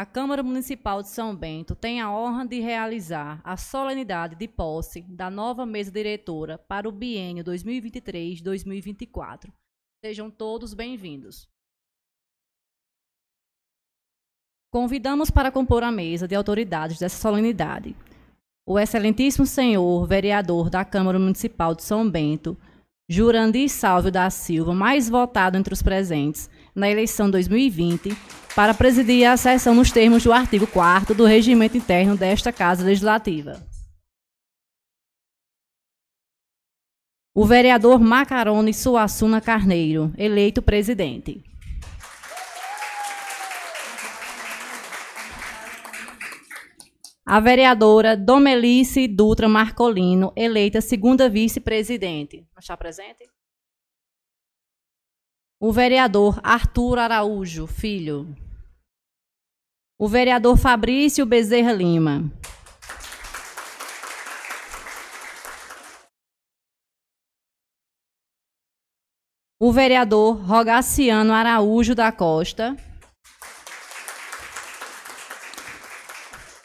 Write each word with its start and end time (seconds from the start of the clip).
a 0.00 0.06
Câmara 0.06 0.42
Municipal 0.42 1.02
de 1.02 1.10
São 1.10 1.36
Bento 1.36 1.74
tem 1.74 2.00
a 2.00 2.10
honra 2.10 2.46
de 2.46 2.58
realizar 2.58 3.38
a 3.44 3.58
solenidade 3.58 4.34
de 4.34 4.48
posse 4.48 5.02
da 5.02 5.28
nova 5.28 5.66
mesa 5.66 5.90
diretora 5.90 6.56
para 6.56 6.88
o 6.88 6.92
biênio 6.92 7.44
2023-2024. 7.44 9.52
Sejam 10.02 10.30
todos 10.30 10.72
bem-vindos. 10.72 11.46
Convidamos 14.72 15.30
para 15.30 15.52
compor 15.52 15.82
a 15.82 15.92
mesa 15.92 16.26
de 16.26 16.34
autoridades 16.34 16.98
dessa 16.98 17.20
solenidade 17.20 17.94
o 18.66 18.78
excelentíssimo 18.78 19.44
senhor 19.44 20.06
vereador 20.06 20.70
da 20.70 20.82
Câmara 20.82 21.18
Municipal 21.18 21.74
de 21.74 21.82
São 21.82 22.08
Bento, 22.08 22.56
Jurandir 23.06 23.68
Salvio 23.68 24.10
da 24.10 24.30
Silva, 24.30 24.72
mais 24.72 25.10
votado 25.10 25.58
entre 25.58 25.74
os 25.74 25.82
presentes 25.82 26.48
na 26.74 26.88
eleição 26.88 27.30
2020, 27.30 28.16
para 28.54 28.74
presidir 28.74 29.26
a 29.26 29.36
sessão 29.36 29.74
nos 29.74 29.90
termos 29.90 30.22
do 30.22 30.32
artigo 30.32 30.66
4 30.66 31.14
do 31.14 31.24
regimento 31.24 31.76
interno 31.76 32.16
desta 32.16 32.52
Casa 32.52 32.84
Legislativa. 32.84 33.64
O 37.34 37.46
vereador 37.46 38.00
Macarone 38.00 38.74
Suassuna 38.74 39.40
Carneiro, 39.40 40.12
eleito 40.18 40.60
presidente. 40.60 41.44
A 47.24 47.38
vereadora 47.38 48.16
Domelice 48.16 49.06
Dutra 49.06 49.48
Marcolino, 49.48 50.32
eleita 50.34 50.80
segunda 50.80 51.28
vice-presidente. 51.28 52.44
Está 52.58 52.76
presente? 52.76 53.30
O 55.62 55.72
vereador 55.72 56.40
Arthur 56.42 56.98
Araújo, 56.98 57.66
filho. 57.66 58.34
O 59.98 60.08
vereador 60.08 60.56
Fabrício 60.56 61.26
Bezerra 61.26 61.70
Lima. 61.70 62.32
O 69.58 69.70
vereador 69.70 70.42
Rogaciano 70.42 71.34
Araújo 71.34 71.94
da 71.94 72.10
Costa. 72.10 72.74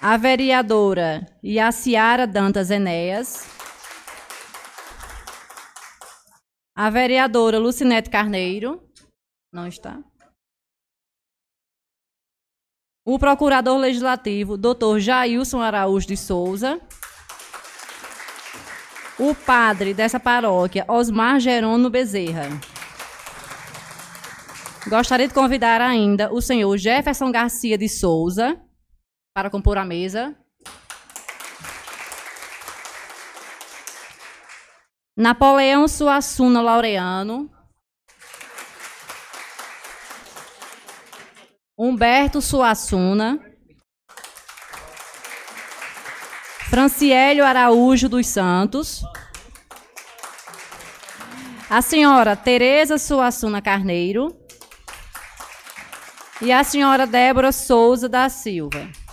a 0.08 0.18
vereadora 0.18 1.26
Yaciara 1.44 2.28
Dantas 2.28 2.70
Enéas, 2.70 3.48
a 6.76 6.90
vereadora 6.90 7.58
Lucinete 7.58 8.10
Carneiro, 8.10 8.84
não 9.52 9.66
está. 9.66 10.04
O 13.06 13.18
procurador 13.18 13.78
legislativo, 13.78 14.58
doutor 14.58 15.00
Jailson 15.00 15.62
Araújo 15.62 16.08
de 16.08 16.18
Souza. 16.18 16.82
O 19.18 19.34
padre 19.34 19.94
dessa 19.94 20.20
paróquia, 20.20 20.84
Osmar 20.90 21.40
Jerônimo 21.40 21.90
Bezerra. 21.90 22.50
Gostaria 24.90 25.28
de 25.28 25.34
convidar 25.34 25.80
ainda 25.80 26.34
o 26.34 26.42
senhor 26.42 26.78
Jefferson 26.78 27.32
Garcia 27.32 27.78
de 27.78 27.88
Souza, 27.88 28.60
para 29.34 29.50
compor 29.50 29.78
a 29.78 29.86
mesa. 29.86 30.36
Napoleão 35.18 35.88
Suassuna 35.88 36.62
Laureano. 36.62 37.50
Humberto 41.78 42.42
Suassuna. 42.42 43.40
Franciélio 46.70 47.46
Araújo 47.46 48.10
dos 48.10 48.28
Santos. 48.28 49.06
A 51.70 51.82
senhora 51.82 52.36
Tereza 52.36 52.98
Suassuna 52.98 53.62
Carneiro. 53.62 54.38
E 56.42 56.52
a 56.52 56.62
senhora 56.66 57.08
Débora 57.08 57.54
Souza 57.54 58.10
da 58.10 58.28
Silva. 58.28 59.05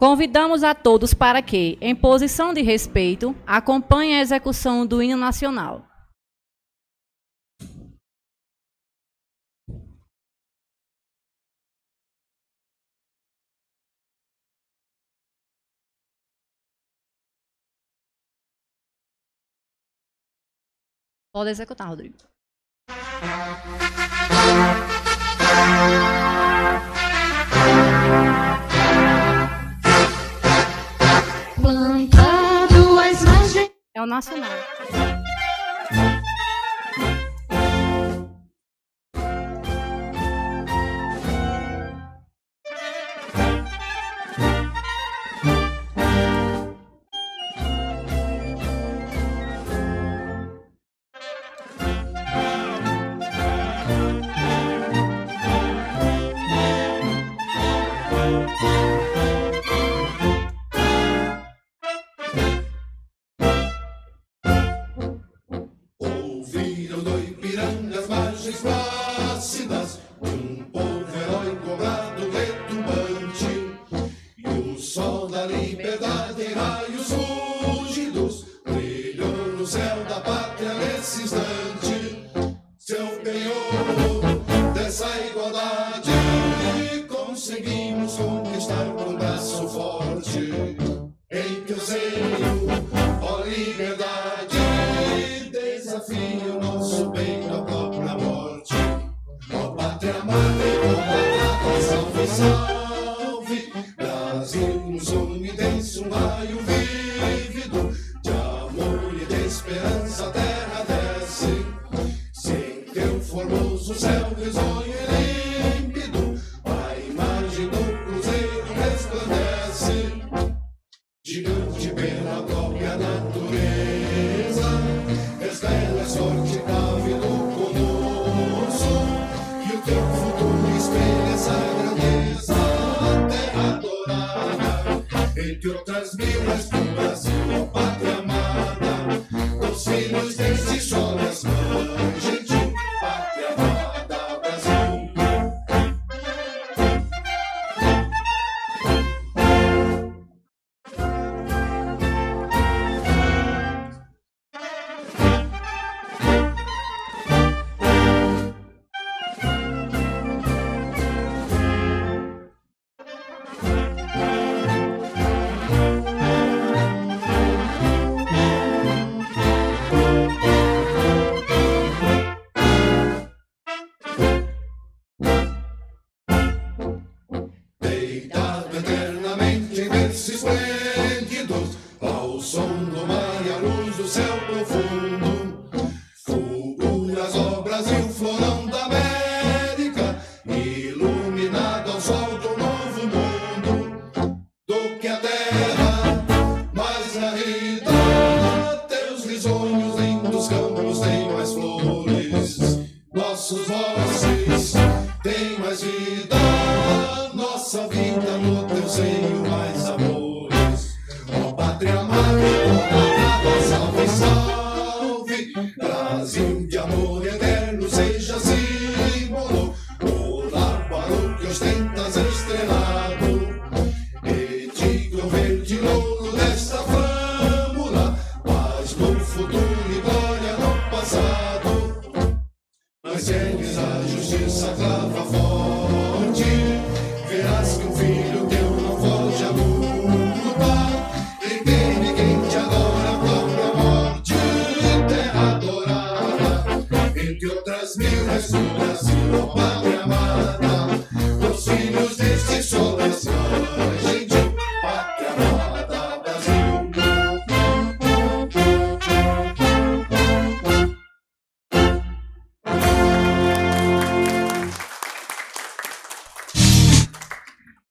Convidamos 0.00 0.62
a 0.62 0.76
todos 0.76 1.12
para 1.12 1.42
que, 1.42 1.76
em 1.80 1.92
posição 1.92 2.54
de 2.54 2.62
respeito, 2.62 3.34
acompanhem 3.44 4.14
a 4.14 4.20
execução 4.20 4.86
do 4.86 5.02
hino 5.02 5.16
nacional. 5.16 5.84
Pode 21.32 21.50
executar, 21.50 21.88
Rodrigo. 21.88 22.16
É 33.98 34.00
o 34.00 34.06
nacional. 34.06 35.17
pela 121.90 122.42
própria 122.42 122.96
natureza. 122.96 124.68
Desvela 125.38 125.98
é 125.98 126.02
a 126.02 126.06
sorte 126.06 126.58
da 126.58 126.80
vida 127.04 127.26
conosco, 127.54 129.06
e 129.64 129.72
o 129.74 129.82
teu 129.82 130.02
futuro 130.16 130.76
espelha 130.76 131.32
essa 131.34 131.56
grandeza. 131.78 132.58
Terra 133.28 133.68
dourada, 133.80 134.70
entre 135.36 135.68
outras 135.70 136.14
mil 136.16 136.50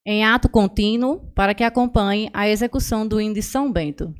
em 0.10 0.24
ato 0.24 0.48
contínuo 0.48 1.20
para 1.36 1.54
que 1.54 1.66
acompanhe 1.66 2.30
a 2.34 2.48
execução 2.48 3.06
do 3.06 3.20
Índice 3.20 3.50
São 3.50 3.70
Bento. 3.70 4.16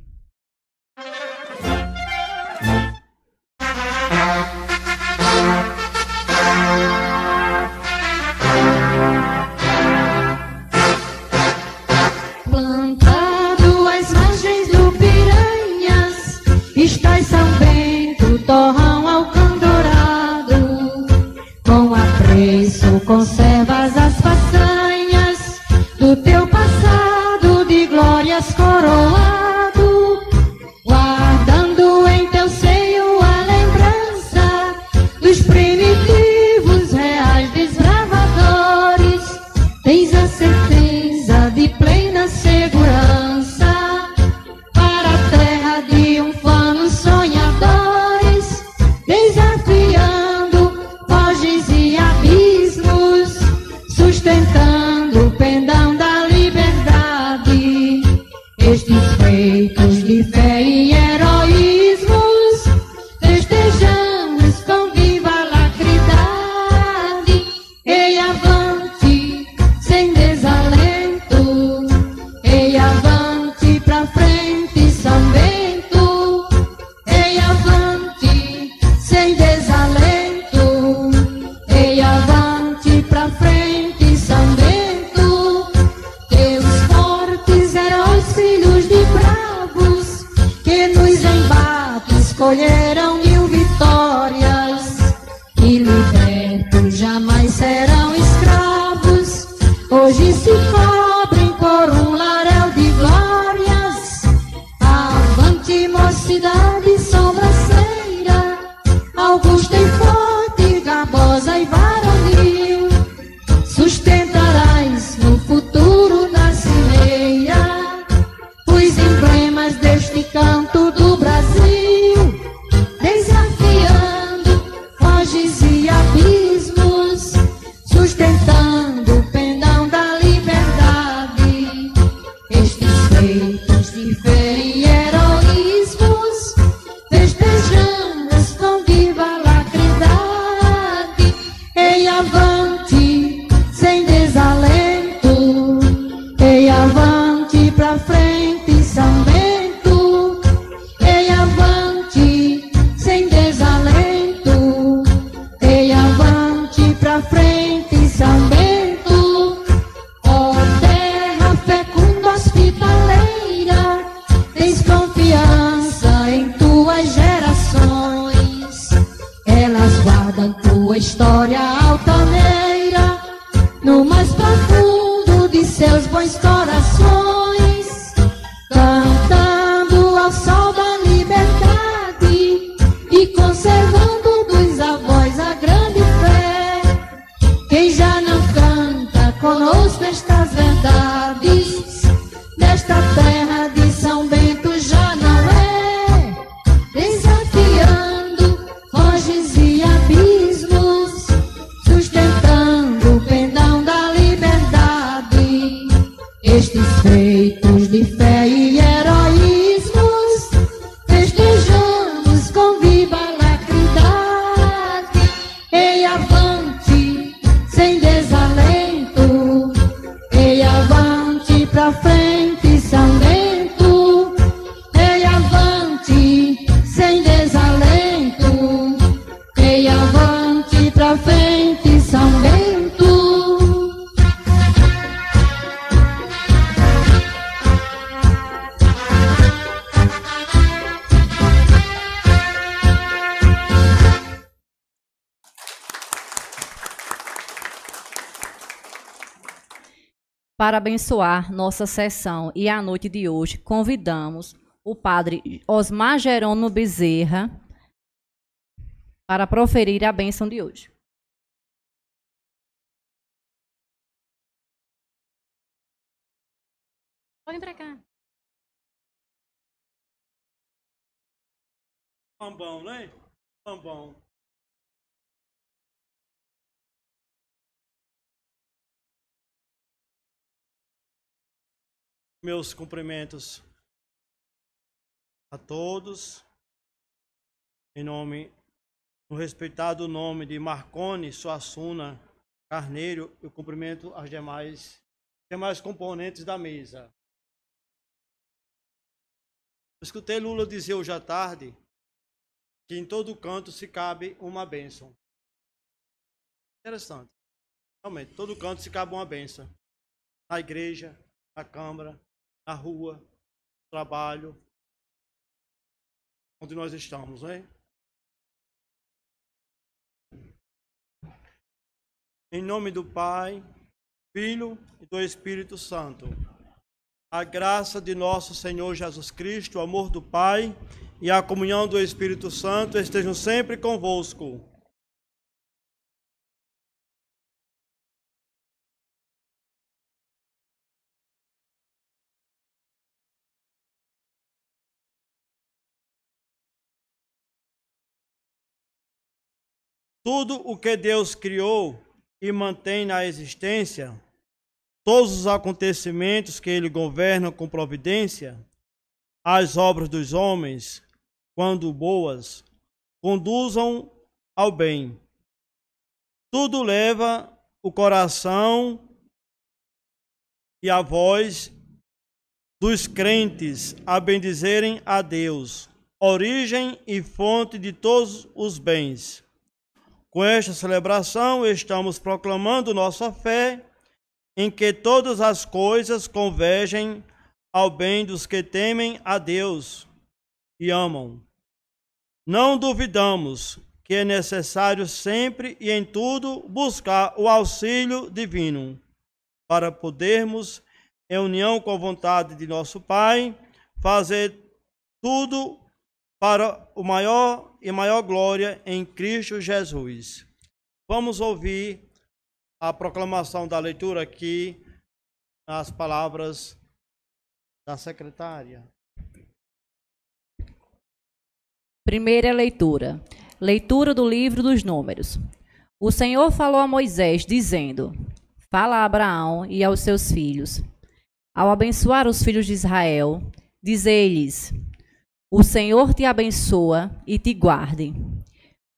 Abençoar 250.98 251.52
nossa 251.52 251.86
sessão 251.86 252.50
e 252.56 252.68
a 252.68 252.82
noite 252.82 253.08
de 253.08 253.28
hoje, 253.28 253.56
convidamos 253.56 254.56
o 254.84 254.96
padre 254.96 255.62
Osmar 255.64 256.18
Jerônimo 256.18 256.68
Bezerra 256.68 257.48
para 259.24 259.46
proferir 259.46 260.04
a 260.04 260.10
bênção 260.10 260.48
de 260.48 260.60
hoje. 260.60 260.90
Pode 267.44 267.60
para 267.60 267.74
cá. 267.74 267.98
Pambão, 272.40 272.82
né? 272.82 273.08
Pambão. 273.64 274.17
Meus 282.40 282.72
cumprimentos 282.72 283.60
a 285.50 285.58
todos, 285.58 286.44
em 287.96 288.04
nome, 288.04 288.52
no 289.28 289.36
respeitado 289.36 290.06
nome 290.06 290.46
de 290.46 290.56
Marcone 290.56 291.32
Suassuna 291.32 292.16
Carneiro, 292.70 293.36
eu 293.42 293.50
cumprimento 293.50 294.14
as 294.14 294.30
demais, 294.30 295.02
demais 295.50 295.80
componentes 295.80 296.44
da 296.44 296.56
mesa. 296.56 297.12
Eu 300.00 300.04
escutei 300.04 300.38
Lula 300.38 300.64
dizer 300.64 300.94
hoje 300.94 301.10
à 301.10 301.20
tarde 301.20 301.74
que 302.88 302.96
em 302.96 303.04
todo 303.04 303.34
canto 303.34 303.72
se 303.72 303.88
cabe 303.88 304.36
uma 304.38 304.64
bênção. 304.64 305.12
Interessante. 306.80 307.32
Realmente, 308.04 308.36
todo 308.36 308.56
canto 308.56 308.80
se 308.80 308.90
cabe 308.92 309.12
uma 309.12 309.26
bênção. 309.26 309.68
Na 310.48 310.60
igreja, 310.60 311.18
na 311.56 311.64
câmara, 311.64 312.18
na 312.68 312.74
rua, 312.74 313.14
no 313.14 313.90
trabalho, 313.90 314.54
onde 316.60 316.74
nós 316.74 316.92
estamos, 316.92 317.40
né? 317.40 317.66
Em 322.52 322.60
nome 322.60 322.90
do 322.90 323.02
Pai, 323.02 323.64
Filho 324.36 324.76
e 325.00 325.06
do 325.06 325.18
Espírito 325.18 325.78
Santo. 325.78 326.26
A 327.32 327.42
graça 327.42 328.02
de 328.02 328.14
nosso 328.14 328.54
Senhor 328.54 328.94
Jesus 328.94 329.30
Cristo, 329.30 329.78
o 329.78 329.80
amor 329.80 330.10
do 330.10 330.20
Pai 330.20 330.76
e 331.22 331.30
a 331.30 331.42
comunhão 331.42 331.88
do 331.88 331.98
Espírito 331.98 332.50
Santo 332.50 332.98
estejam 332.98 333.32
sempre 333.32 333.78
convosco. 333.78 334.60
Tudo 350.30 350.56
o 350.56 350.76
que 350.76 350.94
Deus 350.94 351.34
criou 351.34 351.98
e 352.38 352.52
mantém 352.52 353.06
na 353.06 353.24
existência, 353.24 354.14
todos 355.02 355.32
os 355.32 355.46
acontecimentos 355.46 356.60
que 356.60 356.68
ele 356.68 356.90
governa 356.90 357.50
com 357.50 357.66
providência, 357.66 358.62
as 359.42 359.78
obras 359.78 360.06
dos 360.06 360.34
homens, 360.34 361.02
quando 361.56 361.90
boas, 361.94 362.62
conduzam 363.22 364.12
ao 364.54 364.70
bem. 364.70 365.18
Tudo 366.52 366.82
leva 366.82 367.50
o 367.82 367.90
coração 367.90 369.00
e 370.82 370.90
a 370.90 371.00
voz 371.00 371.72
dos 372.78 373.06
crentes 373.06 373.96
a 374.04 374.20
bendizerem 374.20 375.00
a 375.06 375.22
Deus, 375.22 375.88
origem 376.20 377.00
e 377.06 377.22
fonte 377.22 377.78
de 377.78 377.94
todos 377.94 378.46
os 378.54 378.78
bens. 378.78 379.47
Com 380.38 380.44
esta 380.44 380.72
celebração, 380.72 381.66
estamos 381.66 382.20
proclamando 382.20 382.94
nossa 382.94 383.32
fé 383.32 383.84
em 384.56 384.70
que 384.70 384.92
todas 384.92 385.40
as 385.40 385.64
coisas 385.64 386.28
convergem 386.28 387.24
ao 387.72 387.90
bem 387.90 388.24
dos 388.24 388.46
que 388.46 388.62
temem 388.62 389.20
a 389.24 389.36
Deus 389.36 390.06
e 390.78 390.92
amam. 390.92 391.42
Não 392.46 392.78
duvidamos 392.78 393.80
que 394.04 394.14
é 394.14 394.24
necessário 394.24 395.08
sempre 395.08 395.76
e 395.80 395.90
em 395.90 396.04
tudo 396.04 396.60
buscar 396.68 397.34
o 397.36 397.48
auxílio 397.48 398.30
divino, 398.30 398.96
para 399.66 399.90
podermos, 399.90 400.80
em 401.28 401.38
união 401.38 401.80
com 401.80 401.90
a 401.90 401.98
vontade 401.98 402.54
de 402.54 402.64
nosso 402.64 403.00
Pai, 403.00 403.58
fazer 404.00 404.54
tudo 405.20 405.80
para 406.40 406.88
o 406.94 407.02
maior 407.02 407.76
e 407.82 407.90
maior 407.90 408.22
glória 408.22 408.80
em 408.86 409.04
Cristo 409.04 409.60
Jesus. 409.60 410.46
Vamos 411.08 411.40
ouvir 411.40 412.08
a 412.80 412.92
proclamação 412.92 413.66
da 413.66 413.78
leitura 413.78 414.22
aqui, 414.22 414.80
as 415.66 415.90
palavras 415.90 416.78
da 417.86 417.96
secretária. 417.96 418.86
Primeira 422.06 422.52
leitura. 422.52 423.22
Leitura 423.60 424.14
do 424.14 424.28
livro 424.28 424.62
dos 424.62 424.84
Números. 424.84 425.38
O 426.00 426.12
Senhor 426.12 426.52
falou 426.52 426.80
a 426.80 426.86
Moisés, 426.86 427.44
dizendo: 427.44 428.12
Fala 428.70 428.98
a 428.98 429.04
Abraão 429.04 429.66
e 429.66 429.82
aos 429.82 430.00
seus 430.00 430.30
filhos. 430.30 430.80
Ao 431.54 431.70
abençoar 431.70 432.28
os 432.28 432.42
filhos 432.42 432.66
de 432.66 432.72
Israel, 432.72 433.42
dizei-lhes: 433.82 434.72
o 435.50 435.62
Senhor 435.62 436.12
te 436.12 436.26
abençoa 436.26 437.10
e 437.26 437.38
te 437.38 437.54
guarde. 437.54 438.12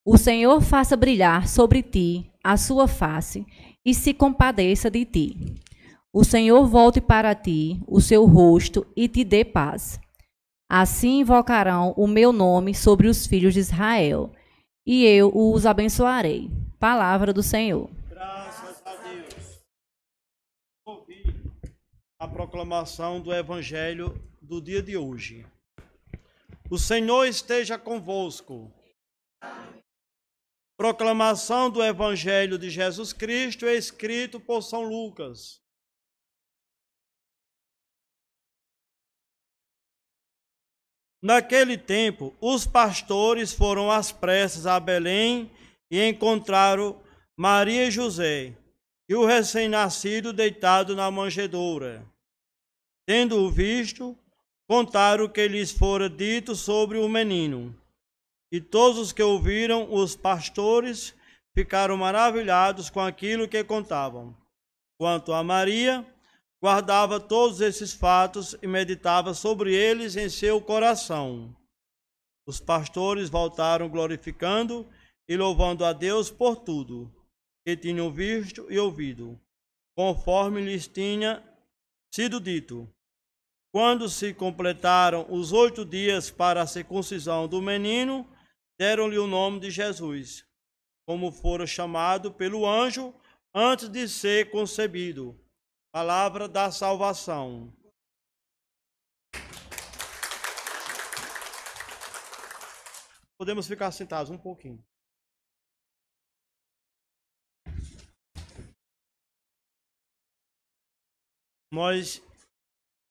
O 0.04 0.18
Senhor 0.18 0.60
faça 0.60 0.96
brilhar 0.96 1.46
sobre 1.46 1.80
ti 1.80 2.28
a 2.42 2.56
sua 2.56 2.88
face 2.88 3.46
e 3.84 3.94
se 3.94 4.12
compadeça 4.12 4.90
de 4.90 5.04
ti. 5.04 5.54
O 6.12 6.24
Senhor 6.24 6.66
volte 6.66 7.00
para 7.00 7.36
ti 7.36 7.80
o 7.86 8.00
seu 8.00 8.26
rosto 8.26 8.84
e 8.96 9.06
te 9.06 9.22
dê 9.22 9.44
paz. 9.44 10.00
Assim 10.68 11.20
invocarão 11.20 11.94
o 11.96 12.08
meu 12.08 12.32
nome 12.32 12.74
sobre 12.74 13.06
os 13.06 13.26
filhos 13.26 13.54
de 13.54 13.60
Israel, 13.60 14.32
e 14.84 15.04
eu 15.04 15.30
os 15.32 15.66
abençoarei. 15.66 16.50
Palavra 16.80 17.32
do 17.32 17.42
Senhor. 17.42 17.88
Graças 18.08 18.82
a 18.84 18.96
Deus. 18.96 19.60
Ouvi 20.84 21.22
a 22.18 22.26
proclamação 22.26 23.20
do 23.20 23.32
Evangelho 23.32 24.20
do 24.42 24.60
dia 24.60 24.82
de 24.82 24.96
hoje. 24.96 25.46
O 26.70 26.78
Senhor 26.78 27.26
esteja 27.26 27.76
convosco. 27.76 28.72
Proclamação 30.78 31.68
do 31.68 31.82
Evangelho 31.82 32.56
de 32.56 32.70
Jesus 32.70 33.12
Cristo, 33.12 33.66
escrito 33.66 34.38
por 34.38 34.62
São 34.62 34.84
Lucas. 34.84 35.60
Naquele 41.20 41.76
tempo, 41.76 42.36
os 42.40 42.68
pastores 42.68 43.52
foram 43.52 43.90
às 43.90 44.12
pressas 44.12 44.64
a 44.64 44.78
Belém 44.78 45.50
e 45.90 46.00
encontraram 46.08 47.02
Maria 47.36 47.88
e 47.88 47.90
José 47.90 48.56
e 49.08 49.14
o 49.16 49.26
recém-nascido 49.26 50.32
deitado 50.32 50.94
na 50.94 51.10
manjedoura. 51.10 52.08
Tendo-o 53.04 53.50
visto, 53.50 54.16
contaram 54.70 55.24
o 55.24 55.28
que 55.28 55.48
lhes 55.48 55.72
fora 55.72 56.08
dito 56.08 56.54
sobre 56.54 56.96
o 56.96 57.08
menino. 57.08 57.76
E 58.52 58.60
todos 58.60 59.00
os 59.00 59.12
que 59.12 59.20
ouviram 59.20 59.92
os 59.92 60.14
pastores 60.14 61.12
ficaram 61.52 61.96
maravilhados 61.96 62.88
com 62.88 63.00
aquilo 63.00 63.48
que 63.48 63.64
contavam. 63.64 64.32
Quanto 64.96 65.32
a 65.32 65.42
Maria, 65.42 66.06
guardava 66.62 67.18
todos 67.18 67.60
esses 67.60 67.92
fatos 67.92 68.56
e 68.62 68.68
meditava 68.68 69.34
sobre 69.34 69.74
eles 69.74 70.14
em 70.14 70.28
seu 70.28 70.60
coração. 70.60 71.52
Os 72.46 72.60
pastores 72.60 73.28
voltaram 73.28 73.88
glorificando 73.88 74.88
e 75.28 75.36
louvando 75.36 75.84
a 75.84 75.92
Deus 75.92 76.30
por 76.30 76.54
tudo 76.54 77.12
que 77.66 77.76
tinham 77.76 78.12
visto 78.12 78.68
e 78.70 78.78
ouvido, 78.78 79.36
conforme 79.96 80.60
lhes 80.60 80.86
tinha 80.86 81.42
sido 82.14 82.40
dito. 82.40 82.88
Quando 83.72 84.08
se 84.08 84.34
completaram 84.34 85.26
os 85.30 85.52
oito 85.52 85.84
dias 85.84 86.30
para 86.30 86.62
a 86.62 86.66
circuncisão 86.66 87.46
do 87.46 87.62
menino, 87.62 88.28
deram-lhe 88.78 89.18
o 89.18 89.26
nome 89.26 89.60
de 89.60 89.70
Jesus, 89.70 90.44
como 91.06 91.30
fora 91.30 91.66
chamado 91.66 92.32
pelo 92.32 92.66
anjo 92.66 93.14
antes 93.54 93.88
de 93.88 94.08
ser 94.08 94.50
concebido. 94.50 95.38
Palavra 95.92 96.48
da 96.48 96.70
salvação. 96.70 97.72
Podemos 103.38 103.66
ficar 103.66 103.90
sentados 103.92 104.30
um 104.30 104.38
pouquinho. 104.38 104.84
nós 111.72 112.20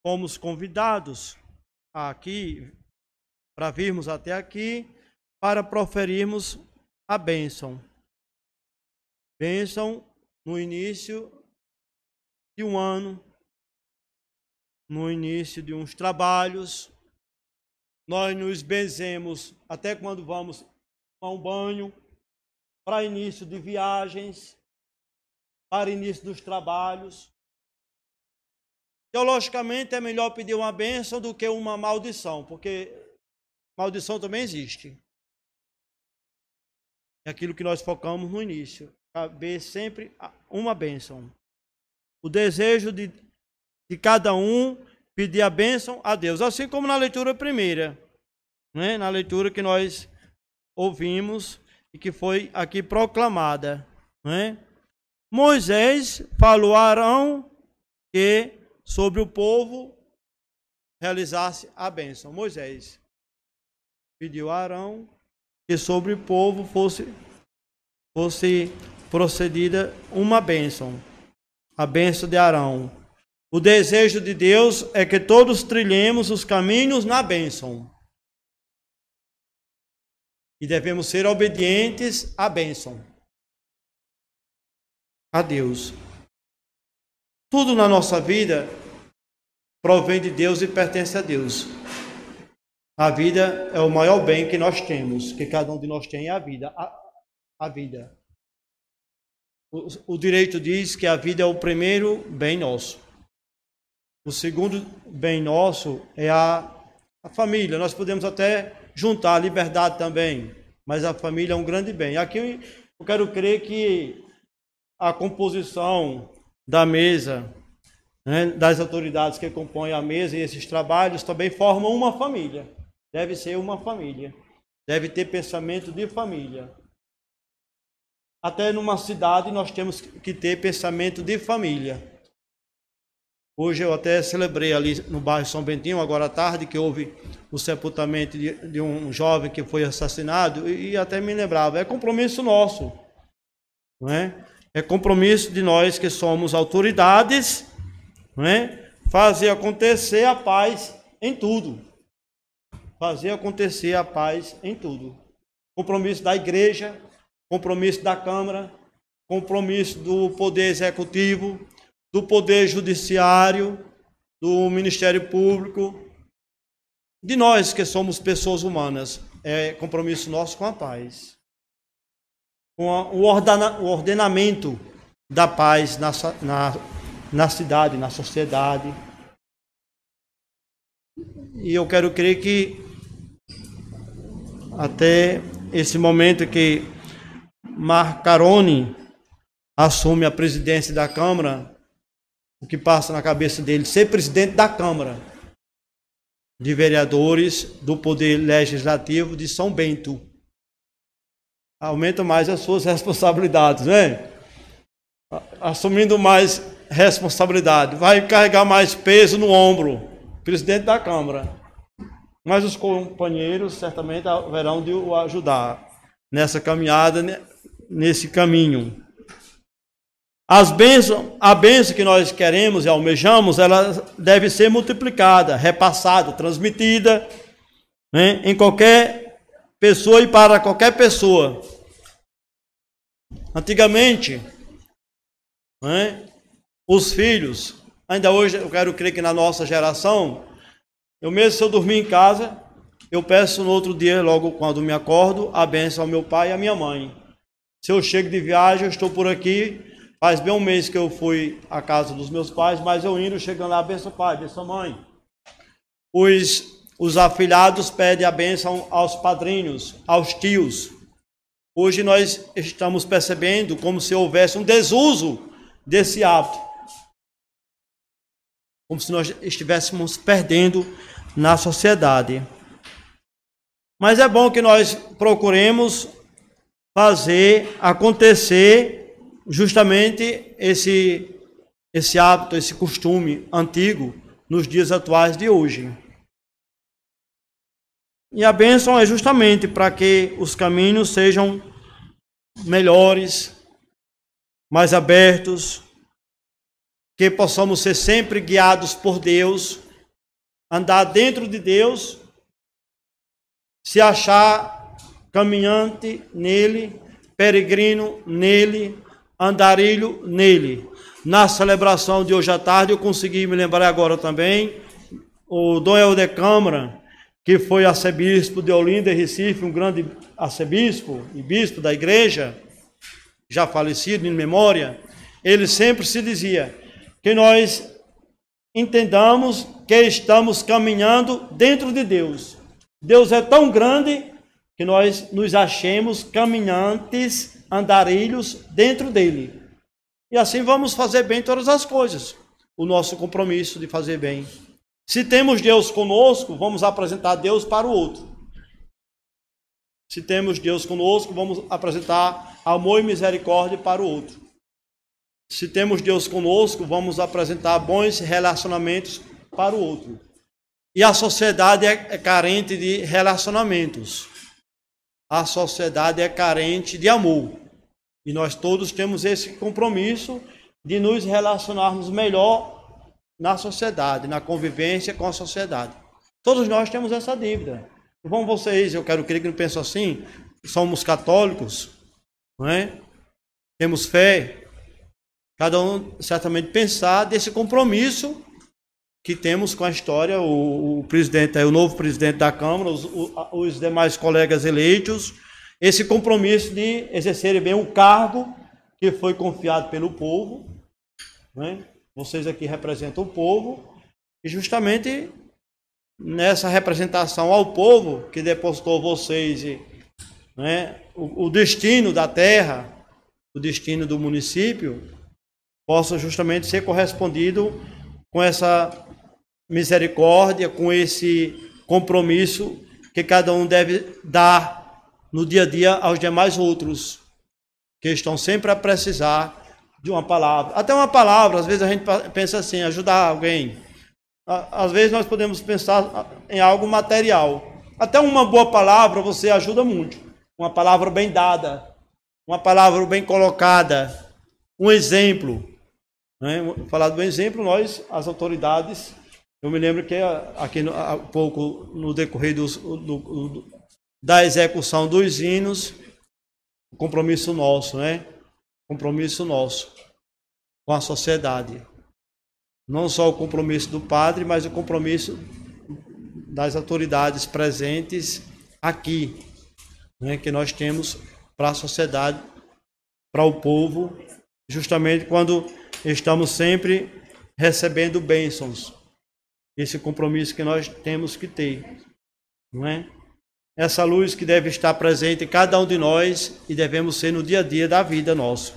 fomos 0.05 0.37
convidados 0.37 1.37
aqui 1.93 2.71
para 3.55 3.71
virmos 3.71 4.07
até 4.07 4.33
aqui 4.33 4.87
para 5.41 5.63
proferirmos 5.63 6.57
a 7.07 7.17
bênção. 7.17 7.81
Bênção 9.39 10.05
no 10.45 10.59
início 10.59 11.31
de 12.57 12.63
um 12.63 12.77
ano, 12.77 13.23
no 14.89 15.09
início 15.09 15.63
de 15.63 15.73
uns 15.73 15.95
trabalhos. 15.95 16.91
Nós 18.07 18.35
nos 18.35 18.61
benzemos 18.61 19.55
até 19.67 19.95
quando 19.95 20.25
vamos 20.25 20.65
a 21.21 21.29
um 21.29 21.41
banho, 21.41 21.93
para 22.85 23.03
início 23.03 23.45
de 23.45 23.59
viagens, 23.59 24.57
para 25.69 25.91
início 25.91 26.25
dos 26.25 26.41
trabalhos. 26.41 27.31
Teologicamente 29.11 29.95
é 29.95 30.01
melhor 30.01 30.29
pedir 30.31 30.53
uma 30.53 30.71
bênção 30.71 31.19
do 31.19 31.33
que 31.33 31.47
uma 31.47 31.75
maldição, 31.75 32.45
porque 32.45 32.93
maldição 33.77 34.19
também 34.19 34.41
existe. 34.41 34.97
É 37.25 37.31
aquilo 37.31 37.55
que 37.55 37.63
nós 37.63 37.81
focamos 37.81 38.31
no 38.31 38.41
início. 38.41 38.93
Caber 39.13 39.59
sempre 39.61 40.11
uma 40.49 40.75
bênção. 40.75 41.31
O 42.23 42.29
desejo 42.29 42.91
de, 42.91 43.11
de 43.89 43.97
cada 43.97 44.33
um 44.33 44.77
pedir 45.15 45.41
a 45.41 45.49
bênção 45.49 46.01
a 46.03 46.15
Deus. 46.15 46.41
Assim 46.41 46.67
como 46.67 46.87
na 46.87 46.95
leitura 46.95 47.33
primeira. 47.33 47.97
Né? 48.73 48.97
Na 48.97 49.09
leitura 49.09 49.51
que 49.51 49.61
nós 49.61 50.07
ouvimos 50.77 51.59
e 51.93 51.97
que 51.97 52.11
foi 52.11 52.49
aqui 52.53 52.83
proclamada. 52.83 53.85
Né? 54.23 54.57
Moisés 55.31 56.21
falou 56.39 56.75
a 56.75 56.81
Arão 56.81 57.49
que 58.13 58.58
sobre 58.89 59.21
o 59.21 59.27
povo 59.27 59.95
realizasse 60.99 61.69
a 61.75 61.89
bênção. 61.89 62.33
Moisés 62.33 62.99
pediu 64.19 64.49
a 64.49 64.57
Arão 64.57 65.07
que 65.69 65.77
sobre 65.77 66.13
o 66.13 66.25
povo 66.25 66.65
fosse, 66.65 67.05
fosse 68.17 68.67
procedida 69.11 69.93
uma 70.11 70.41
bênção, 70.41 70.93
a 71.77 71.85
bênção 71.85 72.27
de 72.27 72.37
Arão. 72.37 72.91
O 73.51 73.59
desejo 73.59 74.19
de 74.19 74.33
Deus 74.33 74.83
é 74.95 75.05
que 75.05 75.19
todos 75.19 75.63
trilhemos 75.63 76.31
os 76.31 76.43
caminhos 76.43 77.05
na 77.05 77.21
bênção. 77.21 77.89
E 80.61 80.67
devemos 80.67 81.07
ser 81.07 81.25
obedientes 81.25 82.33
à 82.37 82.49
bênção. 82.49 82.99
A 85.31 85.41
Deus. 85.41 85.93
Tudo 87.51 87.73
na 87.73 87.87
nossa 87.87 88.19
vida 88.19 88.67
provém 89.81 90.21
de 90.21 90.29
Deus 90.29 90.61
e 90.61 90.67
pertence 90.67 91.17
a 91.17 91.21
Deus. 91.21 91.67
A 92.97 93.09
vida 93.09 93.71
é 93.73 93.79
o 93.79 93.89
maior 93.89 94.25
bem 94.25 94.49
que 94.49 94.57
nós 94.57 94.81
temos, 94.81 95.31
que 95.31 95.45
cada 95.45 95.71
um 95.71 95.79
de 95.79 95.87
nós 95.87 96.05
tem, 96.07 96.27
é 96.27 96.31
a 96.31 96.39
vida. 96.39 96.73
A, 96.75 96.99
a 97.59 97.69
vida. 97.69 98.17
O, 99.71 99.87
o 100.07 100.17
direito 100.17 100.59
diz 100.59 100.95
que 100.95 101.07
a 101.07 101.15
vida 101.15 101.43
é 101.43 101.45
o 101.45 101.55
primeiro 101.55 102.17
bem 102.29 102.57
nosso. 102.57 102.99
O 104.25 104.31
segundo 104.31 104.81
bem 105.05 105.41
nosso 105.41 106.05
é 106.17 106.29
a, 106.29 106.69
a 107.23 107.29
família. 107.29 107.77
Nós 107.77 107.93
podemos 107.93 108.25
até 108.25 108.75
juntar 108.93 109.35
a 109.35 109.39
liberdade 109.39 109.97
também, 109.97 110.53
mas 110.85 111.05
a 111.05 111.13
família 111.13 111.53
é 111.53 111.55
um 111.55 111.63
grande 111.63 111.93
bem. 111.93 112.17
Aqui 112.17 112.59
eu 112.99 113.05
quero 113.05 113.31
crer 113.31 113.61
que 113.61 114.25
a 114.99 115.13
composição 115.13 116.29
da 116.67 116.85
mesa 116.85 117.53
né, 118.25 118.47
das 118.47 118.79
autoridades 118.79 119.39
que 119.39 119.49
compõem 119.49 119.93
a 119.93 120.01
mesa 120.01 120.37
e 120.37 120.41
esses 120.41 120.65
trabalhos 120.65 121.23
também 121.23 121.49
formam 121.49 121.93
uma 121.93 122.17
família. 122.17 122.67
Deve 123.13 123.35
ser 123.35 123.57
uma 123.57 123.77
família. 123.77 124.33
Deve 124.87 125.09
ter 125.09 125.25
pensamento 125.25 125.91
de 125.91 126.07
família. 126.07 126.71
Até 128.43 128.71
numa 128.71 128.97
cidade 128.97 129.51
nós 129.51 129.71
temos 129.71 130.01
que 130.01 130.33
ter 130.33 130.61
pensamento 130.61 131.21
de 131.21 131.37
família. 131.37 132.01
Hoje 133.57 133.83
eu 133.83 133.93
até 133.93 134.23
celebrei 134.23 134.71
ali 134.71 135.01
no 135.09 135.19
bairro 135.19 135.45
São 135.45 135.61
Bentinho, 135.61 135.99
agora 135.99 136.25
à 136.25 136.29
tarde, 136.29 136.65
que 136.65 136.77
houve 136.77 137.13
o 137.51 137.59
sepultamento 137.59 138.37
de, 138.37 138.53
de 138.69 138.79
um 138.79 139.11
jovem 139.11 139.51
que 139.51 139.61
foi 139.63 139.83
assassinado, 139.83 140.69
e, 140.69 140.91
e 140.91 140.97
até 140.97 141.19
me 141.19 141.33
lembrava, 141.33 141.77
é 141.77 141.83
compromisso 141.83 142.41
nosso. 142.41 142.89
Não 143.99 144.09
é? 144.09 144.33
é 144.73 144.81
compromisso 144.81 145.51
de 145.51 145.61
nós 145.61 145.99
que 145.99 146.09
somos 146.09 146.53
autoridades 146.53 147.65
é? 148.45 148.89
fazer 149.09 149.49
acontecer 149.49 150.23
a 150.25 150.35
paz 150.35 150.95
em 151.21 151.35
tudo. 151.35 151.81
Fazer 152.97 153.31
acontecer 153.31 153.95
a 153.95 154.03
paz 154.03 154.55
em 154.63 154.75
tudo. 154.75 155.17
Compromisso 155.75 156.23
da 156.23 156.35
igreja, 156.35 156.99
compromisso 157.49 158.03
da 158.03 158.15
Câmara, 158.15 158.71
compromisso 159.27 159.99
do 159.99 160.29
Poder 160.31 160.65
Executivo, 160.65 161.59
do 162.13 162.23
Poder 162.23 162.67
Judiciário, 162.67 163.83
do 164.41 164.69
Ministério 164.69 165.29
Público, 165.29 166.07
de 167.23 167.35
nós 167.35 167.73
que 167.73 167.85
somos 167.85 168.19
pessoas 168.19 168.63
humanas. 168.63 169.21
É 169.43 169.73
compromisso 169.73 170.29
nosso 170.29 170.57
com 170.57 170.65
a 170.65 170.73
paz. 170.73 171.37
Com 172.77 172.87
o 172.87 173.23
ordenamento 173.23 174.79
da 175.31 175.47
paz 175.47 175.97
na, 175.97 176.11
na 176.41 176.98
na 177.31 177.49
cidade, 177.49 177.97
na 177.97 178.09
sociedade. 178.09 178.93
E 181.55 181.73
eu 181.73 181.87
quero 181.87 182.13
crer 182.13 182.39
que 182.41 182.83
até 184.77 185.41
esse 185.73 185.97
momento 185.97 186.47
que 186.47 186.83
Marcarone 187.63 188.95
assume 189.77 190.25
a 190.25 190.31
presidência 190.31 190.93
da 190.93 191.07
Câmara, 191.07 191.75
o 192.61 192.67
que 192.67 192.77
passa 192.77 193.13
na 193.13 193.21
cabeça 193.21 193.61
dele 193.61 193.85
ser 193.85 194.09
presidente 194.09 194.55
da 194.55 194.67
Câmara 194.67 195.17
de 196.61 196.73
Vereadores 196.73 197.63
do 197.81 197.95
Poder 197.95 198.37
Legislativo 198.37 199.37
de 199.37 199.47
São 199.47 199.71
Bento. 199.71 200.19
Aumenta 201.81 202.23
mais 202.23 202.49
as 202.49 202.59
suas 202.59 202.83
responsabilidades, 202.85 203.85
né? 203.85 204.29
Assumindo 205.61 206.17
mais 206.17 206.78
responsabilidade, 206.89 207.95
vai 207.95 208.27
carregar 208.27 208.65
mais 208.65 208.95
peso 208.95 209.37
no 209.37 209.49
ombro, 209.49 210.09
presidente 210.43 210.83
da 210.83 210.99
Câmara. 210.99 211.49
Mas 212.45 212.63
os 212.63 212.75
companheiros 212.75 213.73
certamente 213.73 214.27
haverão 214.27 214.81
de 214.81 214.93
o 214.93 215.15
ajudar 215.15 215.87
nessa 216.31 216.59
caminhada, 216.59 217.41
nesse 217.89 218.29
caminho. 218.29 219.05
As 220.49 220.71
bênçãos, 220.71 221.33
a 221.39 221.53
bênção 221.53 221.95
que 221.95 222.03
nós 222.03 222.31
queremos 222.31 222.85
e 222.85 222.89
almejamos, 222.89 223.59
ela 223.59 223.91
deve 224.17 224.49
ser 224.49 224.69
multiplicada, 224.69 225.55
repassada, 225.55 226.31
transmitida 226.31 227.27
né, 228.11 228.41
em 228.43 228.55
qualquer 228.55 229.41
pessoa 229.79 230.21
e 230.21 230.27
para 230.27 230.59
qualquer 230.59 230.97
pessoa. 230.97 231.61
Antigamente, 233.53 234.41
né, 235.83 236.28
os 236.89 237.13
filhos, 237.13 237.75
ainda 238.07 238.31
hoje 238.31 238.57
eu 238.57 238.67
quero 238.67 238.91
crer 238.95 239.13
que 239.13 239.21
na 239.21 239.31
nossa 239.31 239.63
geração, 239.63 240.43
eu 241.21 241.29
mesmo 241.29 241.51
se 241.51 241.63
eu 241.63 241.69
dormir 241.69 241.99
em 241.99 242.05
casa, 242.05 242.57
eu 243.11 243.21
peço 243.21 243.63
no 243.63 243.69
outro 243.69 243.93
dia, 243.93 244.23
logo 244.23 244.53
quando 244.53 244.81
me 244.81 244.91
acordo, 244.91 245.51
a 245.53 245.67
benção 245.67 246.03
ao 246.05 246.07
meu 246.07 246.23
pai 246.23 246.49
e 246.49 246.51
à 246.51 246.57
minha 246.57 246.73
mãe. 246.73 247.15
Se 247.85 247.91
eu 247.91 248.01
chego 248.01 248.27
de 248.27 248.39
viagem, 248.39 248.85
eu 248.85 248.89
estou 248.89 249.07
por 249.07 249.27
aqui, 249.27 249.79
faz 250.19 250.39
bem 250.39 250.51
um 250.51 250.59
mês 250.59 250.89
que 250.89 250.97
eu 250.97 251.11
fui 251.11 251.61
à 251.69 251.79
casa 251.79 252.15
dos 252.15 252.31
meus 252.31 252.49
pais, 252.49 252.79
mas 252.79 253.05
eu 253.05 253.19
indo, 253.19 253.39
chegando 253.39 253.69
lá, 253.69 253.83
benção 253.83 254.11
pai, 254.11 254.37
benção 254.37 254.65
mãe. 254.65 254.97
Os, 256.11 256.87
os 256.97 257.17
afilhados 257.17 257.91
pedem 257.91 258.25
a 258.25 258.31
benção 258.31 258.87
aos 258.89 259.15
padrinhos, 259.15 259.93
aos 260.07 260.33
tios. 260.33 260.89
Hoje 261.75 262.01
nós 262.01 262.49
estamos 262.55 263.05
percebendo 263.05 263.77
como 263.77 264.01
se 264.01 264.15
houvesse 264.15 264.57
um 264.57 264.63
desuso 264.63 265.51
desse 265.85 266.23
hábito 266.23 266.68
como 268.89 268.99
se 268.99 269.11
nós 269.11 269.35
estivéssemos 269.43 270.17
perdendo 270.17 270.83
na 271.37 271.55
sociedade. 271.57 272.41
Mas 274.01 274.17
é 274.17 274.27
bom 274.27 274.49
que 274.49 274.63
nós 274.63 274.95
procuremos 274.95 276.07
fazer 276.97 277.77
acontecer 277.79 279.15
justamente 279.47 280.55
esse 280.57 281.35
esse 281.91 282.19
hábito, 282.19 282.55
esse 282.55 282.73
costume 282.75 283.47
antigo 283.51 284.13
nos 284.47 284.67
dias 284.67 284.91
atuais 284.91 285.35
de 285.35 285.49
hoje. 285.49 285.91
E 288.31 288.45
a 288.45 288.53
bênção 288.53 288.97
é 288.99 289.07
justamente 289.07 289.67
para 289.67 289.89
que 289.89 290.35
os 290.37 290.53
caminhos 290.53 291.09
sejam 291.09 291.59
melhores, 292.63 293.55
mais 294.71 294.93
abertos, 294.93 295.88
que 297.19 297.29
possamos 297.29 297.81
ser 297.81 297.95
sempre 297.95 298.39
guiados 298.39 298.93
por 298.93 299.19
Deus, 299.19 299.81
andar 300.71 301.03
dentro 301.03 301.49
de 301.49 301.59
Deus, 301.59 302.17
se 303.85 303.99
achar 303.99 304.95
caminhante 305.29 306.21
nele, 306.33 306.97
peregrino 307.35 308.21
nele, 308.25 308.97
andarilho 309.37 310.23
nele. 310.25 310.87
Na 311.25 311.49
celebração 311.49 312.23
de 312.23 312.33
hoje 312.33 312.51
à 312.51 312.57
tarde, 312.57 312.93
eu 312.93 312.97
consegui 312.97 313.45
me 313.45 313.57
lembrar 313.57 313.89
agora 313.89 314.17
também, 314.17 314.79
o 315.45 315.81
Dom 315.81 315.97
Helder 315.97 316.33
Câmara, 316.33 317.01
que 317.43 317.59
foi 317.59 317.83
arcebispo 317.83 318.61
de 318.61 318.71
Olinda 318.71 319.11
e 319.11 319.15
Recife, 319.15 319.65
um 319.65 319.73
grande 319.73 320.05
arcebispo 320.37 321.21
e 321.35 321.41
bispo 321.41 321.81
da 321.81 321.91
igreja, 321.91 322.57
já 323.49 323.67
falecido 323.67 324.25
em 324.25 324.31
memória, 324.31 324.97
ele 325.43 325.67
sempre 325.67 326.05
se 326.05 326.21
dizia 326.21 326.87
que 327.21 327.33
nós 327.33 327.89
entendamos 328.73 329.67
que 329.87 330.01
estamos 330.03 330.61
caminhando 330.61 331.47
dentro 331.51 331.91
de 331.91 332.03
Deus. 332.03 332.57
Deus 333.01 333.31
é 333.31 333.41
tão 333.41 333.71
grande 333.71 334.31
que 334.77 334.85
nós 334.85 335.31
nos 335.31 335.53
achemos 335.55 336.23
caminhantes, 336.23 337.65
andarilhos 337.71 338.65
dentro 338.71 339.11
dele. 339.11 339.61
E 340.31 340.37
assim 340.37 340.63
vamos 340.63 340.93
fazer 340.93 341.23
bem 341.23 341.41
todas 341.41 341.67
as 341.67 341.85
coisas. 341.85 342.35
O 342.77 342.85
nosso 342.85 343.17
compromisso 343.17 343.79
de 343.79 343.87
fazer 343.87 344.17
bem. 344.17 344.47
Se 345.09 345.23
temos 345.23 345.59
Deus 345.59 345.91
conosco, 345.91 346.55
vamos 346.55 346.83
apresentar 346.83 347.35
Deus 347.35 347.65
para 347.65 347.87
o 347.87 347.91
outro. 347.91 348.29
Se 350.09 350.21
temos 350.21 350.59
Deus 350.59 350.85
conosco, 350.85 351.33
vamos 351.33 351.63
apresentar 351.69 352.59
amor 352.63 352.99
e 352.99 353.03
misericórdia 353.03 353.77
para 353.77 354.01
o 354.01 354.07
outro. 354.07 354.39
Se 355.51 355.67
temos 355.67 356.01
Deus 356.01 356.27
conosco, 356.27 356.85
vamos 356.85 357.19
apresentar 357.19 357.79
bons 357.79 358.19
relacionamentos 358.19 359.21
para 359.55 359.75
o 359.75 359.79
outro. 359.79 360.19
E 360.95 361.03
a 361.03 361.13
sociedade 361.13 361.85
é, 361.85 361.91
é 362.09 362.17
carente 362.17 362.77
de 362.77 362.97
relacionamentos. 362.97 364.27
A 365.29 365.45
sociedade 365.45 366.21
é 366.21 366.29
carente 366.29 366.97
de 366.97 367.09
amor. 367.09 367.59
E 368.25 368.33
nós 368.33 368.53
todos 368.53 368.91
temos 368.91 369.25
esse 369.25 369.53
compromisso 369.53 370.41
de 370.85 370.99
nos 370.99 371.25
relacionarmos 371.25 372.09
melhor 372.09 372.79
na 373.39 373.57
sociedade, 373.57 374.27
na 374.27 374.41
convivência 374.41 375.13
com 375.13 375.25
a 375.25 375.33
sociedade. 375.33 375.95
Todos 376.43 376.67
nós 376.67 376.89
temos 376.89 377.11
essa 377.11 377.35
dívida. 377.35 377.89
Vão 378.23 378.45
vocês, 378.45 378.93
eu 378.93 379.03
quero 379.03 379.23
crer 379.23 379.41
que 379.41 379.47
não 379.47 379.55
pensam 379.55 379.81
assim, 379.81 380.25
somos 380.65 381.03
católicos, 381.03 381.89
não 382.59 382.67
é? 382.67 382.99
Temos 383.79 384.05
fé. 384.05 384.68
Cada 385.59 385.77
um 385.81 386.13
certamente 386.21 386.69
pensar 386.69 387.25
desse 387.25 387.51
compromisso 387.51 388.41
que 389.21 389.35
temos 389.35 389.75
com 389.75 389.83
a 389.83 389.89
história, 389.89 390.39
o, 390.39 390.99
o 390.99 391.03
presidente, 391.03 391.57
o 391.59 391.69
novo 391.69 391.97
presidente 391.97 392.37
da 392.37 392.49
Câmara, 392.49 392.89
os, 392.89 393.05
os 393.51 393.77
demais 393.77 394.15
colegas 394.15 394.63
eleitos, 394.63 395.33
esse 395.81 396.05
compromisso 396.05 396.73
de 396.73 397.09
exercerem 397.11 397.59
bem 397.59 397.73
o 397.73 397.87
cargo 397.87 398.55
que 398.97 399.11
foi 399.11 399.33
confiado 399.33 399.89
pelo 399.89 400.11
povo. 400.11 400.65
Né? 401.53 401.83
Vocês 402.15 402.47
aqui 402.47 402.65
representam 402.65 403.25
o 403.25 403.27
povo, 403.27 403.93
e 404.41 404.47
justamente 404.47 405.29
nessa 406.17 406.69
representação 406.69 407.51
ao 407.51 407.73
povo 407.73 408.29
que 408.29 408.41
depositou 408.41 409.01
vocês 409.01 409.77
né, 410.55 411.01
o, 411.13 411.47
o 411.47 411.49
destino 411.49 412.13
da 412.13 412.29
terra, 412.29 413.05
o 413.53 413.59
destino 413.59 414.05
do 414.05 414.17
município, 414.17 415.18
possa 415.89 416.19
justamente 416.19 416.67
ser 416.67 416.85
correspondido 416.85 417.81
com 418.31 418.43
essa 418.43 418.91
misericórdia, 419.67 420.69
com 420.69 420.93
esse 420.93 421.67
compromisso 421.87 422.79
que 423.11 423.23
cada 423.23 423.51
um 423.51 423.65
deve 423.65 424.19
dar 424.23 425.01
no 425.33 425.43
dia 425.43 425.63
a 425.63 425.65
dia 425.65 425.95
aos 425.95 426.19
demais 426.19 426.59
outros, 426.59 427.21
que 427.99 428.09
estão 428.09 428.37
sempre 428.37 428.69
a 428.69 428.75
precisar 428.75 429.65
de 430.03 430.11
uma 430.11 430.21
palavra. 430.21 430.75
Até 430.75 430.93
uma 430.93 431.07
palavra, 431.07 431.59
às 431.59 431.65
vezes 431.65 431.81
a 431.81 431.87
gente 431.87 432.03
pensa 432.35 432.59
assim, 432.59 432.83
ajudar 432.83 433.29
alguém. 433.29 433.75
Às 434.47 434.91
vezes 434.91 435.11
nós 435.11 435.25
podemos 435.25 435.59
pensar 435.59 436.27
em 436.47 436.59
algo 436.59 436.87
material. 436.87 437.63
Até 437.97 438.19
uma 438.19 438.45
boa 438.45 438.69
palavra 438.69 439.23
você 439.23 439.49
ajuda 439.49 439.83
muito. 439.83 440.19
Uma 440.55 440.69
palavra 440.69 441.09
bem 441.09 441.31
dada, 441.31 441.83
uma 442.47 442.59
palavra 442.59 443.03
bem 443.07 443.25
colocada, 443.25 444.29
um 444.79 444.91
exemplo. 444.91 445.78
Né? 446.41 446.59
Falar 446.87 447.09
do 447.09 447.21
exemplo, 447.21 447.63
nós, 447.63 448.03
as 448.09 448.27
autoridades, 448.27 449.13
eu 449.61 449.69
me 449.69 449.77
lembro 449.77 450.05
que 450.05 450.15
aqui 450.57 450.79
há 450.87 451.17
pouco, 451.17 451.85
no 451.93 452.13
decorrer 452.13 452.55
do, 452.55 452.65
do, 452.97 453.67
da 454.23 454.45
execução 454.45 455.07
dos 455.07 455.41
hinos, 455.41 455.93
compromisso 456.97 457.53
nosso, 457.53 457.97
né? 457.97 458.25
Compromisso 458.89 459.43
nosso 459.45 459.93
com 460.87 460.93
a 460.93 461.01
sociedade. 461.01 461.85
Não 462.87 463.07
só 463.07 463.29
o 463.29 463.37
compromisso 463.37 463.89
do 463.89 463.99
padre, 463.99 464.43
mas 464.43 464.65
o 464.65 464.71
compromisso 464.71 465.37
das 466.47 466.75
autoridades 466.75 467.45
presentes 467.45 468.41
aqui, 468.81 469.45
né? 470.19 470.37
Que 470.37 470.51
nós 470.51 470.71
temos 470.71 471.17
para 471.57 471.69
a 471.69 471.75
sociedade, 471.75 472.41
para 473.31 473.43
o 473.43 473.59
povo, 473.59 474.17
justamente 474.69 475.25
quando 475.25 475.65
estamos 476.05 476.51
sempre 476.51 477.09
recebendo 477.57 478.21
bênçãos 478.21 478.93
esse 479.77 479.97
compromisso 479.97 480.55
que 480.55 480.63
nós 480.63 480.87
temos 480.87 481.35
que 481.35 481.47
ter, 481.47 482.03
não 482.73 482.85
é? 482.85 483.07
Essa 483.77 484.03
luz 484.03 484.35
que 484.35 484.45
deve 484.45 484.67
estar 484.67 484.93
presente 484.95 485.45
em 485.45 485.47
cada 485.47 485.79
um 485.79 485.85
de 485.85 485.97
nós 485.97 486.59
e 486.67 486.75
devemos 486.75 487.15
ser 487.15 487.31
no 487.31 487.41
dia 487.41 487.59
a 487.59 487.63
dia 487.63 487.87
da 487.87 488.03
vida 488.03 488.35
nossa. 488.35 488.73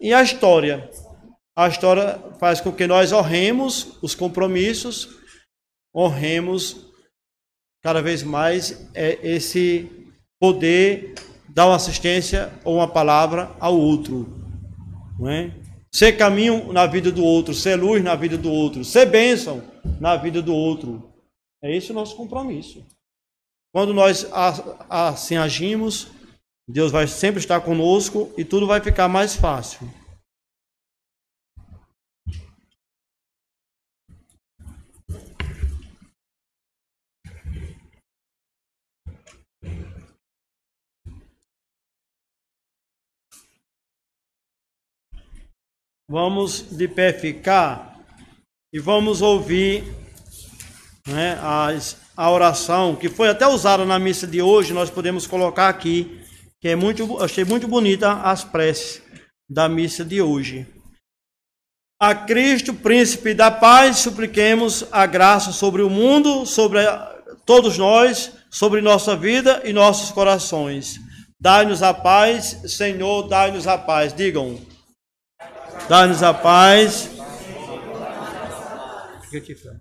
E 0.00 0.14
a 0.14 0.22
história? 0.22 0.90
A 1.54 1.68
história 1.68 2.18
faz 2.38 2.58
com 2.58 2.72
que 2.72 2.86
nós 2.86 3.12
honremos 3.12 3.98
os 4.00 4.14
compromissos, 4.14 5.08
honremos 5.94 6.90
cada 7.82 8.00
vez 8.00 8.22
mais 8.22 8.88
é, 8.94 9.18
esse 9.22 9.90
poder 10.40 11.14
dar 11.46 11.66
uma 11.66 11.76
assistência 11.76 12.50
ou 12.64 12.76
uma 12.76 12.88
palavra 12.88 13.54
ao 13.60 13.76
outro, 13.76 14.26
não 15.18 15.28
é? 15.28 15.59
Ser 15.92 16.12
caminho 16.16 16.72
na 16.72 16.86
vida 16.86 17.10
do 17.10 17.24
outro, 17.24 17.52
ser 17.52 17.76
luz 17.76 18.02
na 18.02 18.14
vida 18.14 18.38
do 18.38 18.50
outro, 18.50 18.84
ser 18.84 19.06
bênção 19.06 19.62
na 20.00 20.16
vida 20.16 20.40
do 20.40 20.54
outro. 20.54 21.12
É 21.62 21.76
esse 21.76 21.90
o 21.90 21.94
nosso 21.94 22.16
compromisso. 22.16 22.86
Quando 23.72 23.92
nós 23.92 24.26
assim 24.88 25.36
agimos, 25.36 26.08
Deus 26.68 26.90
vai 26.90 27.06
sempre 27.06 27.40
estar 27.40 27.60
conosco 27.60 28.32
e 28.36 28.44
tudo 28.44 28.66
vai 28.66 28.80
ficar 28.80 29.08
mais 29.08 29.34
fácil. 29.34 29.88
Vamos 46.10 46.66
de 46.72 46.88
pé 46.88 47.12
ficar 47.12 47.96
e 48.72 48.80
vamos 48.80 49.22
ouvir 49.22 49.84
né, 51.06 51.38
a 52.16 52.30
oração 52.32 52.96
que 52.96 53.08
foi 53.08 53.28
até 53.28 53.46
usada 53.46 53.84
na 53.84 53.96
missa 53.96 54.26
de 54.26 54.42
hoje. 54.42 54.72
Nós 54.72 54.90
podemos 54.90 55.24
colocar 55.28 55.68
aqui, 55.68 56.20
que 56.60 56.66
é 56.66 56.74
muito, 56.74 57.22
achei 57.22 57.44
muito 57.44 57.68
bonita 57.68 58.14
as 58.22 58.42
preces 58.42 59.00
da 59.48 59.68
missa 59.68 60.04
de 60.04 60.20
hoje. 60.20 60.66
A 62.02 62.12
Cristo, 62.12 62.74
príncipe 62.74 63.32
da 63.32 63.48
paz, 63.48 63.98
supliquemos 63.98 64.86
a 64.90 65.06
graça 65.06 65.52
sobre 65.52 65.80
o 65.80 65.88
mundo, 65.88 66.44
sobre 66.44 66.80
todos 67.46 67.78
nós, 67.78 68.32
sobre 68.50 68.80
nossa 68.80 69.14
vida 69.14 69.62
e 69.64 69.72
nossos 69.72 70.10
corações. 70.10 70.98
Dai-nos 71.40 71.84
a 71.84 71.94
paz, 71.94 72.62
Senhor, 72.66 73.28
dai-nos 73.28 73.68
a 73.68 73.78
paz. 73.78 74.12
Digam. 74.12 74.69
Dá-nos 75.90 76.22
a 76.22 76.32
paz. 76.32 77.10
Fica 79.24 79.38
aqui, 79.38 79.56
Fran. 79.56 79.74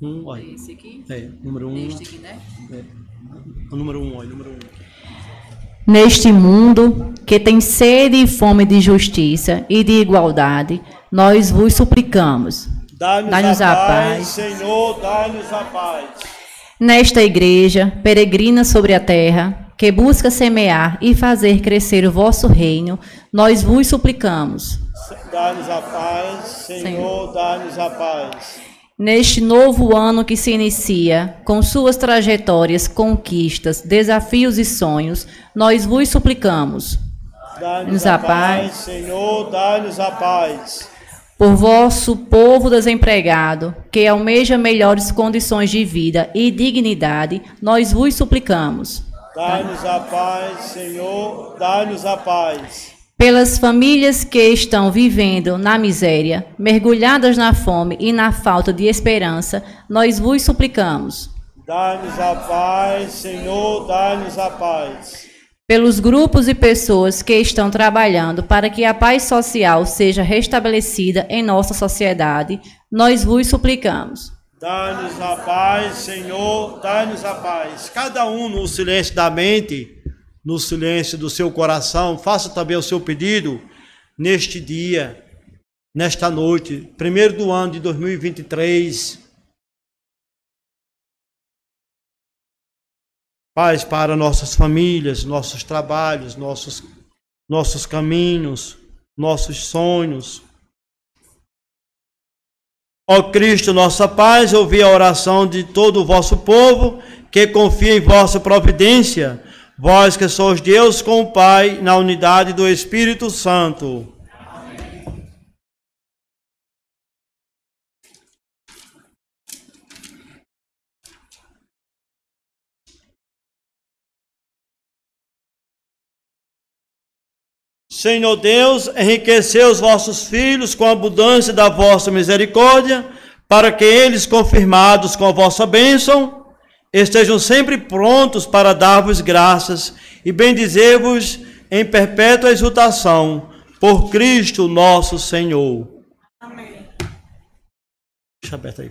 Um, 0.00 0.24
olha. 0.26 0.54
Esse 0.54 0.70
aqui? 0.70 1.04
É, 1.10 1.28
número 1.42 1.68
um. 1.68 1.88
Este 1.88 2.04
aqui, 2.04 2.18
né? 2.18 2.38
É. 2.70 2.84
O 3.72 3.76
número 3.76 4.00
um, 4.00 4.16
olha, 4.16 4.28
número 4.28 4.50
um. 4.50 4.58
Neste 5.84 6.30
mundo 6.30 7.12
que 7.26 7.40
tem 7.40 7.60
sede 7.60 8.18
e 8.18 8.28
fome 8.28 8.64
de 8.64 8.80
justiça 8.80 9.66
e 9.68 9.82
de 9.82 9.94
igualdade, 9.94 10.80
nós 11.10 11.50
vos 11.50 11.74
suplicamos. 11.74 12.68
Dá-nos 12.96 13.60
a, 13.60 13.72
a, 13.72 13.86
paz, 13.88 14.28
Senhor, 14.28 15.00
dá-nos 15.00 15.52
a 15.52 15.64
paz. 15.64 16.10
Nesta 16.78 17.20
igreja 17.20 17.92
peregrina 18.04 18.62
sobre 18.62 18.94
a 18.94 19.00
terra, 19.00 19.72
que 19.76 19.90
busca 19.90 20.30
semear 20.30 20.98
e 21.02 21.16
fazer 21.16 21.60
crescer 21.62 22.06
o 22.06 22.12
vosso 22.12 22.46
reino, 22.46 22.96
nós 23.32 23.60
vos 23.60 23.88
suplicamos. 23.88 24.83
Dá-nos 25.34 25.68
a 25.68 25.82
paz. 25.82 26.44
Senhor, 26.66 27.32
dá-nos 27.32 27.76
a 27.76 27.90
paz. 27.90 28.60
Neste 28.96 29.40
novo 29.40 29.96
ano 29.96 30.24
que 30.24 30.36
se 30.36 30.52
inicia, 30.52 31.38
com 31.44 31.60
suas 31.60 31.96
trajetórias, 31.96 32.86
conquistas, 32.86 33.80
desafios 33.80 34.58
e 34.58 34.64
sonhos, 34.64 35.26
nós 35.52 35.84
vos 35.84 36.08
suplicamos. 36.08 37.00
Dá-nos 37.58 38.06
a 38.06 38.16
paz. 38.16 38.72
Senhor, 38.76 39.50
dá-nos 39.50 39.98
a 39.98 40.12
paz. 40.12 40.88
Por 41.36 41.56
vosso 41.56 42.16
povo 42.16 42.70
desempregado, 42.70 43.74
que 43.90 44.06
almeja 44.06 44.56
melhores 44.56 45.10
condições 45.10 45.68
de 45.68 45.84
vida 45.84 46.30
e 46.32 46.52
dignidade, 46.52 47.42
nós 47.60 47.92
vos 47.92 48.14
suplicamos. 48.14 49.02
Dá-nos 49.34 49.84
a 49.84 49.98
paz, 49.98 50.60
Senhor, 50.66 51.56
dá-nos 51.58 52.06
a 52.06 52.16
paz. 52.16 52.93
Pelas 53.24 53.56
famílias 53.56 54.22
que 54.22 54.50
estão 54.50 54.92
vivendo 54.92 55.56
na 55.56 55.78
miséria, 55.78 56.46
mergulhadas 56.58 57.38
na 57.38 57.54
fome 57.54 57.96
e 57.98 58.12
na 58.12 58.30
falta 58.30 58.70
de 58.70 58.84
esperança, 58.84 59.64
nós 59.88 60.18
vos 60.18 60.42
suplicamos. 60.42 61.30
Dá-nos 61.66 62.20
a 62.20 62.34
paz, 62.34 63.12
Senhor, 63.12 63.86
dá-nos 63.86 64.36
a 64.36 64.50
paz. 64.50 65.26
Pelos 65.66 66.00
grupos 66.00 66.48
e 66.48 66.54
pessoas 66.54 67.22
que 67.22 67.32
estão 67.36 67.70
trabalhando 67.70 68.42
para 68.42 68.68
que 68.68 68.84
a 68.84 68.92
paz 68.92 69.22
social 69.22 69.86
seja 69.86 70.22
restabelecida 70.22 71.26
em 71.30 71.42
nossa 71.42 71.72
sociedade, 71.72 72.60
nós 72.92 73.24
vos 73.24 73.46
suplicamos. 73.46 74.34
Dá-nos 74.60 75.18
a 75.18 75.36
paz, 75.36 75.94
Senhor, 75.94 76.78
dá-nos 76.82 77.24
a 77.24 77.32
paz. 77.36 77.88
Cada 77.88 78.26
um 78.26 78.50
no 78.50 78.68
silêncio 78.68 79.14
da 79.14 79.30
mente, 79.30 79.93
no 80.44 80.58
silêncio 80.58 81.16
do 81.16 81.30
seu 81.30 81.50
coração, 81.50 82.18
faça 82.18 82.50
também 82.50 82.76
o 82.76 82.82
seu 82.82 83.00
pedido 83.00 83.60
neste 84.18 84.60
dia, 84.60 85.24
nesta 85.94 86.30
noite, 86.30 86.92
primeiro 86.98 87.36
do 87.36 87.50
ano 87.50 87.72
de 87.72 87.80
2023. 87.80 89.20
Paz 93.56 93.84
para 93.84 94.16
nossas 94.16 94.54
famílias, 94.54 95.24
nossos 95.24 95.62
trabalhos, 95.62 96.34
nossos, 96.34 96.82
nossos 97.48 97.86
caminhos, 97.86 98.76
nossos 99.16 99.66
sonhos. 99.66 100.42
Ó 103.08 103.30
Cristo, 103.30 103.72
nossa 103.72 104.08
paz, 104.08 104.52
ouvi 104.52 104.82
a 104.82 104.88
oração 104.88 105.46
de 105.46 105.62
todo 105.62 106.00
o 106.00 106.04
vosso 106.04 106.38
povo 106.38 107.02
que 107.30 107.46
confia 107.46 107.96
em 107.96 108.00
vossa 108.00 108.40
providência, 108.40 109.43
vós 109.78 110.16
que 110.16 110.28
sois 110.28 110.60
Deus 110.60 111.02
com 111.02 111.22
o 111.22 111.32
Pai, 111.32 111.80
na 111.82 111.96
unidade 111.96 112.52
do 112.52 112.68
Espírito 112.68 113.30
Santo. 113.30 114.14
Senhor 127.90 128.36
Deus, 128.36 128.88
enriquecei 128.88 129.64
os 129.64 129.80
vossos 129.80 130.24
filhos 130.24 130.74
com 130.74 130.84
a 130.84 130.90
abundância 130.90 131.54
da 131.54 131.70
vossa 131.70 132.10
misericórdia, 132.10 133.02
para 133.48 133.72
que 133.72 133.84
eles, 133.84 134.26
confirmados 134.26 135.16
com 135.16 135.24
a 135.24 135.32
vossa 135.32 135.64
bênção, 135.64 136.43
estejam 137.02 137.40
sempre 137.40 137.76
prontos 137.76 138.46
para 138.46 138.72
dar-vos 138.72 139.20
graças 139.20 139.94
e 140.24 140.30
bendizer-vos 140.30 141.40
em 141.68 141.84
perpétua 141.84 142.52
exultação, 142.52 143.50
por 143.80 144.10
Cristo 144.10 144.68
nosso 144.68 145.18
Senhor. 145.18 145.88
Amém. 146.40 146.88
Deixa 148.40 148.54
aberto 148.54 148.82
aí, 148.82 148.90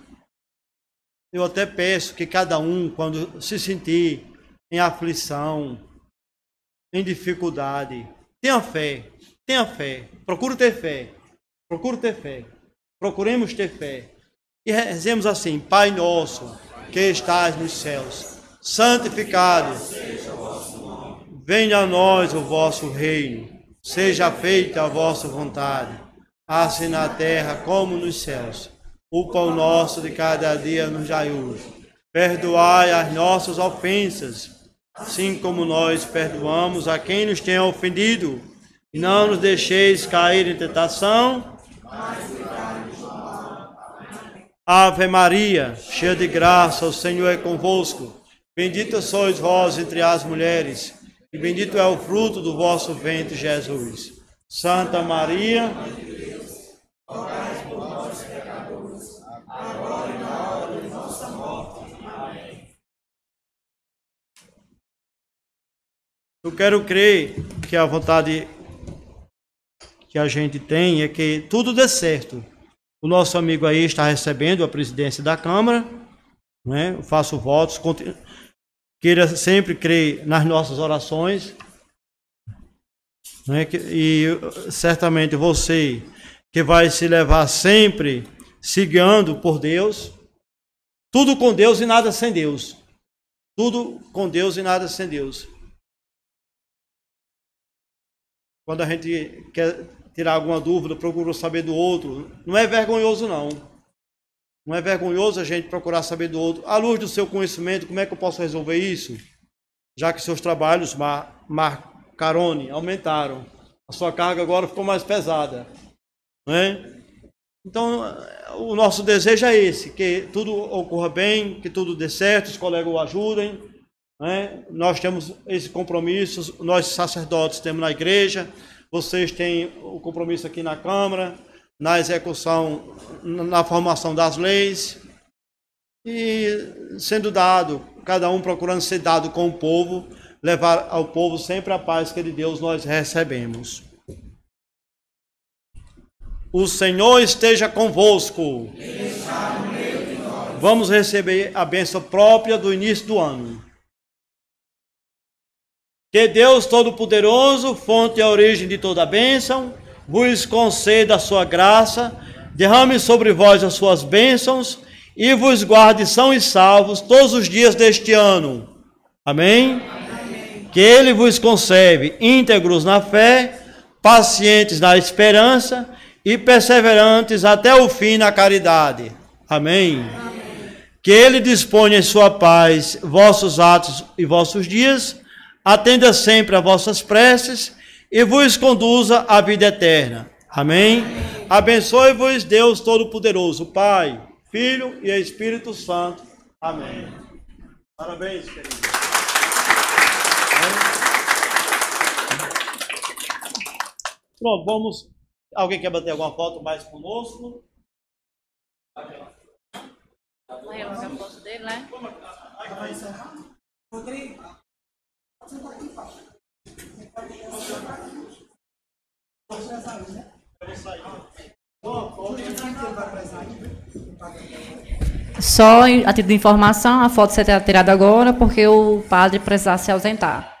Eu 1.33 1.43
até 1.43 1.65
peço 1.65 2.13
que 2.13 2.25
cada 2.25 2.59
um, 2.59 2.89
quando 2.89 3.41
se 3.41 3.57
sentir 3.57 4.25
em 4.71 4.79
aflição, 4.79 5.79
em 6.93 7.03
dificuldade, 7.03 8.07
tenha 8.41 8.61
fé, 8.61 9.09
tenha 9.45 9.65
fé, 9.65 10.09
procure 10.25 10.55
ter 10.55 10.73
fé, 10.73 11.13
procure 11.69 11.97
ter 11.97 12.15
fé, 12.15 12.45
procuremos 12.99 13.53
ter 13.53 13.69
fé. 13.69 14.09
E 14.65 14.71
rezemos 14.71 15.25
assim: 15.25 15.59
Pai 15.59 15.91
nosso, 15.91 16.59
que 16.91 16.99
estás 16.99 17.55
nos 17.55 17.71
céus, 17.71 18.37
santificado 18.61 19.73
venha 21.43 21.79
a 21.79 21.85
nós 21.85 22.33
o 22.33 22.41
vosso 22.41 22.89
reino, 22.89 23.49
seja 23.83 24.31
feita 24.31 24.83
a 24.83 24.87
vossa 24.87 25.27
vontade, 25.27 25.99
assim 26.47 26.87
na 26.87 27.09
terra 27.09 27.55
como 27.65 27.97
nos 27.97 28.21
céus. 28.21 28.69
O 29.13 29.27
pão 29.27 29.53
nosso 29.53 29.99
de 29.99 30.09
cada 30.11 30.55
dia 30.55 30.87
nos 30.87 31.09
dai 31.09 31.29
hoje. 31.29 31.65
Perdoai 32.13 32.93
as 32.93 33.13
nossas 33.13 33.59
ofensas, 33.59 34.49
assim 34.95 35.37
como 35.37 35.65
nós 35.65 36.05
perdoamos 36.05 36.87
a 36.87 36.97
quem 36.97 37.25
nos 37.25 37.41
tem 37.41 37.59
ofendido. 37.59 38.41
Não 38.93 39.27
nos 39.27 39.39
deixeis 39.39 40.05
cair 40.05 40.47
em 40.47 40.55
tentação. 40.55 41.57
Ave 44.65 45.07
Maria, 45.07 45.75
cheia 45.75 46.15
de 46.15 46.25
graça, 46.25 46.85
o 46.85 46.93
Senhor 46.93 47.27
é 47.27 47.35
convosco. 47.35 48.15
Bendita 48.55 49.01
sois 49.01 49.37
vós 49.37 49.77
entre 49.77 50.01
as 50.01 50.23
mulheres, 50.23 50.93
e 51.33 51.37
bendito 51.37 51.77
é 51.77 51.85
o 51.85 51.97
fruto 51.97 52.41
do 52.41 52.55
vosso 52.55 52.93
ventre, 52.93 53.35
Jesus. 53.35 54.13
Santa 54.47 55.01
Maria, 55.01 55.69
Eu 66.43 66.51
quero 66.51 66.83
crer 66.83 67.35
que 67.69 67.77
a 67.77 67.85
vontade 67.85 68.47
que 70.09 70.17
a 70.17 70.27
gente 70.27 70.59
tem 70.59 71.03
é 71.03 71.07
que 71.07 71.45
tudo 71.47 71.71
dê 71.71 71.87
certo. 71.87 72.43
O 72.99 73.07
nosso 73.07 73.37
amigo 73.37 73.67
aí 73.67 73.85
está 73.85 74.07
recebendo 74.07 74.63
a 74.63 74.67
presidência 74.67 75.23
da 75.23 75.37
Câmara, 75.37 75.85
né? 76.65 76.95
Eu 76.95 77.03
faço 77.03 77.37
votos, 77.37 77.79
queira 78.99 79.27
sempre 79.27 79.75
crer 79.75 80.25
nas 80.25 80.43
nossas 80.43 80.79
orações, 80.79 81.55
né? 83.47 83.67
E 83.91 84.25
certamente 84.71 85.35
você 85.35 86.01
que 86.51 86.63
vai 86.63 86.89
se 86.89 87.07
levar 87.07 87.47
sempre 87.47 88.27
se 88.59 88.83
guiando 88.87 89.39
por 89.39 89.59
Deus, 89.59 90.11
tudo 91.13 91.37
com 91.37 91.53
Deus 91.53 91.81
e 91.81 91.85
nada 91.85 92.11
sem 92.11 92.33
Deus. 92.33 92.75
Tudo 93.55 93.99
com 94.11 94.27
Deus 94.27 94.57
e 94.57 94.63
nada 94.63 94.87
sem 94.87 95.07
Deus. 95.07 95.50
Quando 98.71 98.83
a 98.83 98.85
gente 98.85 99.49
quer 99.53 99.85
tirar 100.15 100.35
alguma 100.35 100.57
dúvida, 100.57 100.95
procura 100.95 101.33
saber 101.33 101.61
do 101.61 101.75
outro. 101.75 102.31
Não 102.45 102.55
é 102.55 102.65
vergonhoso, 102.65 103.27
não. 103.27 103.49
Não 104.65 104.73
é 104.73 104.81
vergonhoso 104.81 105.41
a 105.41 105.43
gente 105.43 105.67
procurar 105.67 106.01
saber 106.03 106.29
do 106.29 106.39
outro. 106.39 106.63
À 106.65 106.77
luz 106.77 106.97
do 106.97 107.05
seu 107.05 107.27
conhecimento, 107.27 107.85
como 107.85 107.99
é 107.99 108.05
que 108.05 108.13
eu 108.13 108.17
posso 108.17 108.41
resolver 108.41 108.77
isso? 108.77 109.17
Já 109.99 110.13
que 110.13 110.21
seus 110.21 110.39
trabalhos, 110.39 110.95
Mar, 110.95 111.43
Mar 111.49 112.01
Carone, 112.15 112.69
aumentaram. 112.69 113.45
A 113.89 113.91
sua 113.91 114.13
carga 114.13 114.41
agora 114.41 114.69
ficou 114.69 114.85
mais 114.85 115.03
pesada. 115.03 115.67
Não 116.47 116.55
é? 116.55 117.01
Então, 117.65 118.05
o 118.57 118.73
nosso 118.73 119.03
desejo 119.03 119.45
é 119.45 119.53
esse, 119.53 119.91
que 119.91 120.29
tudo 120.31 120.55
ocorra 120.55 121.09
bem, 121.09 121.59
que 121.59 121.69
tudo 121.69 121.93
dê 121.93 122.07
certo, 122.07 122.47
os 122.47 122.55
colegas 122.55 122.93
o 122.93 122.97
ajudem. 122.99 123.70
Né? 124.21 124.63
Nós 124.69 124.99
temos 124.99 125.33
esse 125.47 125.67
compromisso, 125.67 126.55
nós 126.63 126.85
sacerdotes 126.85 127.59
temos 127.59 127.81
na 127.81 127.89
igreja, 127.89 128.47
vocês 128.91 129.31
têm 129.31 129.73
o 129.81 129.99
compromisso 129.99 130.45
aqui 130.45 130.61
na 130.61 130.75
Câmara, 130.77 131.33
na 131.79 131.99
execução, 131.99 132.95
na 133.23 133.63
formação 133.63 134.13
das 134.13 134.37
leis, 134.37 134.99
e 136.05 136.99
sendo 136.99 137.31
dado, 137.31 137.81
cada 138.05 138.29
um 138.29 138.39
procurando 138.39 138.81
ser 138.81 138.99
dado 138.99 139.31
com 139.31 139.47
o 139.47 139.53
povo, 139.53 140.07
levar 140.43 140.87
ao 140.91 141.05
povo 141.05 141.39
sempre 141.39 141.73
a 141.73 141.79
paz 141.79 142.11
que 142.11 142.21
de 142.21 142.31
Deus 142.31 142.59
nós 142.59 142.83
recebemos. 142.83 143.83
O 146.53 146.67
Senhor 146.67 147.19
esteja 147.21 147.67
convosco. 147.67 148.71
Vamos 150.59 150.91
receber 150.91 151.51
a 151.55 151.65
bênção 151.65 151.99
própria 151.99 152.55
do 152.55 152.71
início 152.71 153.07
do 153.07 153.17
ano. 153.17 153.70
Que 156.11 156.27
Deus 156.27 156.65
Todo-Poderoso, 156.65 157.73
fonte 157.73 158.19
e 158.19 158.23
origem 158.23 158.67
de 158.67 158.77
toda 158.77 159.05
bênção, 159.05 159.73
vos 160.05 160.45
conceda 160.45 161.15
a 161.15 161.19
sua 161.19 161.45
graça, 161.45 162.13
derrame 162.53 162.99
sobre 162.99 163.31
vós 163.31 163.63
as 163.63 163.75
suas 163.75 164.03
bênçãos 164.03 164.79
e 165.15 165.33
vos 165.33 165.63
guarde 165.63 166.05
são 166.05 166.33
e 166.33 166.41
salvos 166.41 166.99
todos 166.99 167.31
os 167.31 167.47
dias 167.47 167.75
deste 167.75 168.11
ano. 168.11 168.67
Amém? 169.25 169.81
Amém. 169.89 170.69
Que 170.73 170.81
Ele 170.81 171.13
vos 171.13 171.39
concede 171.39 172.13
íntegros 172.19 172.83
na 172.83 172.99
fé, 172.99 173.61
pacientes 174.01 174.81
na 174.81 174.97
esperança 174.97 175.89
e 176.25 176.37
perseverantes 176.37 177.45
até 177.45 177.73
o 177.73 177.87
fim 177.87 178.17
na 178.17 178.33
caridade. 178.33 179.13
Amém. 179.47 180.03
Amém. 180.19 180.33
Que 181.01 181.11
Ele 181.11 181.39
disponha 181.39 181.99
em 181.99 182.03
sua 182.03 182.29
paz 182.29 182.97
vossos 183.01 183.61
atos 183.61 184.03
e 184.17 184.25
vossos 184.25 184.67
dias, 184.67 185.20
atenda 185.63 186.13
sempre 186.13 186.55
a 186.55 186.59
vossas 186.59 187.01
preces 187.01 187.75
e 188.11 188.23
vos 188.23 188.57
conduza 188.57 189.25
à 189.27 189.41
vida 189.41 189.67
eterna. 189.67 190.29
Amém. 190.49 191.01
Amém. 191.01 191.47
Abençoe-vos 191.49 192.43
Deus 192.43 192.79
Todo-Poderoso, 192.81 193.67
Pai, 193.67 194.21
Filho 194.51 194.99
e 195.03 195.11
Espírito 195.11 195.73
Santo. 195.73 196.23
Amém. 196.59 197.07
Parabéns, 197.97 198.45
querido. 198.49 198.91
Pronto, 204.39 204.65
vamos 204.65 205.11
Alguém 205.53 205.81
quer 205.81 205.89
bater 205.89 206.11
alguma 206.11 206.33
foto 206.33 206.63
mais 206.63 206.83
conosco? 206.85 207.63
Aí 208.95 210.81
eu 210.81 210.91
a 210.91 211.09
foto 211.09 211.41
dele, 211.41 211.63
né? 211.65 211.89
Rodrigo. 213.91 214.60
Só 225.39 225.81
a 225.81 226.13
título 226.13 226.27
de 226.27 226.35
informação, 226.35 227.01
a 227.01 227.09
foto 227.09 227.31
será 227.33 227.59
tirada 227.59 227.91
agora 227.91 228.31
porque 228.31 228.67
o 228.67 229.03
padre 229.09 229.39
precisar 229.39 229.77
se 229.77 229.91
ausentar. 229.91 230.60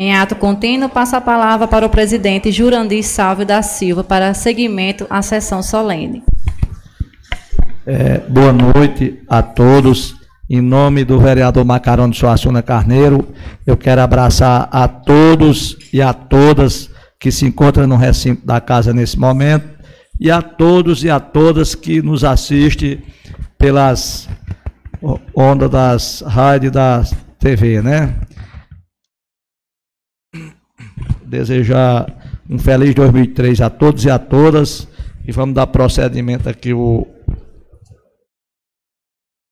Em 0.00 0.14
ato 0.14 0.36
contínuo, 0.36 0.88
passa 0.88 1.16
a 1.16 1.20
palavra 1.20 1.66
para 1.66 1.84
o 1.84 1.90
presidente 1.90 2.52
Jurandir 2.52 3.02
Salve 3.02 3.44
da 3.44 3.62
Silva 3.62 4.04
para 4.04 4.32
seguimento 4.32 5.04
à 5.10 5.20
sessão 5.22 5.60
solene. 5.60 6.22
É, 7.84 8.18
boa 8.18 8.52
noite 8.52 9.18
a 9.28 9.42
todos. 9.42 10.14
Em 10.48 10.60
nome 10.60 11.04
do 11.04 11.18
vereador 11.18 11.64
Macarão 11.64 12.08
de 12.08 12.16
Suassuna 12.16 12.62
Carneiro, 12.62 13.34
eu 13.66 13.76
quero 13.76 14.00
abraçar 14.00 14.68
a 14.70 14.86
todos 14.86 15.76
e 15.92 16.00
a 16.00 16.12
todas 16.12 16.88
que 17.18 17.32
se 17.32 17.44
encontram 17.44 17.88
no 17.88 17.96
recinto 17.96 18.46
da 18.46 18.60
casa 18.60 18.94
nesse 18.94 19.18
momento 19.18 19.66
e 20.20 20.30
a 20.30 20.40
todos 20.40 21.02
e 21.02 21.10
a 21.10 21.18
todas 21.18 21.74
que 21.74 22.00
nos 22.00 22.22
assistem 22.22 23.02
pelas 23.58 24.28
ondas 25.34 25.68
das 25.68 26.20
rádios 26.24 26.70
da 26.70 27.02
TV, 27.40 27.82
né? 27.82 28.14
Desejar 31.28 32.40
um 32.48 32.58
feliz 32.58 32.94
2003 32.94 33.60
a 33.60 33.68
todos 33.68 34.04
e 34.04 34.10
a 34.10 34.18
todas 34.18 34.88
e 35.26 35.30
vamos 35.30 35.54
dar 35.54 35.66
procedimento 35.66 36.48
aqui 36.48 36.72
o, 36.72 37.06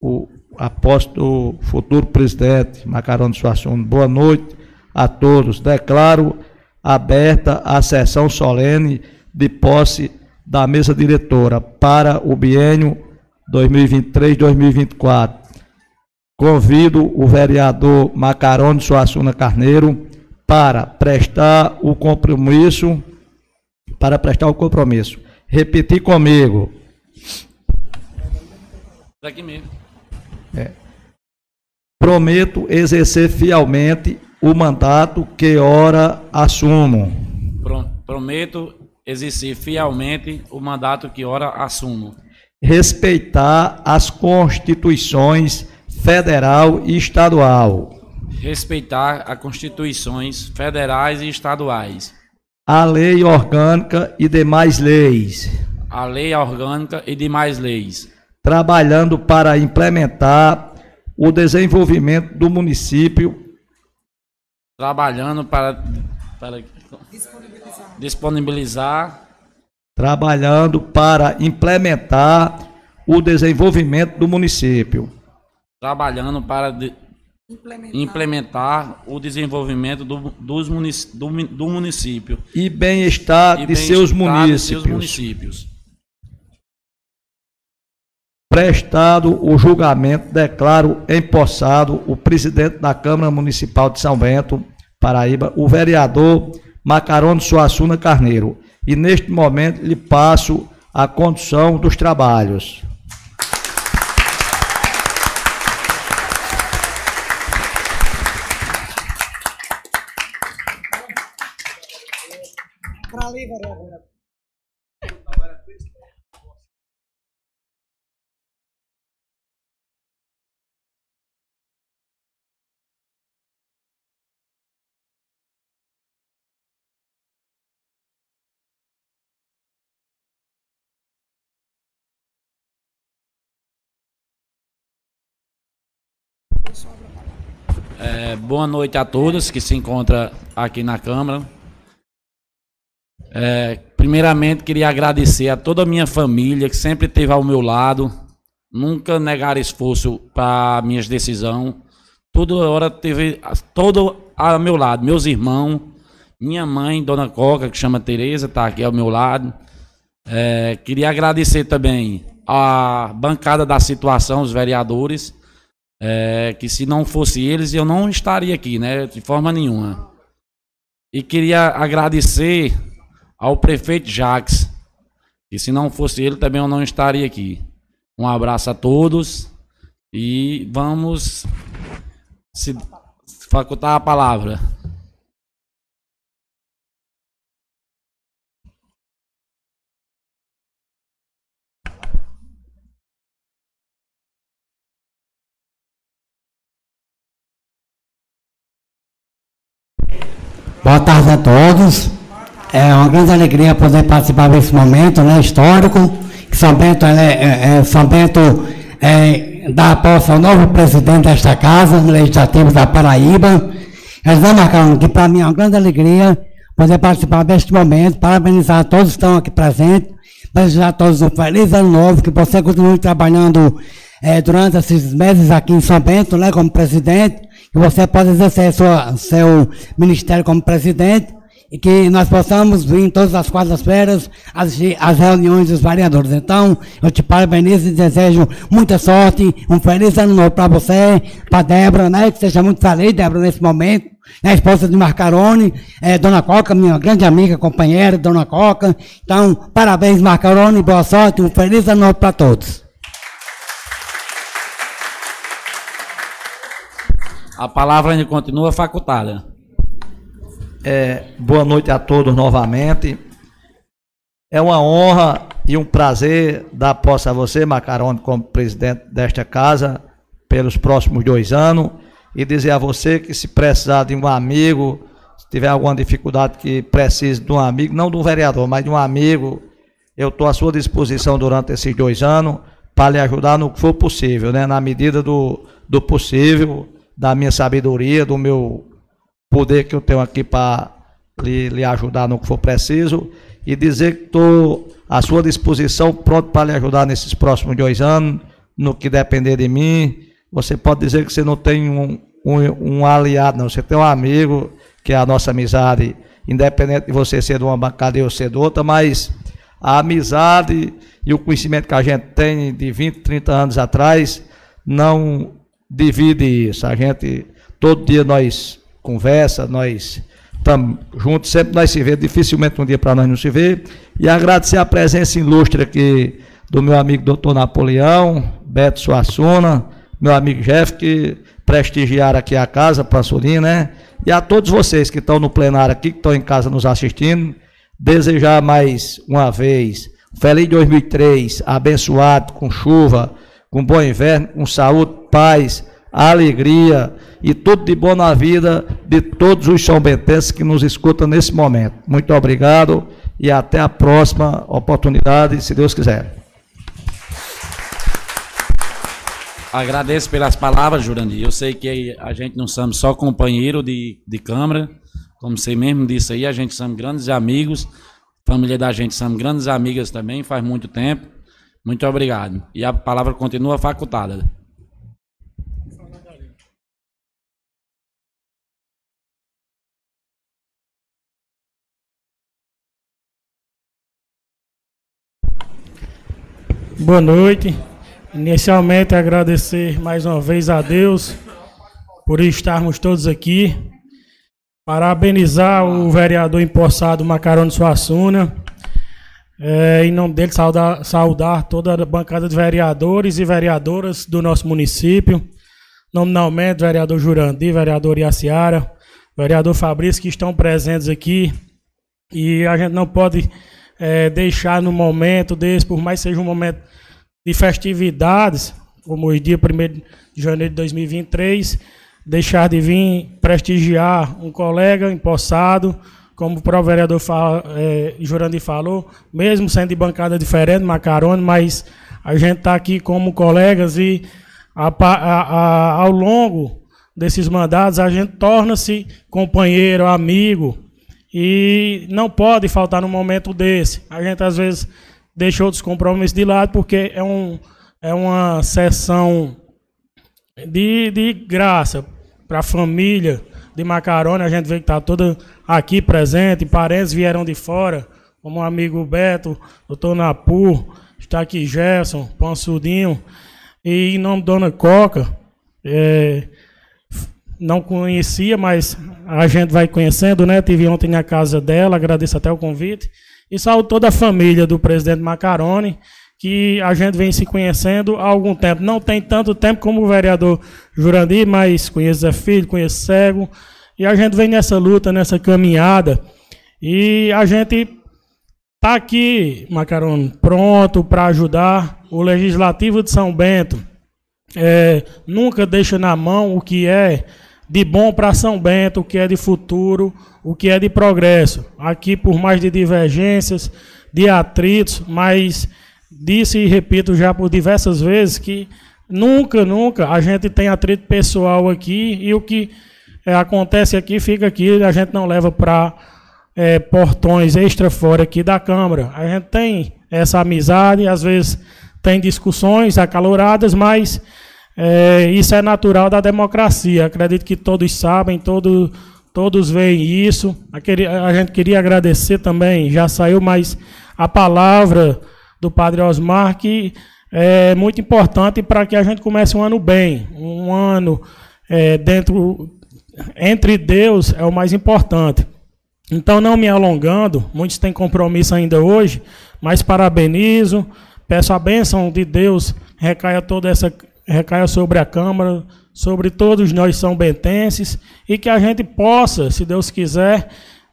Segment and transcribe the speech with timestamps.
[0.00, 3.84] o apóstolo futuro presidente Macarão de Suassuna.
[3.84, 4.56] Boa noite
[4.94, 5.60] a todos.
[5.60, 6.38] Declaro
[6.82, 9.02] aberta a sessão solene
[9.34, 10.10] de posse
[10.46, 12.96] da mesa diretora para o biênio
[13.52, 15.34] 2023-2024.
[16.38, 20.06] Convido o vereador Macarão de Suassuna Carneiro
[20.46, 23.02] para prestar o compromisso,
[23.98, 25.18] para prestar o compromisso.
[25.46, 26.72] Repetir comigo.
[29.22, 29.68] Aqui mesmo.
[30.56, 30.70] É.
[31.98, 37.12] Prometo exercer fielmente o mandato que ora assumo.
[38.06, 38.74] Prometo
[39.04, 42.14] exercer fielmente o mandato que ora assumo.
[42.62, 47.95] Respeitar as constituições federal e estadual.
[48.30, 52.14] Respeitar as constituições federais e estaduais.
[52.66, 55.50] A lei orgânica e demais leis.
[55.88, 58.16] A lei orgânica e demais leis
[58.46, 60.72] trabalhando para implementar
[61.16, 63.56] o desenvolvimento do município.
[64.78, 65.82] Trabalhando para,
[66.38, 66.62] para
[67.10, 67.96] disponibilizar.
[67.98, 69.28] disponibilizar.
[69.96, 72.56] Trabalhando para implementar
[73.04, 75.12] o desenvolvimento do município.
[75.80, 76.94] Trabalhando para de,
[77.48, 78.00] implementar.
[78.00, 79.02] implementar.
[79.06, 82.38] o desenvolvimento do, dos munic, do, do município.
[82.54, 84.62] E bem-estar de, bem seus municípios.
[84.62, 85.76] De seus municípios
[88.48, 94.64] Prestado o julgamento, declaro empossado o presidente da Câmara Municipal de São Bento,
[94.98, 98.56] Paraíba, o vereador Macarone Suassuna Carneiro.
[98.86, 102.85] E neste momento lhe passo a condução dos trabalhos.
[137.98, 141.55] É, boa noite a todos que se encontram aqui na Câmara.
[143.38, 148.10] É, primeiramente, queria agradecer a toda a minha família que sempre esteve ao meu lado,
[148.72, 151.74] nunca negaram esforço para minhas decisões.
[152.32, 153.38] Toda hora teve
[153.74, 155.82] todo ao meu lado, meus irmãos,
[156.40, 159.52] minha mãe, Dona Coca, que chama Tereza, está aqui ao meu lado.
[160.26, 165.34] É, queria agradecer também a bancada da situação, os vereadores,
[166.00, 170.10] é, que se não fosse eles eu não estaria aqui, né, de forma nenhuma.
[171.12, 172.72] E queria agradecer
[173.38, 174.70] ao prefeito Jacques,
[175.48, 177.62] que se não fosse ele também eu não estaria aqui.
[178.18, 179.50] Um abraço a todos
[180.12, 181.44] e vamos
[182.54, 182.74] se
[183.50, 184.58] facultar a palavra.
[200.82, 202.15] Boa tarde a todos.
[202.76, 206.12] É uma grande alegria poder participar desse momento né, histórico.
[206.52, 208.66] São Bento, é, é, é, São Bento
[209.00, 213.70] é, dá posse ao novo presidente desta casa, legislativo da Paraíba.
[214.22, 216.36] Nós vamos marcar que para mim é uma grande alegria
[216.76, 220.10] poder participar deste momento, parabenizar todos que estão aqui presentes,
[220.54, 223.78] desejar a todos um feliz ano novo, que você continue trabalhando
[224.22, 227.36] é, durante esses meses aqui em São Bento, né, como presidente,
[227.72, 229.66] que você pode exercer sua, seu
[229.96, 231.36] ministério como presidente
[231.70, 236.32] e que nós possamos vir todas as quartas-feiras assistir às reuniões dos vereadores.
[236.32, 241.62] Então, eu te parabenizo e desejo muita sorte, um feliz ano novo para você, para
[241.62, 242.30] Débora, né?
[242.30, 244.16] Que seja muito feliz, Débora, nesse momento.
[244.42, 248.96] A esposa de Marcarone, é, Dona Coca, minha grande amiga, companheira, Dona Coca.
[249.22, 252.84] Então, parabéns, Marcarone, boa sorte, um feliz ano novo para todos.
[257.56, 259.55] A palavra ainda continua facultada.
[260.88, 263.18] É, boa noite a todos novamente.
[264.48, 270.00] É uma honra e um prazer dar posse a você, Macarone, como presidente desta casa,
[270.48, 271.90] pelos próximos dois anos,
[272.36, 275.00] e dizer a você que se precisar de um amigo,
[275.36, 278.90] se tiver alguma dificuldade que precise de um amigo, não de um vereador, mas de
[278.90, 279.60] um amigo,
[280.16, 282.58] eu estou à sua disposição durante esses dois anos
[282.94, 284.68] para lhe ajudar no que for possível, né?
[284.68, 286.86] na medida do, do possível
[287.18, 288.95] da minha sabedoria, do meu
[289.50, 290.90] poder que eu tenho aqui para
[291.42, 293.30] lhe, lhe, ajudar no que for preciso
[293.66, 298.40] e dizer que estou à sua disposição, pronto para lhe ajudar nesses próximos dois anos,
[298.76, 300.18] no que depender de mim.
[300.52, 304.02] Você pode dizer que você não tem um, um, um aliado, não, você tem um
[304.02, 304.72] amigo,
[305.02, 306.16] que é a nossa amizade,
[306.46, 309.32] independente de você ser de uma bancada ou ser de outra, mas
[309.80, 310.94] a amizade
[311.24, 314.42] e o conhecimento que a gente tem de 20, 30 anos atrás
[314.86, 315.54] não
[315.90, 316.86] divide isso.
[316.86, 317.46] A gente,
[317.80, 320.20] todo dia nós conversa, nós
[320.58, 323.84] estamos juntos, sempre nós se vê, dificilmente um dia para nós não se ver.
[324.18, 329.86] E agradecer a presença ilustre aqui do meu amigo doutor Napoleão, Beto Suassuna,
[330.20, 333.90] meu amigo Jeff, que prestigiaram aqui a casa, para Surim, né?
[334.26, 337.54] E a todos vocês que estão no plenário aqui, que estão em casa nos assistindo,
[337.98, 343.34] desejar mais uma vez feliz 2003, abençoado, com chuva,
[343.70, 349.68] com bom inverno, com saúde, paz, alegria e tudo de bom na vida de todos
[349.68, 351.94] os são bentenses que nos escutam nesse momento.
[352.06, 353.06] Muito obrigado
[353.38, 356.36] e até a próxima oportunidade, se Deus quiser.
[359.72, 361.44] Agradeço pelas palavras, Jurandir.
[361.44, 364.88] Eu sei que a gente não somos só companheiro de, de câmara,
[365.38, 367.86] como você mesmo disse aí, a gente somos grandes amigos,
[368.46, 371.26] família da gente somos grandes amigas também, faz muito tempo.
[371.84, 372.62] Muito obrigado.
[372.74, 374.50] E a palavra continua facultada.
[386.98, 387.76] Boa noite.
[388.32, 391.36] Inicialmente agradecer mais uma vez a Deus
[392.24, 393.76] por estarmos todos aqui.
[394.82, 398.56] parabenizar o vereador empossado Macarone Suassuna.
[399.60, 404.66] É, em nome dele, saudar, saudar toda a bancada de vereadores e vereadoras do nosso
[404.66, 405.46] município.
[406.14, 408.90] Nominalmente, vereador Jurandir, vereador Iaciara,
[409.36, 411.52] vereador Fabrício, que estão presentes aqui.
[412.32, 413.50] E a gente não pode
[413.98, 416.80] é, deixar no momento desse, por mais que seja um momento
[417.44, 418.74] de festividades,
[419.04, 420.02] como o dia 1
[420.34, 421.78] de janeiro de 2023,
[422.24, 425.96] deixar de vir prestigiar um colega empossado,
[426.34, 427.22] como o próprio vereador
[427.76, 431.86] é, Jurandir falou, mesmo sendo de bancada diferente, Macarone, mas
[432.22, 434.22] a gente está aqui como colegas e
[434.74, 436.82] a, a, a, ao longo
[437.16, 440.76] desses mandados a gente torna-se companheiro, amigo,
[441.32, 444.02] e não pode faltar num momento desse.
[444.08, 444.88] A gente às vezes
[445.34, 447.58] deixa outros compromissos de lado porque é, um,
[448.00, 449.56] é uma sessão
[450.66, 452.04] de, de graça
[452.48, 453.42] para a família
[453.74, 454.42] de Macarone.
[454.42, 458.06] A gente vê que está toda aqui presente, parentes vieram de fora,
[458.42, 460.86] como o amigo Beto, doutor Napur,
[461.18, 463.22] está aqui Gerson, Pansudinho,
[463.84, 465.36] e em nome de Dona Coca,
[465.84, 466.48] é,
[467.58, 468.96] não conhecia, mas
[469.26, 470.60] a gente vai conhecendo, né?
[470.62, 473.10] Tive ontem na casa dela, agradeço até o convite.
[473.50, 475.98] E saúdo toda a família do presidente Macarone,
[476.38, 478.82] que a gente vem se conhecendo há algum tempo.
[478.82, 480.60] Não tem tanto tempo como o vereador
[480.96, 483.48] Jurandir, mas conheço Zé Filho, conheço Cego.
[483.98, 486.20] E a gente vem nessa luta, nessa caminhada.
[486.82, 487.88] E a gente
[488.74, 493.82] está aqui, Macarone, pronto para ajudar o Legislativo de São Bento.
[494.54, 497.24] É, nunca deixa na mão o que é
[497.68, 500.12] de bom para São Bento, o que é de futuro,
[500.42, 501.64] o que é de progresso.
[501.78, 503.70] Aqui, por mais de divergências,
[504.12, 505.68] de atritos, mas
[506.10, 508.68] disse e repito já por diversas vezes que
[509.08, 512.70] nunca, nunca a gente tem atrito pessoal aqui e o que
[513.24, 515.92] é, acontece aqui fica aqui, a gente não leva para
[516.54, 519.10] é, portões extra fora aqui da Câmara.
[519.14, 521.58] A gente tem essa amizade, às vezes
[522.00, 524.22] tem discussões acaloradas, mas
[524.76, 527.06] é, isso é natural da democracia.
[527.06, 528.92] Acredito que todos sabem, todo,
[529.32, 530.56] todos veem isso.
[530.72, 533.78] A gente queria agradecer também, já saiu, mas
[534.18, 535.20] a palavra
[535.60, 536.92] do Padre Osmar, que
[537.32, 541.20] é muito importante para que a gente comece um ano bem, um ano
[541.68, 542.70] é, dentro
[543.34, 545.46] entre Deus é o mais importante.
[546.10, 549.20] Então, não me alongando, muitos têm compromisso ainda hoje,
[549.60, 550.86] mas parabenizo,
[551.26, 553.92] peço a bênção de Deus recaia toda essa
[554.26, 557.98] recaia sobre a Câmara, sobre todos nós são bentenses,
[558.28, 560.48] e que a gente possa, se Deus quiser,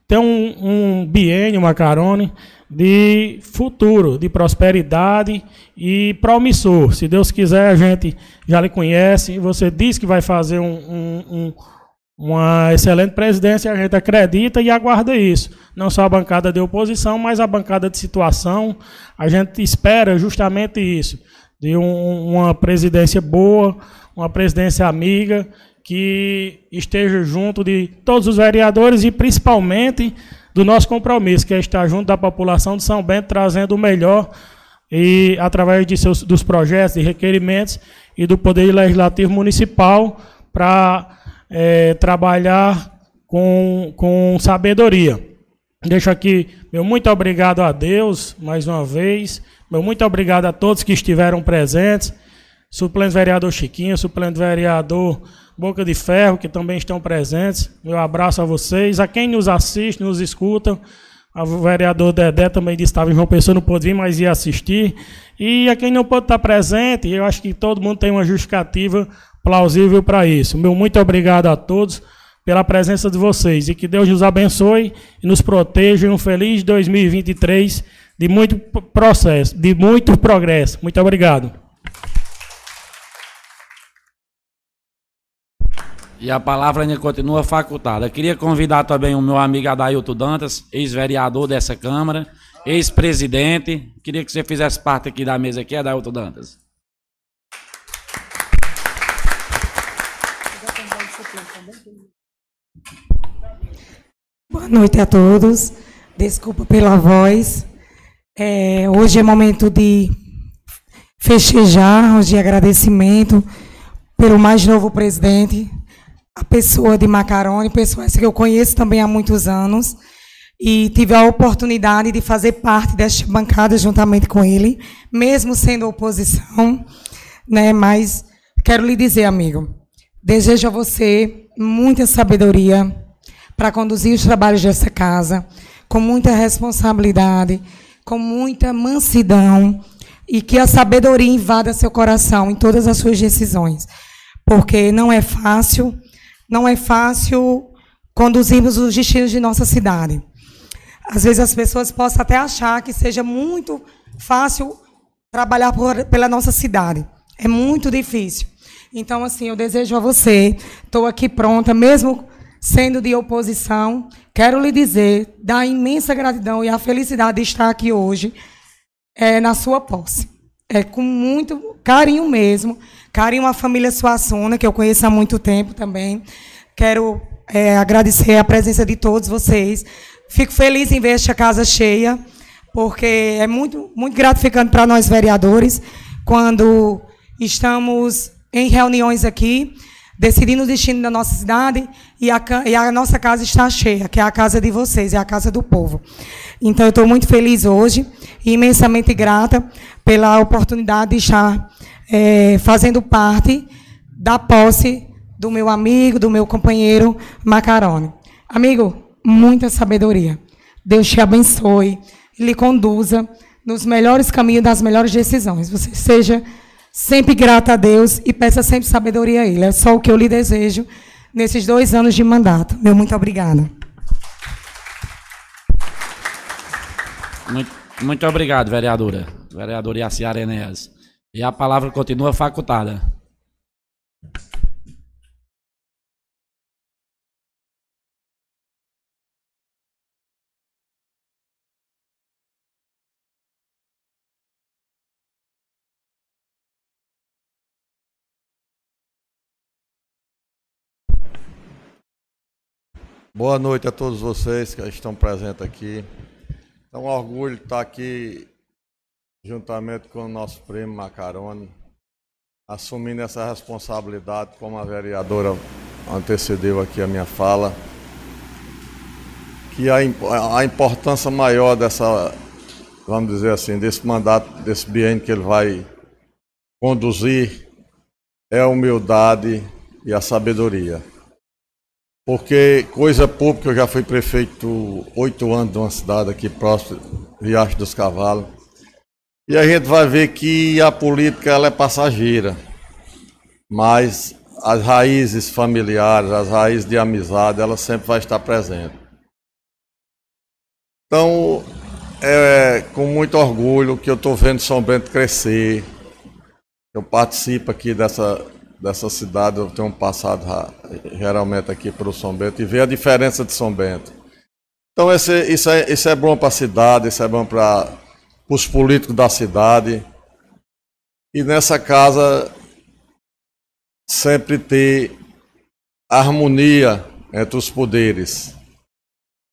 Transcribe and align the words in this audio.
ter 0.08 0.18
um, 0.18 0.56
um 0.62 1.06
biênio, 1.06 1.62
Macarone, 1.62 2.32
de 2.70 3.40
futuro, 3.42 4.18
de 4.18 4.30
prosperidade 4.30 5.44
e 5.78 6.16
promissor. 6.16 6.94
Se 6.94 7.08
Deus 7.08 7.32
quiser, 7.32 7.70
a 7.70 7.76
gente 7.76 8.16
já 8.48 8.60
lhe 8.62 8.70
conhece, 8.70 9.38
você 9.40 9.70
diz 9.70 9.98
que 9.98 10.06
vai 10.06 10.22
fazer 10.22 10.60
um, 10.60 11.24
um 11.30 11.54
uma 12.18 12.72
excelente 12.74 13.12
presidência, 13.12 13.72
a 13.72 13.76
gente 13.76 13.96
acredita 13.96 14.62
e 14.62 14.70
aguarda 14.70 15.16
isso. 15.16 15.50
Não 15.76 15.90
só 15.90 16.04
a 16.04 16.10
bancada 16.10 16.54
de 16.54 16.60
oposição, 16.60 17.18
mas 17.18 17.40
a 17.40 17.48
bancada 17.48 17.90
de 17.90 17.98
situação. 17.98 18.78
A 19.18 19.28
gente 19.28 19.62
espera 19.62 20.18
justamente 20.18 20.80
isso, 20.80 21.20
de 21.64 21.78
um, 21.78 22.34
uma 22.34 22.54
presidência 22.54 23.22
boa, 23.22 23.78
uma 24.14 24.28
presidência 24.30 24.86
amiga, 24.86 25.48
que 25.82 26.60
esteja 26.70 27.24
junto 27.24 27.64
de 27.64 27.90
todos 28.04 28.28
os 28.28 28.36
vereadores 28.36 29.06
e 29.06 29.12
principalmente 29.12 30.14
do 30.54 30.66
nosso 30.66 30.90
compromisso, 30.90 31.48
que 31.48 31.54
é 31.54 31.60
estar 31.60 31.88
junto 31.88 32.08
da 32.08 32.18
população 32.18 32.76
de 32.76 32.84
São 32.84 33.02
Bento, 33.02 33.30
trazendo 33.30 33.76
o 33.76 33.78
melhor 33.78 34.30
e 34.92 35.38
através 35.40 35.86
de 35.86 35.96
seus, 35.96 36.22
dos 36.22 36.44
projetos, 36.44 36.96
de 36.96 37.02
requerimentos 37.02 37.80
e 38.18 38.28
do 38.28 38.38
Poder 38.38 38.70
Legislativo 38.74 39.32
Municipal 39.32 40.20
para 40.52 41.18
é, 41.50 41.94
trabalhar 41.94 42.92
com, 43.26 43.94
com 43.96 44.36
sabedoria. 44.38 45.33
Deixo 45.86 46.10
aqui 46.10 46.48
meu 46.74 46.84
muito 46.84 47.08
obrigado 47.08 47.62
a 47.62 47.72
Deus, 47.72 48.36
mais 48.40 48.68
uma 48.68 48.84
vez. 48.84 49.44
Meu 49.70 49.84
muito 49.84 50.04
obrigado 50.04 50.46
a 50.46 50.52
todos 50.52 50.82
que 50.82 50.92
estiveram 50.92 51.40
presentes. 51.40 52.12
Suplente 52.68 53.14
vereador 53.14 53.52
Chiquinho, 53.52 53.96
suplente 53.96 54.40
vereador 54.40 55.22
Boca 55.56 55.86
de 55.86 55.94
Ferro, 55.94 56.36
que 56.36 56.50
também 56.50 56.80
estão 56.80 57.00
presentes. 57.00 57.70
Meu 57.84 58.00
abraço 58.00 58.42
a 58.42 58.46
vocês. 58.46 59.00
A 59.00 59.08
quem 59.08 59.28
nos 59.28 59.48
assiste, 59.48 60.02
nos 60.02 60.20
escuta. 60.20 60.80
O 61.36 61.62
vereador 61.62 62.12
Dedé 62.12 62.50
também 62.50 62.76
disse 62.76 62.92
que 62.92 62.94
estava 62.94 63.12
em 63.12 63.14
João 63.14 63.28
Pessoa, 63.28 63.54
não 63.54 63.62
pôde 63.62 63.86
vir, 63.86 63.94
mas 63.94 64.20
ia 64.20 64.32
assistir. 64.32 64.96
E 65.40 65.70
a 65.70 65.76
quem 65.76 65.92
não 65.92 66.04
pode 66.04 66.26
estar 66.26 66.40
presente, 66.40 67.08
eu 67.08 67.24
acho 67.24 67.40
que 67.40 67.54
todo 67.54 67.80
mundo 67.80 68.00
tem 68.00 68.10
uma 68.10 68.24
justificativa 68.24 69.08
plausível 69.44 70.02
para 70.02 70.26
isso. 70.26 70.58
Meu 70.58 70.74
muito 70.74 71.00
obrigado 71.00 71.46
a 71.46 71.56
todos 71.56 72.02
pela 72.46 72.64
presença 72.64 73.10
de 73.10 73.18
vocês 73.18 73.70
e 73.70 73.76
que 73.76 73.88
Deus 73.88 74.08
nos 74.08 74.22
abençoe 74.22 74.94
e 75.22 75.28
nos 75.28 75.42
proteja 75.42 76.08
em 76.08 76.10
um 76.10 76.18
feliz 76.18 76.64
2023 76.64 77.84
de 78.18 78.28
muito 78.28 78.58
processo, 78.58 79.58
de 79.58 79.74
muito 79.74 80.18
progresso. 80.18 80.80
Muito 80.82 81.00
obrigado. 81.00 81.52
E 86.20 86.32
a 86.32 86.40
palavra 86.40 86.84
ainda 86.84 86.98
continua 86.98 87.44
facultada. 87.44 88.06
Eu 88.06 88.10
queria 88.10 88.34
convidar 88.34 88.86
também 88.86 89.14
o 89.14 89.22
meu 89.22 89.38
amigo 89.38 89.68
Adailton 89.68 90.16
Dantas, 90.16 90.64
ex-vereador 90.72 91.48
dessa 91.48 91.76
Câmara, 91.76 92.26
ex-presidente. 92.66 93.92
Queria 94.02 94.24
que 94.24 94.32
você 94.32 94.42
fizesse 94.42 94.82
parte 94.82 95.10
aqui 95.10 95.26
da 95.26 95.38
mesa 95.38 95.60
aqui, 95.60 95.76
Adailton 95.76 96.12
Dantas. 96.14 96.63
Boa 104.64 104.80
noite 104.80 104.98
a 105.02 105.06
todos. 105.06 105.74
Desculpa 106.18 106.64
pela 106.64 106.96
voz. 106.96 107.66
É, 108.34 108.90
hoje 108.90 109.20
é 109.20 109.24
momento 109.24 109.70
de 109.70 110.10
festejar, 111.20 112.22
de 112.22 112.38
agradecimento 112.38 113.44
pelo 114.16 114.40
mais 114.40 114.66
novo 114.66 114.90
presidente, 114.90 115.70
a 116.34 116.46
pessoa 116.46 116.98
de 116.98 117.06
Macarone, 117.06 117.70
pessoa 117.70 118.08
que 118.08 118.26
eu 118.26 118.32
conheço 118.32 118.74
também 118.74 119.02
há 119.02 119.08
muitos 119.08 119.50
anos, 119.50 119.98
e 120.58 120.90
tive 120.92 121.14
a 121.14 121.26
oportunidade 121.26 122.10
de 122.14 122.22
fazer 122.22 122.54
parte 122.54 122.96
desta 122.96 123.28
bancada 123.28 123.78
juntamente 123.78 124.30
com 124.30 124.46
ele, 124.46 124.80
mesmo 125.12 125.56
sendo 125.56 125.90
oposição, 125.90 126.86
né? 127.46 127.74
Mas 127.74 128.24
quero 128.64 128.86
lhe 128.86 128.96
dizer, 128.96 129.26
amigo, 129.26 129.76
desejo 130.24 130.68
a 130.68 130.72
você 130.72 131.48
muita 131.58 132.08
sabedoria, 132.08 133.03
para 133.56 133.72
conduzir 133.72 134.14
os 134.14 134.24
trabalhos 134.24 134.62
dessa 134.62 134.90
casa 134.90 135.46
com 135.88 136.00
muita 136.00 136.32
responsabilidade, 136.32 137.62
com 138.04 138.18
muita 138.18 138.74
mansidão 138.74 139.84
e 140.28 140.42
que 140.42 140.58
a 140.58 140.66
sabedoria 140.66 141.32
invada 141.32 141.74
seu 141.74 141.92
coração 141.92 142.50
em 142.50 142.56
todas 142.56 142.88
as 142.88 142.98
suas 142.98 143.20
decisões, 143.20 143.88
porque 144.46 144.92
não 144.92 145.12
é 145.12 145.22
fácil, 145.22 145.98
não 146.50 146.68
é 146.68 146.76
fácil 146.76 147.68
conduzirmos 148.14 148.78
os 148.78 148.96
destinos 148.96 149.32
de 149.32 149.40
nossa 149.40 149.66
cidade. 149.66 150.22
Às 151.08 151.24
vezes 151.24 151.40
as 151.40 151.54
pessoas 151.54 151.92
possam 151.92 152.22
até 152.22 152.38
achar 152.38 152.82
que 152.82 152.94
seja 152.94 153.22
muito 153.22 153.82
fácil 154.18 154.76
trabalhar 155.32 155.74
por, 155.74 156.06
pela 156.06 156.30
nossa 156.30 156.52
cidade. 156.52 157.06
É 157.38 157.48
muito 157.48 157.92
difícil. 157.92 158.48
Então, 158.94 159.24
assim, 159.24 159.50
eu 159.50 159.56
desejo 159.56 159.96
a 159.96 160.00
você, 160.00 160.56
estou 160.84 161.06
aqui 161.06 161.28
pronta, 161.28 161.74
mesmo 161.74 162.26
sendo 162.64 163.02
de 163.02 163.14
oposição, 163.14 164.08
quero 164.34 164.58
lhe 164.58 164.72
dizer 164.72 165.36
da 165.44 165.66
imensa 165.66 166.14
gratidão 166.14 166.64
e 166.64 166.70
a 166.70 166.80
felicidade 166.80 167.36
de 167.36 167.42
estar 167.42 167.70
aqui 167.70 167.92
hoje 167.92 168.34
é, 169.18 169.42
na 169.42 169.54
sua 169.54 169.82
posse. 169.82 170.30
É 170.70 170.82
com 170.82 171.02
muito 171.02 171.76
carinho 171.84 172.26
mesmo, 172.30 172.80
carinho 173.12 173.46
à 173.46 173.52
família 173.52 173.92
Suassuna, 173.92 174.58
que 174.58 174.66
eu 174.66 174.72
conheço 174.72 175.06
há 175.06 175.10
muito 175.10 175.38
tempo 175.38 175.74
também. 175.74 176.24
Quero 176.74 177.22
é, 177.50 177.78
agradecer 177.78 178.38
a 178.38 178.46
presença 178.46 178.86
de 178.86 178.96
todos 178.96 179.28
vocês. 179.28 179.84
Fico 180.30 180.54
feliz 180.54 180.90
em 180.94 181.02
ver 181.02 181.16
esta 181.16 181.36
casa 181.36 181.66
cheia, 181.66 182.18
porque 182.74 183.40
é 183.42 183.46
muito, 183.46 183.92
muito 183.94 184.16
gratificante 184.16 184.72
para 184.72 184.88
nós 184.88 185.10
vereadores 185.10 185.82
quando 186.24 187.02
estamos 187.38 188.32
em 188.54 188.70
reuniões 188.70 189.26
aqui, 189.26 189.76
decidindo 190.18 190.64
o 190.64 190.68
destino 190.68 191.02
da 191.02 191.10
nossa 191.10 191.36
cidade 191.36 191.88
e 192.20 192.30
a, 192.30 192.42
e 192.66 192.76
a 192.76 192.92
nossa 192.92 193.18
casa 193.20 193.44
está 193.44 193.70
cheia, 193.70 194.08
que 194.08 194.20
é 194.20 194.24
a 194.24 194.32
casa 194.32 194.62
de 194.62 194.72
vocês, 194.72 195.14
é 195.14 195.18
a 195.18 195.26
casa 195.26 195.52
do 195.52 195.62
povo. 195.64 196.02
Então, 196.62 196.86
eu 196.86 196.90
estou 196.90 197.08
muito 197.08 197.28
feliz 197.28 197.66
hoje 197.66 198.06
e 198.46 198.54
imensamente 198.54 199.14
grata 199.14 199.64
pela 200.06 200.40
oportunidade 200.40 201.12
de 201.12 201.18
estar 201.18 201.70
é, 202.12 202.58
fazendo 202.60 203.02
parte 203.02 203.68
da 204.12 204.38
posse 204.38 205.08
do 205.38 205.52
meu 205.52 205.68
amigo, 205.68 206.20
do 206.20 206.30
meu 206.30 206.46
companheiro 206.46 207.18
Macarone. 207.44 208.12
Amigo, 208.48 208.96
muita 209.26 209.70
sabedoria. 209.70 210.40
Deus 210.86 211.08
te 211.08 211.20
abençoe 211.20 212.00
lhe 212.40 212.56
conduza 212.56 213.28
nos 213.66 213.86
melhores 213.86 214.32
caminhos, 214.32 214.64
das 214.64 214.82
melhores 214.82 215.12
decisões. 215.12 215.70
Você 215.70 215.94
seja 215.94 216.44
sempre 216.94 217.34
grata 217.34 217.74
a 217.74 217.76
Deus 217.76 218.22
e 218.24 218.32
peça 218.32 218.62
sempre 218.62 218.88
sabedoria 218.88 219.42
a 219.42 219.48
Ele. 219.48 219.66
É 219.66 219.72
só 219.72 219.96
o 219.96 220.00
que 220.00 220.12
eu 220.12 220.16
lhe 220.16 220.30
desejo 220.30 220.86
nesses 221.34 221.66
dois 221.66 221.94
anos 221.94 222.14
de 222.14 222.24
mandato. 222.24 222.78
Meu 222.80 222.96
muito 222.96 223.16
obrigada. 223.16 223.68
Muito, 227.50 227.72
muito 228.02 228.26
obrigado, 228.28 228.70
vereadora. 228.70 229.28
Vereadora 229.52 230.00
Yaciara 230.00 230.40
Enéas. 230.40 230.90
E 231.34 231.42
a 231.42 231.52
palavra 231.52 231.90
continua 231.92 232.32
facultada. 232.32 233.02
Boa 253.36 253.58
noite 253.58 253.88
a 253.88 253.92
todos 253.92 254.20
vocês 254.20 254.76
que 254.76 254.82
estão 254.84 255.16
presentes 255.16 255.64
aqui. 255.64 256.06
É 256.94 256.98
um 257.00 257.06
orgulho 257.06 257.56
estar 257.56 257.82
aqui 257.82 258.48
juntamente 259.44 260.08
com 260.08 260.26
o 260.26 260.28
nosso 260.28 260.62
primo 260.62 260.94
Macarone, 260.94 261.68
assumindo 262.70 263.24
essa 263.24 263.50
responsabilidade, 263.50 264.52
como 264.60 264.78
a 264.78 264.86
vereadora 264.86 265.58
antecedeu 266.08 266.80
aqui 266.80 267.02
a 267.02 267.08
minha 267.08 267.26
fala, 267.26 267.74
que 269.76 269.90
a, 269.90 269.96
a 270.56 270.64
importância 270.64 271.32
maior 271.32 271.76
dessa, 271.76 272.32
vamos 273.08 273.34
dizer 273.34 273.52
assim, 273.52 273.80
desse 273.80 274.06
mandato, 274.06 274.62
desse 274.62 274.88
biênio 274.88 275.24
que 275.24 275.32
ele 275.32 275.42
vai 275.42 275.84
conduzir 276.80 277.68
é 278.52 278.60
a 278.60 278.68
humildade 278.68 279.64
e 280.06 280.14
a 280.14 280.22
sabedoria. 280.22 281.13
Porque 282.26 282.88
coisa 282.92 283.28
pública, 283.28 283.70
eu 283.70 283.76
já 283.76 283.86
fui 283.86 284.02
prefeito 284.02 285.06
oito 285.16 285.54
anos 285.54 285.74
de 285.74 285.78
uma 285.78 285.90
cidade 285.90 286.30
aqui 286.30 286.48
próximo, 286.48 287.36
Riacho 287.42 287.78
dos 287.78 287.94
Cavalos. 287.94 288.46
E 289.48 289.58
a 289.58 289.68
gente 289.68 289.84
vai 289.84 290.08
ver 290.08 290.30
que 290.30 290.80
a 290.80 290.90
política 290.90 291.52
ela 291.52 291.68
é 291.68 291.72
passageira. 291.72 292.56
Mas 293.70 294.34
as 294.64 294.82
raízes 294.82 295.50
familiares, 295.50 296.32
as 296.32 296.48
raízes 296.48 296.86
de 296.86 296.98
amizade, 296.98 297.60
ela 297.60 297.76
sempre 297.76 298.08
vai 298.08 298.20
estar 298.20 298.40
presente. 298.40 298.96
Então, 301.06 301.62
é 302.22 302.82
com 302.94 303.06
muito 303.06 303.38
orgulho 303.38 303.98
que 303.98 304.10
eu 304.10 304.16
estou 304.16 304.34
vendo 304.34 304.62
São 304.62 304.82
Bento 304.82 305.12
crescer. 305.12 305.84
Eu 306.96 307.04
participo 307.04 307.70
aqui 307.70 307.94
dessa, 307.94 308.46
dessa 308.84 309.10
cidade, 309.10 309.60
eu 309.60 309.72
tenho 309.72 309.90
passado 309.90 310.46
geralmente 311.14 311.72
aqui 311.72 311.90
para 311.90 312.10
o 312.10 312.14
São 312.14 312.36
Bento 312.36 312.62
e 312.62 312.66
ver 312.66 312.82
a 312.82 312.86
diferença 312.86 313.46
de 313.46 313.54
São 313.54 313.74
Bento. 313.74 314.12
Então 314.92 315.10
esse, 315.10 315.34
isso, 315.46 315.70
é, 315.70 315.90
isso 315.90 316.10
é 316.10 316.16
bom 316.16 316.36
para 316.36 316.50
a 316.50 316.52
cidade, 316.52 317.08
isso 317.08 317.24
é 317.24 317.28
bom 317.28 317.46
para 317.46 317.90
os 318.50 318.68
políticos 318.68 319.16
da 319.16 319.30
cidade. 319.30 320.06
E 321.34 321.44
nessa 321.44 321.80
casa 321.80 322.52
sempre 324.08 324.60
ter 324.60 325.18
harmonia 326.12 327.06
entre 327.34 327.58
os 327.58 327.70
poderes. 327.70 328.54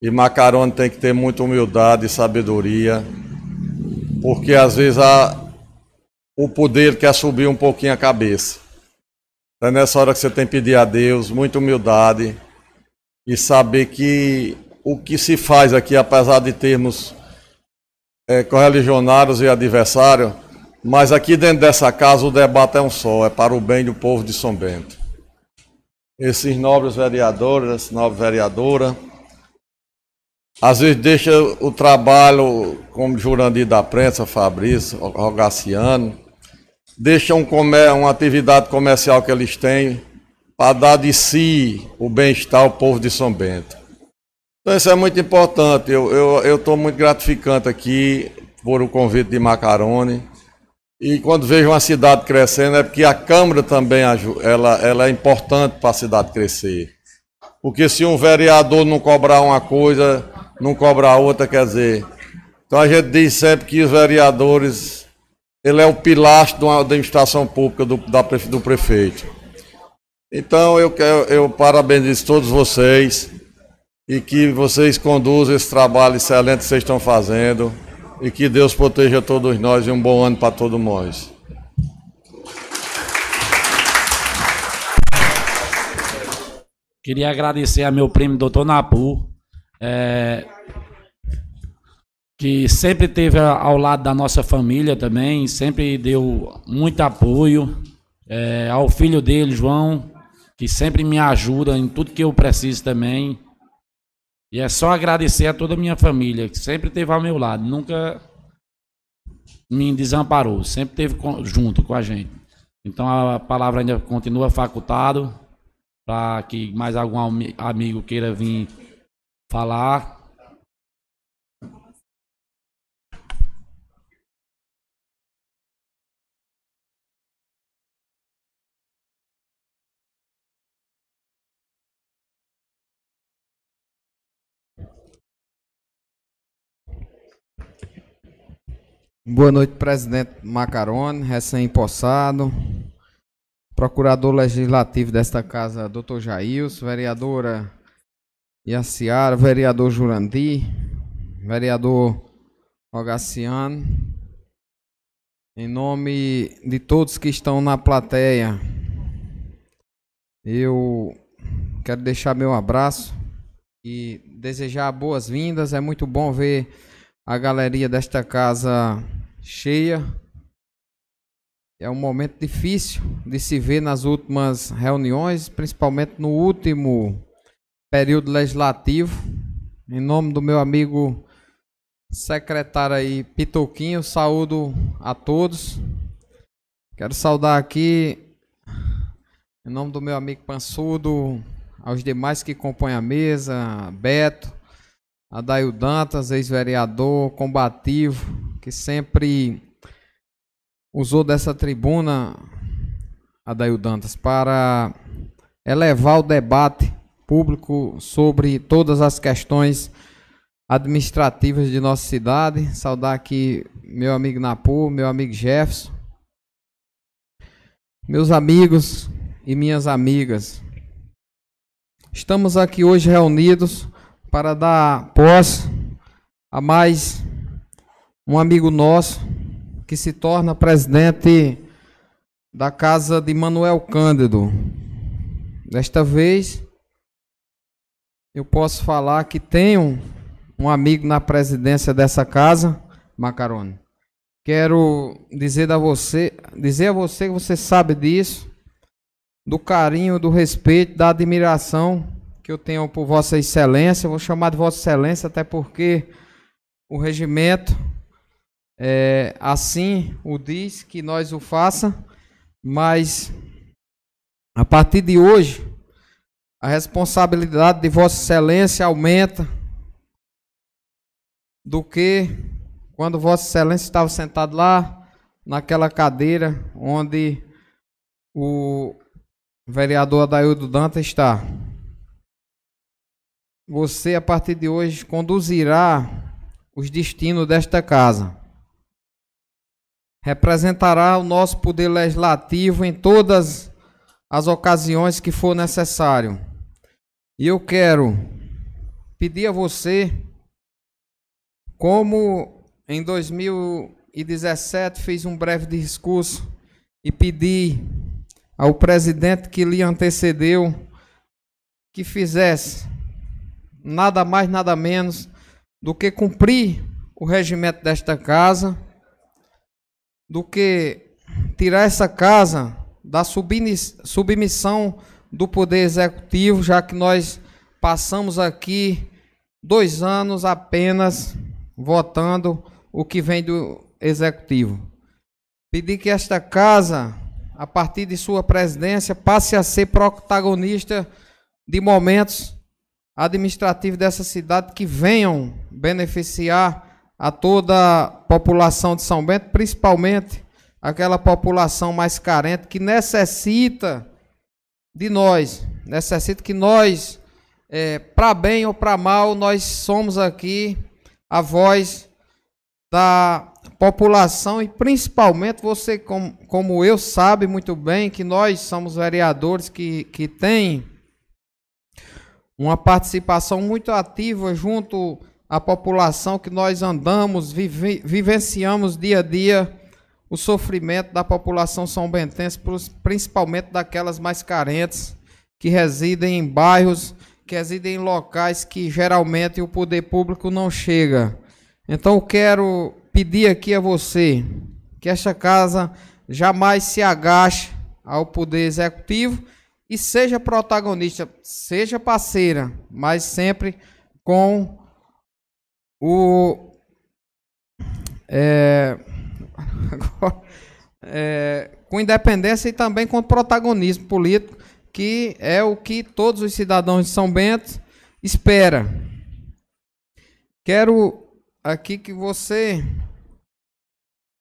E 0.03 0.11
Macarone 0.11 0.73
tem 0.73 0.91
que 0.91 0.99
ter 0.99 1.13
muita 1.13 1.45
humildade 1.45 2.05
e 2.05 2.09
sabedoria, 2.09 3.05
porque 4.21 4.55
às 4.55 4.75
vezes 4.75 4.99
a, 4.99 5.41
o 6.37 6.49
poder 6.49 6.99
quer 6.99 7.15
subir 7.15 7.47
um 7.47 7.57
pouquinho 7.57 7.93
a 7.93 7.97
cabeça. 7.97 8.70
É 9.63 9.71
nessa 9.71 9.99
hora 9.99 10.15
que 10.15 10.19
você 10.19 10.31
tem 10.31 10.47
que 10.47 10.53
pedir 10.53 10.75
a 10.75 10.87
Deus 10.87 11.31
muita 11.31 11.59
humildade 11.59 12.35
e 13.27 13.37
saber 13.37 13.87
que 13.87 14.57
o 14.83 14.97
que 14.97 15.19
se 15.19 15.37
faz 15.37 15.75
aqui, 15.75 15.95
apesar 15.95 16.39
de 16.39 16.51
termos 16.51 17.15
é, 18.27 18.43
correligionários 18.43 19.43
e 19.43 19.49
adversários, 19.49 20.33
mas 20.83 21.13
aqui 21.13 21.37
dentro 21.37 21.61
dessa 21.61 21.93
casa 21.93 22.25
o 22.25 22.31
debate 22.31 22.79
é 22.79 22.81
um 22.81 22.89
só, 22.89 23.27
é 23.27 23.29
para 23.29 23.53
o 23.53 23.61
bem 23.61 23.85
do 23.85 23.93
povo 23.93 24.25
de 24.25 24.33
São 24.33 24.55
Bento. 24.57 24.99
Esses 26.19 26.57
nobres 26.57 26.97
vereadores, 26.97 27.71
essa 27.71 27.95
nobre 27.95 28.19
vereadora, 28.19 28.97
às 30.63 30.81
vezes 30.81 30.97
deixa 30.97 31.39
o 31.61 31.71
trabalho 31.71 32.83
como 32.93 33.19
Jurandir 33.19 33.67
da 33.67 33.83
Prensa, 33.83 34.25
Fabrício, 34.25 34.99
Rogaciano, 34.99 36.19
deixam 37.01 37.39
um 37.39 37.95
uma 37.95 38.11
atividade 38.11 38.69
comercial 38.69 39.23
que 39.23 39.33
eles 39.33 39.57
têm 39.57 40.03
para 40.55 40.75
dar 40.75 40.97
de 40.97 41.11
si 41.15 41.89
o 41.99 42.11
bem-estar 42.11 42.61
ao 42.61 42.73
povo 42.73 43.01
de 43.01 43.11
São 43.11 43.33
Bento. 43.33 43.75
Então 44.61 44.77
isso 44.77 44.91
é 44.91 44.95
muito 44.95 45.19
importante. 45.19 45.91
Eu 45.91 46.57
estou 46.57 46.77
muito 46.77 46.97
gratificante 46.97 47.71
aqui 47.71 48.31
por 48.63 48.83
o 48.83 48.89
convite 48.89 49.31
de 49.31 49.39
Macarone. 49.39 50.23
E 51.01 51.19
quando 51.21 51.47
vejo 51.47 51.71
uma 51.71 51.81
cidade 51.81 52.27
crescendo 52.27 52.77
é 52.77 52.83
porque 52.83 53.03
a 53.03 53.15
Câmara 53.15 53.63
também 53.63 54.03
ela, 54.03 54.75
ela 54.83 55.07
é 55.07 55.11
importante 55.11 55.77
para 55.81 55.89
a 55.89 55.95
cidade 55.95 56.33
crescer. 56.33 56.91
Porque 57.63 57.89
se 57.89 58.05
um 58.05 58.19
vereador 58.19 58.85
não 58.85 59.01
cobrar 59.01 59.41
uma 59.41 59.59
coisa, 59.59 60.23
não 60.61 60.75
cobrar 60.75 61.17
outra, 61.17 61.47
quer 61.47 61.65
dizer. 61.65 62.05
Então 62.67 62.79
a 62.79 62.87
gente 62.87 63.09
diz 63.09 63.33
sempre 63.33 63.65
que 63.65 63.81
os 63.81 63.91
vereadores 63.91 65.07
ele 65.65 65.83
é 65.83 65.87
o 65.87 65.95
pilastro 65.95 66.67
da 66.67 66.81
administração 66.81 67.47
pública 67.47 67.85
do, 67.85 67.97
da, 67.97 68.23
do 68.23 68.61
prefeito. 68.61 69.27
Então 70.33 70.79
eu, 70.79 70.91
quero, 70.91 71.25
eu 71.33 71.49
parabenizo 71.49 72.25
todos 72.25 72.49
vocês 72.49 73.31
e 74.09 74.21
que 74.21 74.51
vocês 74.53 74.97
conduzam 74.97 75.55
esse 75.55 75.69
trabalho 75.69 76.17
excelente 76.17 76.59
que 76.61 76.65
vocês 76.65 76.83
estão 76.83 76.99
fazendo 76.99 77.73
e 78.21 78.31
que 78.31 78.49
Deus 78.49 78.75
proteja 78.75 79.21
todos 79.21 79.59
nós 79.59 79.87
e 79.87 79.91
um 79.91 80.01
bom 80.01 80.23
ano 80.23 80.37
para 80.37 80.51
todos 80.51 80.81
nós. 80.81 81.31
Queria 87.03 87.31
agradecer 87.31 87.83
a 87.83 87.91
meu 87.91 88.09
primo, 88.09 88.37
doutor 88.37 88.65
Napu, 88.65 89.27
é, 89.81 90.47
que 92.41 92.67
sempre 92.71 93.05
esteve 93.05 93.39
ao 93.39 93.77
lado 93.77 94.03
da 94.03 94.15
nossa 94.15 94.43
família 94.43 94.97
também, 94.97 95.47
sempre 95.47 95.99
deu 95.99 96.59
muito 96.67 96.99
apoio. 97.03 97.83
É, 98.27 98.71
ao 98.71 98.89
filho 98.89 99.21
dele, 99.21 99.53
João, 99.53 100.11
que 100.57 100.67
sempre 100.67 101.05
me 101.05 101.19
ajuda 101.19 101.77
em 101.77 101.87
tudo 101.87 102.13
que 102.13 102.25
eu 102.25 102.33
preciso 102.33 102.83
também. 102.83 103.39
E 104.51 104.59
é 104.59 104.71
só 104.71 104.91
agradecer 104.91 105.49
a 105.49 105.53
toda 105.53 105.75
a 105.75 105.77
minha 105.77 105.97
família, 105.97 106.49
que 106.49 106.59
sempre 106.59 106.89
esteve 106.89 107.13
ao 107.13 107.21
meu 107.21 107.37
lado, 107.37 107.63
nunca 107.63 108.19
me 109.71 109.95
desamparou, 109.95 110.65
sempre 110.65 111.05
esteve 111.05 111.45
junto 111.45 111.83
com 111.83 111.93
a 111.93 112.01
gente. 112.01 112.31
Então 112.87 113.07
a 113.07 113.39
palavra 113.39 113.81
ainda 113.81 114.01
continua 114.01 114.49
facultado 114.49 115.35
para 116.07 116.43
que 116.45 116.73
mais 116.73 116.97
algum 116.97 117.19
ami- 117.19 117.55
amigo 117.59 118.03
queira 118.03 118.33
vir 118.33 118.67
falar. 119.53 120.20
Boa 139.33 139.53
noite, 139.53 139.75
presidente 139.75 140.33
Macarone, 140.43 141.23
recém-empossado, 141.23 142.53
procurador 143.77 144.35
legislativo 144.35 145.13
desta 145.13 145.41
casa, 145.41 145.89
doutor 145.89 146.21
Jailson, 146.21 146.85
vereadora 146.85 147.73
Yaciara, 148.67 149.37
vereador 149.37 149.89
Jurandir, 149.89 150.63
vereador 151.47 152.21
Rogaciano, 152.93 153.87
em 155.57 155.69
nome 155.69 156.59
de 156.67 156.81
todos 156.81 157.17
que 157.17 157.29
estão 157.29 157.61
na 157.61 157.79
plateia, 157.79 158.61
eu 160.45 161.17
quero 161.85 162.03
deixar 162.03 162.35
meu 162.35 162.53
abraço 162.53 163.15
e 163.85 164.21
desejar 164.41 164.91
boas-vindas. 164.91 165.73
É 165.73 165.79
muito 165.79 166.05
bom 166.05 166.33
ver 166.33 166.69
a 167.25 167.39
galeria 167.39 167.89
desta 167.89 168.25
casa 168.25 169.01
cheia. 169.43 170.05
É 171.81 171.89
um 171.89 171.95
momento 171.95 172.39
difícil 172.41 173.03
de 173.25 173.39
se 173.39 173.59
ver 173.59 173.81
nas 173.81 174.05
últimas 174.05 174.71
reuniões, 174.71 175.49
principalmente 175.49 176.15
no 176.19 176.29
último 176.29 177.25
período 177.91 178.31
legislativo. 178.31 179.17
Em 179.89 180.01
nome 180.01 180.33
do 180.33 180.43
meu 180.43 180.59
amigo 180.59 181.25
secretário 182.11 182.97
aí, 182.97 183.25
Pitoquinho, 183.25 184.03
saúdo 184.03 184.75
a 184.99 185.15
todos. 185.15 185.81
Quero 186.97 187.15
saudar 187.15 187.59
aqui, 187.59 188.19
em 189.67 189.71
nome 189.71 189.91
do 189.91 190.03
meu 190.03 190.15
amigo 190.17 190.43
Pansudo, 190.45 191.43
aos 191.83 192.05
demais 192.05 192.43
que 192.43 192.55
compõem 192.55 192.93
a 192.93 193.01
mesa, 193.01 193.91
Beto, 193.93 194.53
Adail 195.31 195.73
Dantas, 195.73 196.31
ex-vereador, 196.31 197.31
combativo, 197.31 198.50
que 198.61 198.71
sempre 198.71 199.63
usou 200.93 201.25
dessa 201.25 201.55
tribuna, 201.55 202.37
Adail 203.45 203.79
Dantas, 203.79 204.15
para 204.15 204.95
elevar 205.65 206.19
o 206.19 206.23
debate 206.23 206.93
público 207.27 207.97
sobre 208.01 208.59
todas 208.59 209.01
as 209.01 209.19
questões 209.19 209.91
administrativas 210.69 211.71
de 211.71 211.81
nossa 211.81 212.07
cidade. 212.07 212.75
Saudar 212.77 213.15
aqui 213.15 213.65
meu 213.83 214.13
amigo 214.13 214.39
Napu, 214.39 214.91
meu 214.91 215.07
amigo 215.07 215.33
Jefferson, 215.33 215.93
meus 218.07 218.31
amigos 218.31 219.09
e 219.47 219.55
minhas 219.55 219.87
amigas. 219.87 220.63
Estamos 222.13 222.57
aqui 222.57 222.85
hoje 222.85 223.09
reunidos 223.09 223.89
para 224.31 224.53
dar 224.53 225.15
posse 225.15 225.69
a 226.53 226.61
mais 226.61 227.23
um 228.31 228.39
amigo 228.39 228.71
nosso 228.71 229.21
que 229.89 229.97
se 229.97 230.13
torna 230.13 230.55
presidente 230.55 231.59
da 232.55 232.71
casa 232.71 233.21
de 233.21 233.35
Manuel 233.35 233.81
Cândido. 233.81 234.53
Desta 235.69 236.05
vez, 236.05 236.63
eu 238.33 238.45
posso 238.45 238.85
falar 238.85 239.25
que 239.25 239.41
tenho 239.41 240.01
um 240.57 240.69
amigo 240.69 241.05
na 241.05 241.21
presidência 241.21 241.93
dessa 241.93 242.25
casa, 242.25 242.81
Macarone. 243.19 243.81
Quero 244.45 245.27
dizer 245.33 245.73
a 245.73 245.77
você, 245.77 246.33
dizer 246.57 246.91
a 246.91 246.93
você 246.93 247.27
que 247.27 247.33
você 247.33 247.57
sabe 247.57 247.97
disso, 247.97 248.49
do 249.45 249.59
carinho, 249.59 250.21
do 250.21 250.31
respeito, 250.31 250.97
da 250.97 251.09
admiração 251.09 252.07
que 252.45 252.53
eu 252.53 252.59
tenho 252.59 252.89
por 252.89 253.07
Vossa 253.07 253.37
Excelência. 253.37 254.09
Vou 254.09 254.21
chamar 254.21 254.51
de 254.51 254.57
Vossa 254.57 254.79
Excelência, 254.79 255.27
até 255.27 255.43
porque 255.43 256.07
o 256.89 256.97
regimento 256.97 257.77
é, 258.83 259.37
assim 259.39 260.19
o 260.25 260.39
diz 260.39 260.83
que 260.83 261.03
nós 261.03 261.35
o 261.35 261.39
faça, 261.39 261.95
mas 262.65 263.31
a 264.57 264.65
partir 264.65 265.03
de 265.03 265.19
hoje 265.19 265.63
a 266.59 266.67
responsabilidade 266.67 267.83
de 267.83 267.91
Vossa 267.91 268.17
Excelência 268.17 268.87
aumenta 268.87 269.47
do 271.63 271.85
que 271.85 272.31
quando 272.97 273.21
Vossa 273.21 273.47
Excelência 273.47 273.85
estava 273.85 274.09
sentado 274.09 274.57
lá 274.57 275.07
naquela 275.45 275.91
cadeira 275.91 276.65
onde 276.75 277.45
o 278.35 278.95
vereador 279.67 280.23
Adaildo 280.23 280.67
Danta 280.67 281.01
está. 281.01 281.43
Você, 283.69 284.15
a 284.15 284.23
partir 284.23 284.55
de 284.55 284.71
hoje, 284.71 285.05
conduzirá 285.05 286.09
os 286.75 286.89
destinos 286.89 287.47
desta 287.47 287.83
casa. 287.83 288.40
Representará 290.25 291.17
o 291.17 291.25
nosso 291.25 291.59
poder 291.59 291.89
legislativo 291.89 292.85
em 292.85 292.93
todas 292.93 293.71
as 294.31 294.47
ocasiões 294.47 295.19
que 295.19 295.33
for 295.33 295.55
necessário. 295.55 296.41
E 297.39 297.47
eu 297.47 297.59
quero 297.59 298.17
pedir 299.19 299.47
a 299.47 299.53
você, 299.53 300.13
como 301.79 302.65
em 302.87 303.03
2017 303.03 305.01
fiz 305.01 305.25
um 305.25 305.37
breve 305.37 305.67
discurso 305.67 306.47
e 307.05 307.11
pedi 307.11 307.79
ao 308.59 308.75
presidente 308.75 309.49
que 309.49 309.65
lhe 309.65 309.83
antecedeu 309.83 310.75
que 311.95 312.05
fizesse 312.05 312.87
nada 313.83 314.25
mais, 314.25 314.49
nada 314.49 314.77
menos 314.77 315.29
do 315.83 315.95
que 315.95 316.11
cumprir 316.11 316.85
o 317.17 317.25
regimento 317.25 317.83
desta 317.83 318.17
casa, 318.17 318.79
do 320.31 320.45
que 320.45 321.09
tirar 321.59 321.83
essa 321.83 322.09
casa 322.09 322.77
da 323.03 323.25
submis- 323.25 323.97
submissão 324.05 324.99
do 325.31 325.49
Poder 325.49 325.79
Executivo, 325.79 326.63
já 326.63 326.81
que 326.81 326.95
nós 326.95 327.41
passamos 327.81 328.39
aqui 328.39 329.11
dois 329.61 330.03
anos 330.03 330.45
apenas 330.45 331.35
votando 331.77 332.63
o 332.93 333.05
que 333.05 333.21
vem 333.21 333.43
do 333.43 333.85
Executivo. 334.01 334.81
Pedir 335.73 335.99
que 335.99 336.09
esta 336.11 336.41
casa, 336.41 337.15
a 337.57 337.67
partir 337.67 338.07
de 338.07 338.17
sua 338.17 338.43
presidência, 338.43 339.15
passe 339.15 339.57
a 339.57 339.63
ser 339.63 339.87
protagonista 339.87 341.07
de 341.67 341.81
momentos 341.81 342.57
administrativos 343.17 343.99
dessa 343.99 344.25
cidade 344.25 344.73
que 344.73 344.87
venham 344.87 345.55
beneficiar 345.71 346.90
a 347.23 347.31
toda 347.31 348.05
a 348.05 348.11
população 348.11 348.97
de 348.97 349.03
São 349.03 349.23
Bento, 349.23 349.51
principalmente 349.51 350.43
aquela 350.81 351.19
população 351.19 351.93
mais 351.93 352.19
carente 352.19 352.67
que 352.67 352.79
necessita 352.79 354.11
de 354.97 355.11
nós, 355.11 355.69
necessita 355.85 356.43
que 356.43 356.55
nós, 356.55 357.21
para 358.17 358.33
bem 358.33 358.65
ou 358.65 358.73
para 358.73 358.97
mal, 358.97 359.35
nós 359.35 359.63
somos 359.63 360.17
aqui 360.17 360.79
a 361.29 361.43
voz 361.43 362.09
da 362.91 363.53
população 363.79 364.63
e 364.63 364.67
principalmente 364.67 365.61
você, 365.61 365.99
como, 365.99 366.33
como 366.47 366.83
eu, 366.83 366.97
sabe 366.97 367.47
muito 367.47 367.77
bem 367.77 368.09
que 368.09 368.25
nós 368.25 368.61
somos 368.61 368.95
vereadores 368.95 369.69
que, 369.69 370.05
que 370.05 370.27
têm 370.27 370.89
uma 372.59 372.79
participação 372.79 373.61
muito 373.61 373.93
ativa 373.93 374.55
junto 374.55 375.21
à 375.51 375.61
população 375.61 376.39
que 376.39 376.49
nós 376.49 376.81
andamos, 376.81 377.51
vive, 377.51 378.01
vivenciamos 378.05 378.97
dia 378.97 379.19
a 379.19 379.23
dia 379.23 379.77
o 380.31 380.37
sofrimento 380.37 381.13
da 381.13 381.25
população 381.25 381.89
são 381.89 382.09
bentense, 382.09 382.57
principalmente 383.03 383.73
daquelas 383.73 384.21
mais 384.21 384.45
carentes, 384.45 385.17
que 385.59 385.69
residem 385.69 386.39
em 386.39 386.47
bairros, 386.47 387.17
que 387.45 387.57
residem 387.57 387.97
em 387.97 387.99
locais 387.99 388.65
que 388.65 388.89
geralmente 388.89 389.61
o 389.61 389.67
poder 389.67 390.03
público 390.03 390.49
não 390.49 390.71
chega. 390.71 391.37
Então 391.89 392.15
eu 392.15 392.23
quero 392.23 392.95
pedir 393.13 393.49
aqui 393.49 393.75
a 393.75 393.81
você 393.81 394.45
que 395.01 395.09
esta 395.09 395.35
casa 395.35 395.91
jamais 396.29 396.85
se 396.85 397.03
agache 397.03 397.73
ao 398.05 398.25
poder 398.25 398.67
executivo 398.67 399.43
e 399.89 399.99
seja 399.99 400.39
protagonista, 400.39 401.29
seja 401.43 401.99
parceira, 401.99 402.71
mas 402.89 403.25
sempre 403.25 403.77
com 404.23 404.79
o. 406.01 406.71
É, 408.29 408.99
é, 411.03 411.71
com 411.89 412.01
independência 412.01 412.69
e 412.69 412.73
também 412.73 413.07
com 413.07 413.23
protagonismo 413.23 414.07
político, 414.07 414.57
que 414.93 415.37
é 415.39 415.63
o 415.63 415.77
que 415.77 416.03
todos 416.03 416.41
os 416.41 416.55
cidadãos 416.55 417.07
de 417.07 417.13
São 417.13 417.31
Bento 417.31 417.81
esperam. 418.23 418.89
Quero 420.65 421.27
aqui 421.65 421.99
que 421.99 422.13
você 422.13 422.85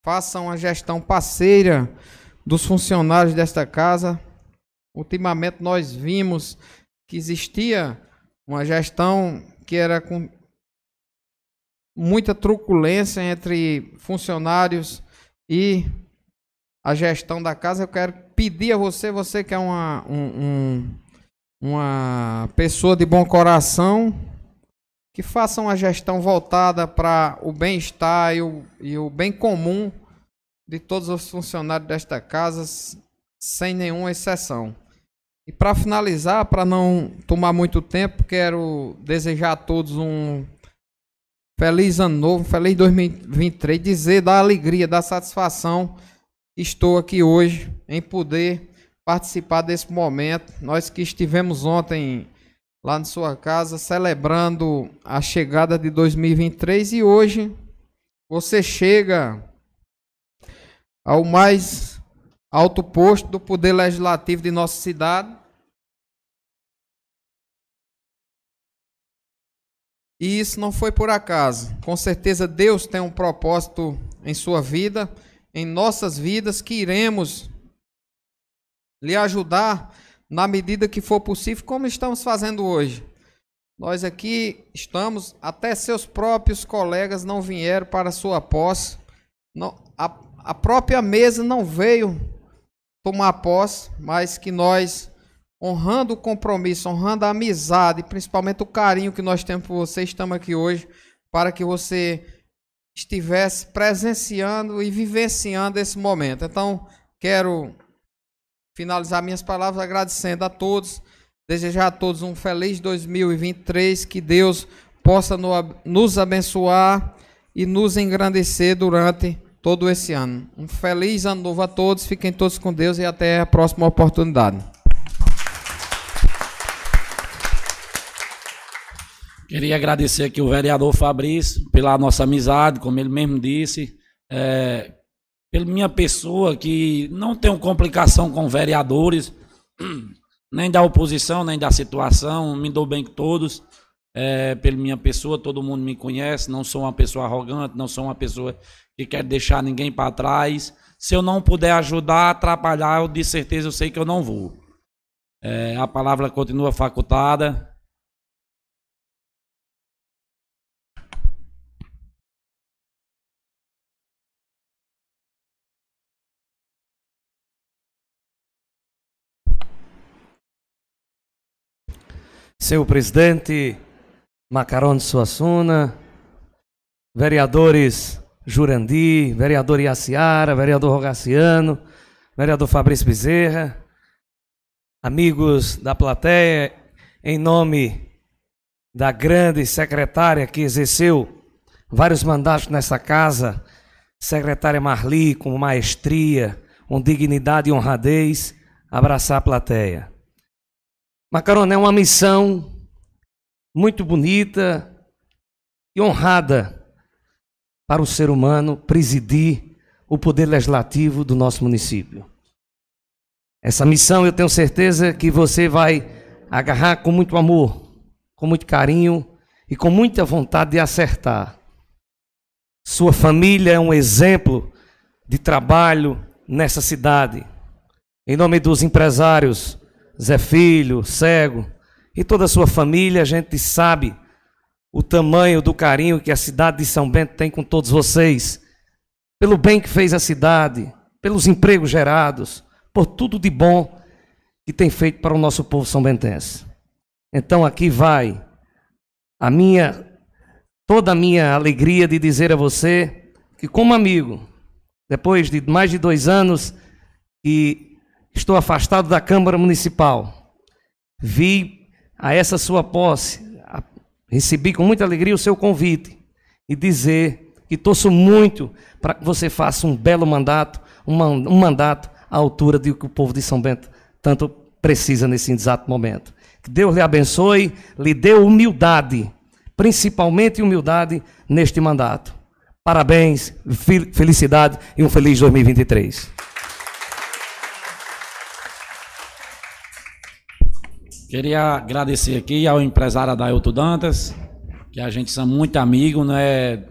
faça 0.04 0.40
uma 0.40 0.58
gestão 0.58 1.02
parceira 1.02 1.90
dos 2.46 2.66
funcionários 2.66 3.34
desta 3.34 3.66
casa. 3.66 4.20
Ultimamente 4.96 5.58
nós 5.62 5.92
vimos 5.92 6.58
que 7.08 7.18
existia 7.18 8.00
uma 8.48 8.66
gestão 8.66 9.44
que 9.66 9.76
era 9.76 10.00
com 10.02 10.30
muita 11.96 12.34
truculência 12.34 13.22
entre 13.22 13.94
funcionários 13.98 15.04
e 15.50 15.86
a 16.84 16.96
gestão 16.96 17.42
da 17.42 17.56
casa. 17.56 17.84
Eu 17.84 17.88
quero 17.88 18.14
pedir 18.36 18.72
a 18.74 18.78
você, 18.78 19.12
você 19.12 19.44
que 19.44 19.54
é 19.54 19.58
uma, 19.58 20.06
um, 20.08 20.16
um, 20.16 20.90
uma 21.62 22.50
pessoa 22.56 22.96
de 22.96 23.06
bom 23.06 23.26
coração, 23.26 24.14
que 25.14 25.22
faça 25.22 25.62
uma 25.62 25.76
gestão 25.76 26.22
voltada 26.22 26.88
para 26.88 27.38
o 27.42 27.52
bem-estar 27.52 28.36
e 28.36 28.42
o, 28.42 28.64
e 28.80 28.98
o 28.98 29.10
bem 29.10 29.32
comum 29.32 29.92
de 30.68 30.80
todos 30.80 31.10
os 31.10 31.30
funcionários 31.30 31.88
desta 31.88 32.22
casa, 32.22 32.64
sem 33.40 33.74
nenhuma 33.74 34.12
exceção. 34.12 34.76
E 35.48 35.52
para 35.52 35.74
finalizar, 35.74 36.46
para 36.46 36.64
não 36.64 37.12
tomar 37.26 37.52
muito 37.52 37.82
tempo, 37.82 38.24
quero 38.24 38.96
desejar 39.00 39.54
a 39.54 39.56
todos 39.56 39.98
um 39.98 40.46
feliz 41.60 42.00
ano 42.00 42.18
novo, 42.18 42.46
feliz 42.46 42.74
2023, 42.78 43.82
dizer 43.82 44.22
da 44.22 44.40
alegria, 44.40 44.88
da 44.88 45.02
satisfação 45.02 45.98
estou 46.56 46.98
aqui 46.98 47.22
hoje 47.22 47.70
em 47.86 48.02
poder 48.02 48.70
participar 49.04 49.62
desse 49.62 49.92
momento. 49.92 50.54
Nós 50.62 50.90
que 50.90 51.02
estivemos 51.02 51.66
ontem 51.66 52.26
lá 52.82 52.98
na 52.98 53.04
sua 53.04 53.36
casa 53.36 53.78
celebrando 53.78 54.90
a 55.04 55.20
chegada 55.20 55.78
de 55.78 55.90
2023 55.90 56.94
e 56.94 57.04
hoje 57.04 57.54
você 58.30 58.64
chega 58.64 59.44
ao 61.06 61.26
mais 61.26 62.02
alto 62.50 62.82
posto 62.82 63.28
do 63.28 63.40
poder 63.40 63.74
legislativo 63.74 64.42
de 64.42 64.50
nossa 64.50 64.82
cidade 64.82 65.36
E 70.20 70.40
isso 70.40 70.60
não 70.60 70.72
foi 70.72 70.92
por 70.92 71.10
acaso. 71.10 71.76
Com 71.84 71.96
certeza 71.96 72.48
Deus 72.48 72.86
tem 72.86 73.00
um 73.00 73.10
propósito 73.10 73.98
em 74.24 74.34
sua 74.34 74.62
vida, 74.62 75.10
em 75.54 75.66
nossas 75.66 76.18
vidas, 76.18 76.62
que 76.62 76.74
iremos 76.74 77.50
lhe 79.02 79.16
ajudar 79.16 79.96
na 80.30 80.48
medida 80.48 80.90
que 80.90 81.02
for 81.02 81.22
possível, 81.22 81.64
como 81.64 81.88
estamos 81.88 82.22
fazendo 82.22 82.66
hoje. 82.66 83.04
Nós 83.80 84.04
aqui 84.04 84.66
estamos, 84.74 85.36
até 85.42 85.74
seus 85.74 86.06
próprios 86.06 86.66
colegas 86.66 87.24
não 87.24 87.42
vieram 87.42 87.86
para 87.86 88.12
sua 88.12 88.42
posse. 88.42 88.98
Não, 89.56 89.82
a, 89.98 90.14
a 90.40 90.54
própria 90.54 91.02
mesa 91.02 91.44
não 91.44 91.64
veio 91.64 92.20
tomar 93.06 93.34
posse, 93.34 93.90
mas 93.98 94.38
que 94.38 94.52
nós 94.52 95.09
honrando 95.62 96.14
o 96.14 96.18
compromisso, 96.18 96.88
honrando 96.90 97.26
a 97.26 97.30
amizade, 97.30 98.04
principalmente 98.04 98.64
o 98.64 98.66
carinho 98.66 99.12
que 99.12 99.22
nós 99.22 99.44
temos 99.44 99.68
por 99.68 99.76
você, 99.76 100.04
estamos 100.04 100.36
aqui 100.36 100.56
hoje 100.56 100.88
para 101.32 101.52
que 101.52 101.64
você 101.64 102.26
estivesse 102.96 103.68
presenciando 103.68 104.82
e 104.82 104.90
vivenciando 104.90 105.80
esse 105.80 105.98
momento. 105.98 106.46
Então, 106.46 106.88
quero 107.20 107.76
finalizar 108.76 109.22
minhas 109.22 109.42
palavras 109.42 109.84
agradecendo 109.84 110.44
a 110.46 110.50
todos, 110.50 111.02
desejar 111.48 111.88
a 111.88 111.92
todos 111.92 112.22
um 112.22 112.36
feliz 112.36 112.80
2023, 112.80 114.06
que 114.06 114.22
Deus 114.22 114.68
possa 115.04 115.38
nos 115.86 116.18
abençoar 116.18 117.16
e 117.56 117.66
nos 117.66 117.98
engrandecer 117.98 118.76
durante 118.76 119.38
todo 119.62 119.90
esse 119.90 120.14
ano. 120.14 120.50
Um 120.58 120.68
feliz 120.68 121.26
ano 121.26 121.42
novo 121.42 121.62
a 121.62 121.68
todos, 121.68 122.06
fiquem 122.06 122.32
todos 122.32 122.58
com 122.58 122.74
Deus 122.74 122.98
e 122.98 123.06
até 123.06 123.40
a 123.40 123.46
próxima 123.46 123.86
oportunidade. 123.86 124.79
Queria 129.50 129.76
agradecer 129.76 130.26
aqui 130.26 130.40
o 130.44 130.50
vereador 130.50 130.96
Fabrício 130.96 131.68
pela 131.72 131.98
nossa 131.98 132.24
amizade, 132.24 132.80
como 132.80 133.00
ele 133.00 133.10
mesmo 133.10 133.40
disse, 133.40 133.98
é, 134.32 134.94
pela 135.52 135.66
minha 135.66 135.90
pessoa 135.90 136.56
que 136.56 137.08
não 137.12 137.36
tenho 137.36 137.58
complicação 137.58 138.32
com 138.32 138.48
vereadores, 138.48 139.34
nem 140.54 140.70
da 140.70 140.84
oposição, 140.84 141.44
nem 141.44 141.58
da 141.58 141.72
situação, 141.72 142.56
me 142.56 142.70
dou 142.70 142.86
bem 142.86 143.04
com 143.04 143.12
todos. 143.12 143.64
É, 144.16 144.54
pela 144.54 144.78
minha 144.78 144.98
pessoa, 144.98 145.42
todo 145.42 145.64
mundo 145.64 145.84
me 145.84 145.96
conhece, 145.96 146.52
não 146.52 146.64
sou 146.64 146.84
uma 146.84 146.94
pessoa 146.94 147.26
arrogante, 147.26 147.76
não 147.76 147.88
sou 147.88 148.04
uma 148.04 148.16
pessoa 148.16 148.56
que 148.96 149.04
quer 149.08 149.24
deixar 149.24 149.64
ninguém 149.64 149.92
para 149.92 150.12
trás. 150.12 150.72
Se 151.00 151.16
eu 151.16 151.24
não 151.24 151.42
puder 151.42 151.72
ajudar, 151.72 152.30
atrapalhar, 152.30 153.02
eu 153.02 153.08
de 153.08 153.24
certeza 153.24 153.68
eu 153.68 153.72
sei 153.72 153.90
que 153.90 153.98
eu 153.98 154.06
não 154.06 154.22
vou. 154.22 154.60
É, 155.42 155.76
a 155.76 155.88
palavra 155.88 156.30
continua 156.30 156.72
facultada. 156.72 157.69
Senhor 172.62 172.86
presidente 172.86 173.78
Macarão 174.52 174.96
de 174.96 175.02
Suassuna, 175.02 175.98
vereadores 177.16 178.22
Jurandi, 178.46 179.34
vereador 179.34 179.80
Iaciara, 179.80 180.54
vereador 180.54 180.92
Rogaciano, 180.92 181.82
vereador 182.38 182.68
Fabrício 182.68 183.06
Bezerra, 183.06 183.84
amigos 185.02 185.78
da 185.78 185.96
plateia, 185.96 186.74
em 187.24 187.38
nome 187.38 188.12
da 188.94 189.12
grande 189.12 189.66
secretária 189.66 190.46
que 190.46 190.62
exerceu 190.62 191.44
vários 191.90 192.24
mandatos 192.24 192.68
nessa 192.68 193.00
casa, 193.00 193.64
secretária 194.20 194.82
Marli, 194.82 195.34
com 195.34 195.58
maestria, 195.58 196.62
com 196.88 197.02
dignidade 197.02 197.70
e 197.70 197.74
honradez, 197.74 198.54
abraçar 198.92 199.38
a 199.38 199.42
plateia. 199.42 200.19
Macarona 201.32 201.76
é 201.76 201.78
uma 201.78 201.92
missão 201.92 202.72
muito 203.76 204.04
bonita 204.04 204.92
e 205.96 206.02
honrada 206.02 206.84
para 207.88 208.02
o 208.02 208.06
ser 208.06 208.32
humano 208.32 208.76
presidir 208.76 209.78
o 210.08 210.18
poder 210.18 210.48
legislativo 210.48 211.24
do 211.24 211.36
nosso 211.36 211.64
município. 211.64 212.26
Essa 213.62 213.86
missão 213.86 214.26
eu 214.26 214.34
tenho 214.34 214.50
certeza 214.50 215.14
que 215.14 215.30
você 215.30 215.70
vai 215.70 216.08
agarrar 216.50 216.98
com 216.98 217.12
muito 217.12 217.38
amor, 217.38 217.94
com 218.36 218.48
muito 218.48 218.66
carinho 218.66 219.24
e 219.70 219.76
com 219.76 219.92
muita 219.92 220.26
vontade 220.26 220.72
de 220.72 220.80
acertar. 220.80 221.60
Sua 222.88 223.14
família 223.14 223.74
é 223.74 223.80
um 223.80 223.94
exemplo 223.94 224.74
de 225.28 225.38
trabalho 225.38 226.26
nessa 226.48 226.82
cidade. 226.82 227.46
Em 228.26 228.36
nome 228.36 228.60
dos 228.60 228.82
empresários 228.82 229.79
Zé 230.22 230.38
Filho, 230.38 231.04
cego, 231.04 231.70
e 232.16 232.24
toda 232.24 232.46
a 232.46 232.48
sua 232.48 232.68
família, 232.68 233.22
a 233.22 233.26
gente 233.26 233.58
sabe 233.58 234.16
o 234.92 235.02
tamanho 235.02 235.62
do 235.62 235.74
carinho 235.74 236.20
que 236.20 236.32
a 236.32 236.36
cidade 236.36 236.78
de 236.78 236.86
São 236.86 237.10
Bento 237.10 237.36
tem 237.36 237.50
com 237.50 237.64
todos 237.64 237.90
vocês, 237.90 238.62
pelo 239.40 239.58
bem 239.58 239.80
que 239.80 239.88
fez 239.88 240.14
a 240.14 240.20
cidade, 240.20 240.92
pelos 241.22 241.48
empregos 241.48 241.90
gerados, 241.90 242.64
por 242.94 243.06
tudo 243.06 243.40
de 243.40 243.50
bom 243.50 243.98
que 244.66 244.74
tem 244.74 244.90
feito 244.90 245.22
para 245.22 245.34
o 245.34 245.38
nosso 245.38 245.64
povo 245.64 245.86
são 245.86 246.04
bentense. 246.04 246.66
Então 247.34 247.66
aqui 247.66 247.90
vai 247.90 248.44
a 249.40 249.50
minha 249.50 250.06
toda 250.86 251.12
a 251.12 251.16
minha 251.16 251.54
alegria 251.54 252.08
de 252.08 252.18
dizer 252.18 252.52
a 252.52 252.56
você 252.56 253.32
que 253.58 253.68
como 253.68 253.94
amigo, 253.94 254.48
depois 255.08 255.50
de 255.50 255.62
mais 255.62 255.92
de 255.92 256.00
dois 256.00 256.28
anos 256.28 256.74
que 257.44 257.89
Estou 258.34 258.56
afastado 258.56 259.10
da 259.10 259.20
Câmara 259.20 259.58
Municipal. 259.58 260.54
Vi 261.22 261.88
a 262.18 262.34
essa 262.34 262.58
sua 262.58 262.84
posse, 262.84 263.40
recebi 264.30 264.74
com 264.74 264.84
muita 264.84 265.04
alegria 265.04 265.34
o 265.36 265.38
seu 265.38 265.56
convite 265.56 266.18
e 266.68 266.76
dizer 266.76 267.54
que 267.68 267.78
torço 267.78 268.10
muito 268.10 268.72
para 269.02 269.14
que 269.14 269.24
você 269.24 269.50
faça 269.50 269.86
um 269.88 269.96
belo 269.96 270.26
mandato, 270.26 270.80
um, 271.08 271.16
mandato 271.58 272.10
à 272.30 272.38
altura 272.38 272.80
de 272.80 272.94
que 272.94 273.06
o 273.06 273.10
povo 273.10 273.34
de 273.34 273.42
São 273.42 273.62
Bento 273.62 273.90
tanto 274.22 274.50
precisa 274.82 275.28
nesse 275.28 275.52
exato 275.52 275.90
momento. 275.90 276.34
Que 276.64 276.70
Deus 276.70 276.96
lhe 276.96 277.02
abençoe, 277.02 277.74
lhe 277.98 278.14
dê 278.14 278.34
humildade 278.34 279.32
principalmente 279.78 280.62
humildade 280.62 281.24
neste 281.48 281.80
mandato. 281.80 282.36
Parabéns, 282.84 283.54
fel- 283.72 284.12
felicidade 284.12 284.78
e 284.98 285.04
um 285.06 285.10
feliz 285.10 285.40
2023. 285.40 286.30
Queria 291.30 291.76
agradecer 291.76 292.36
aqui 292.36 292.66
ao 292.66 292.82
empresário 292.82 293.34
Adailton 293.34 293.72
Dantas, 293.72 294.36
que 294.92 295.00
a 295.00 295.12
gente 295.12 295.30
são 295.30 295.46
muito 295.46 295.78
amigos, 295.78 296.26
né? 296.26 296.84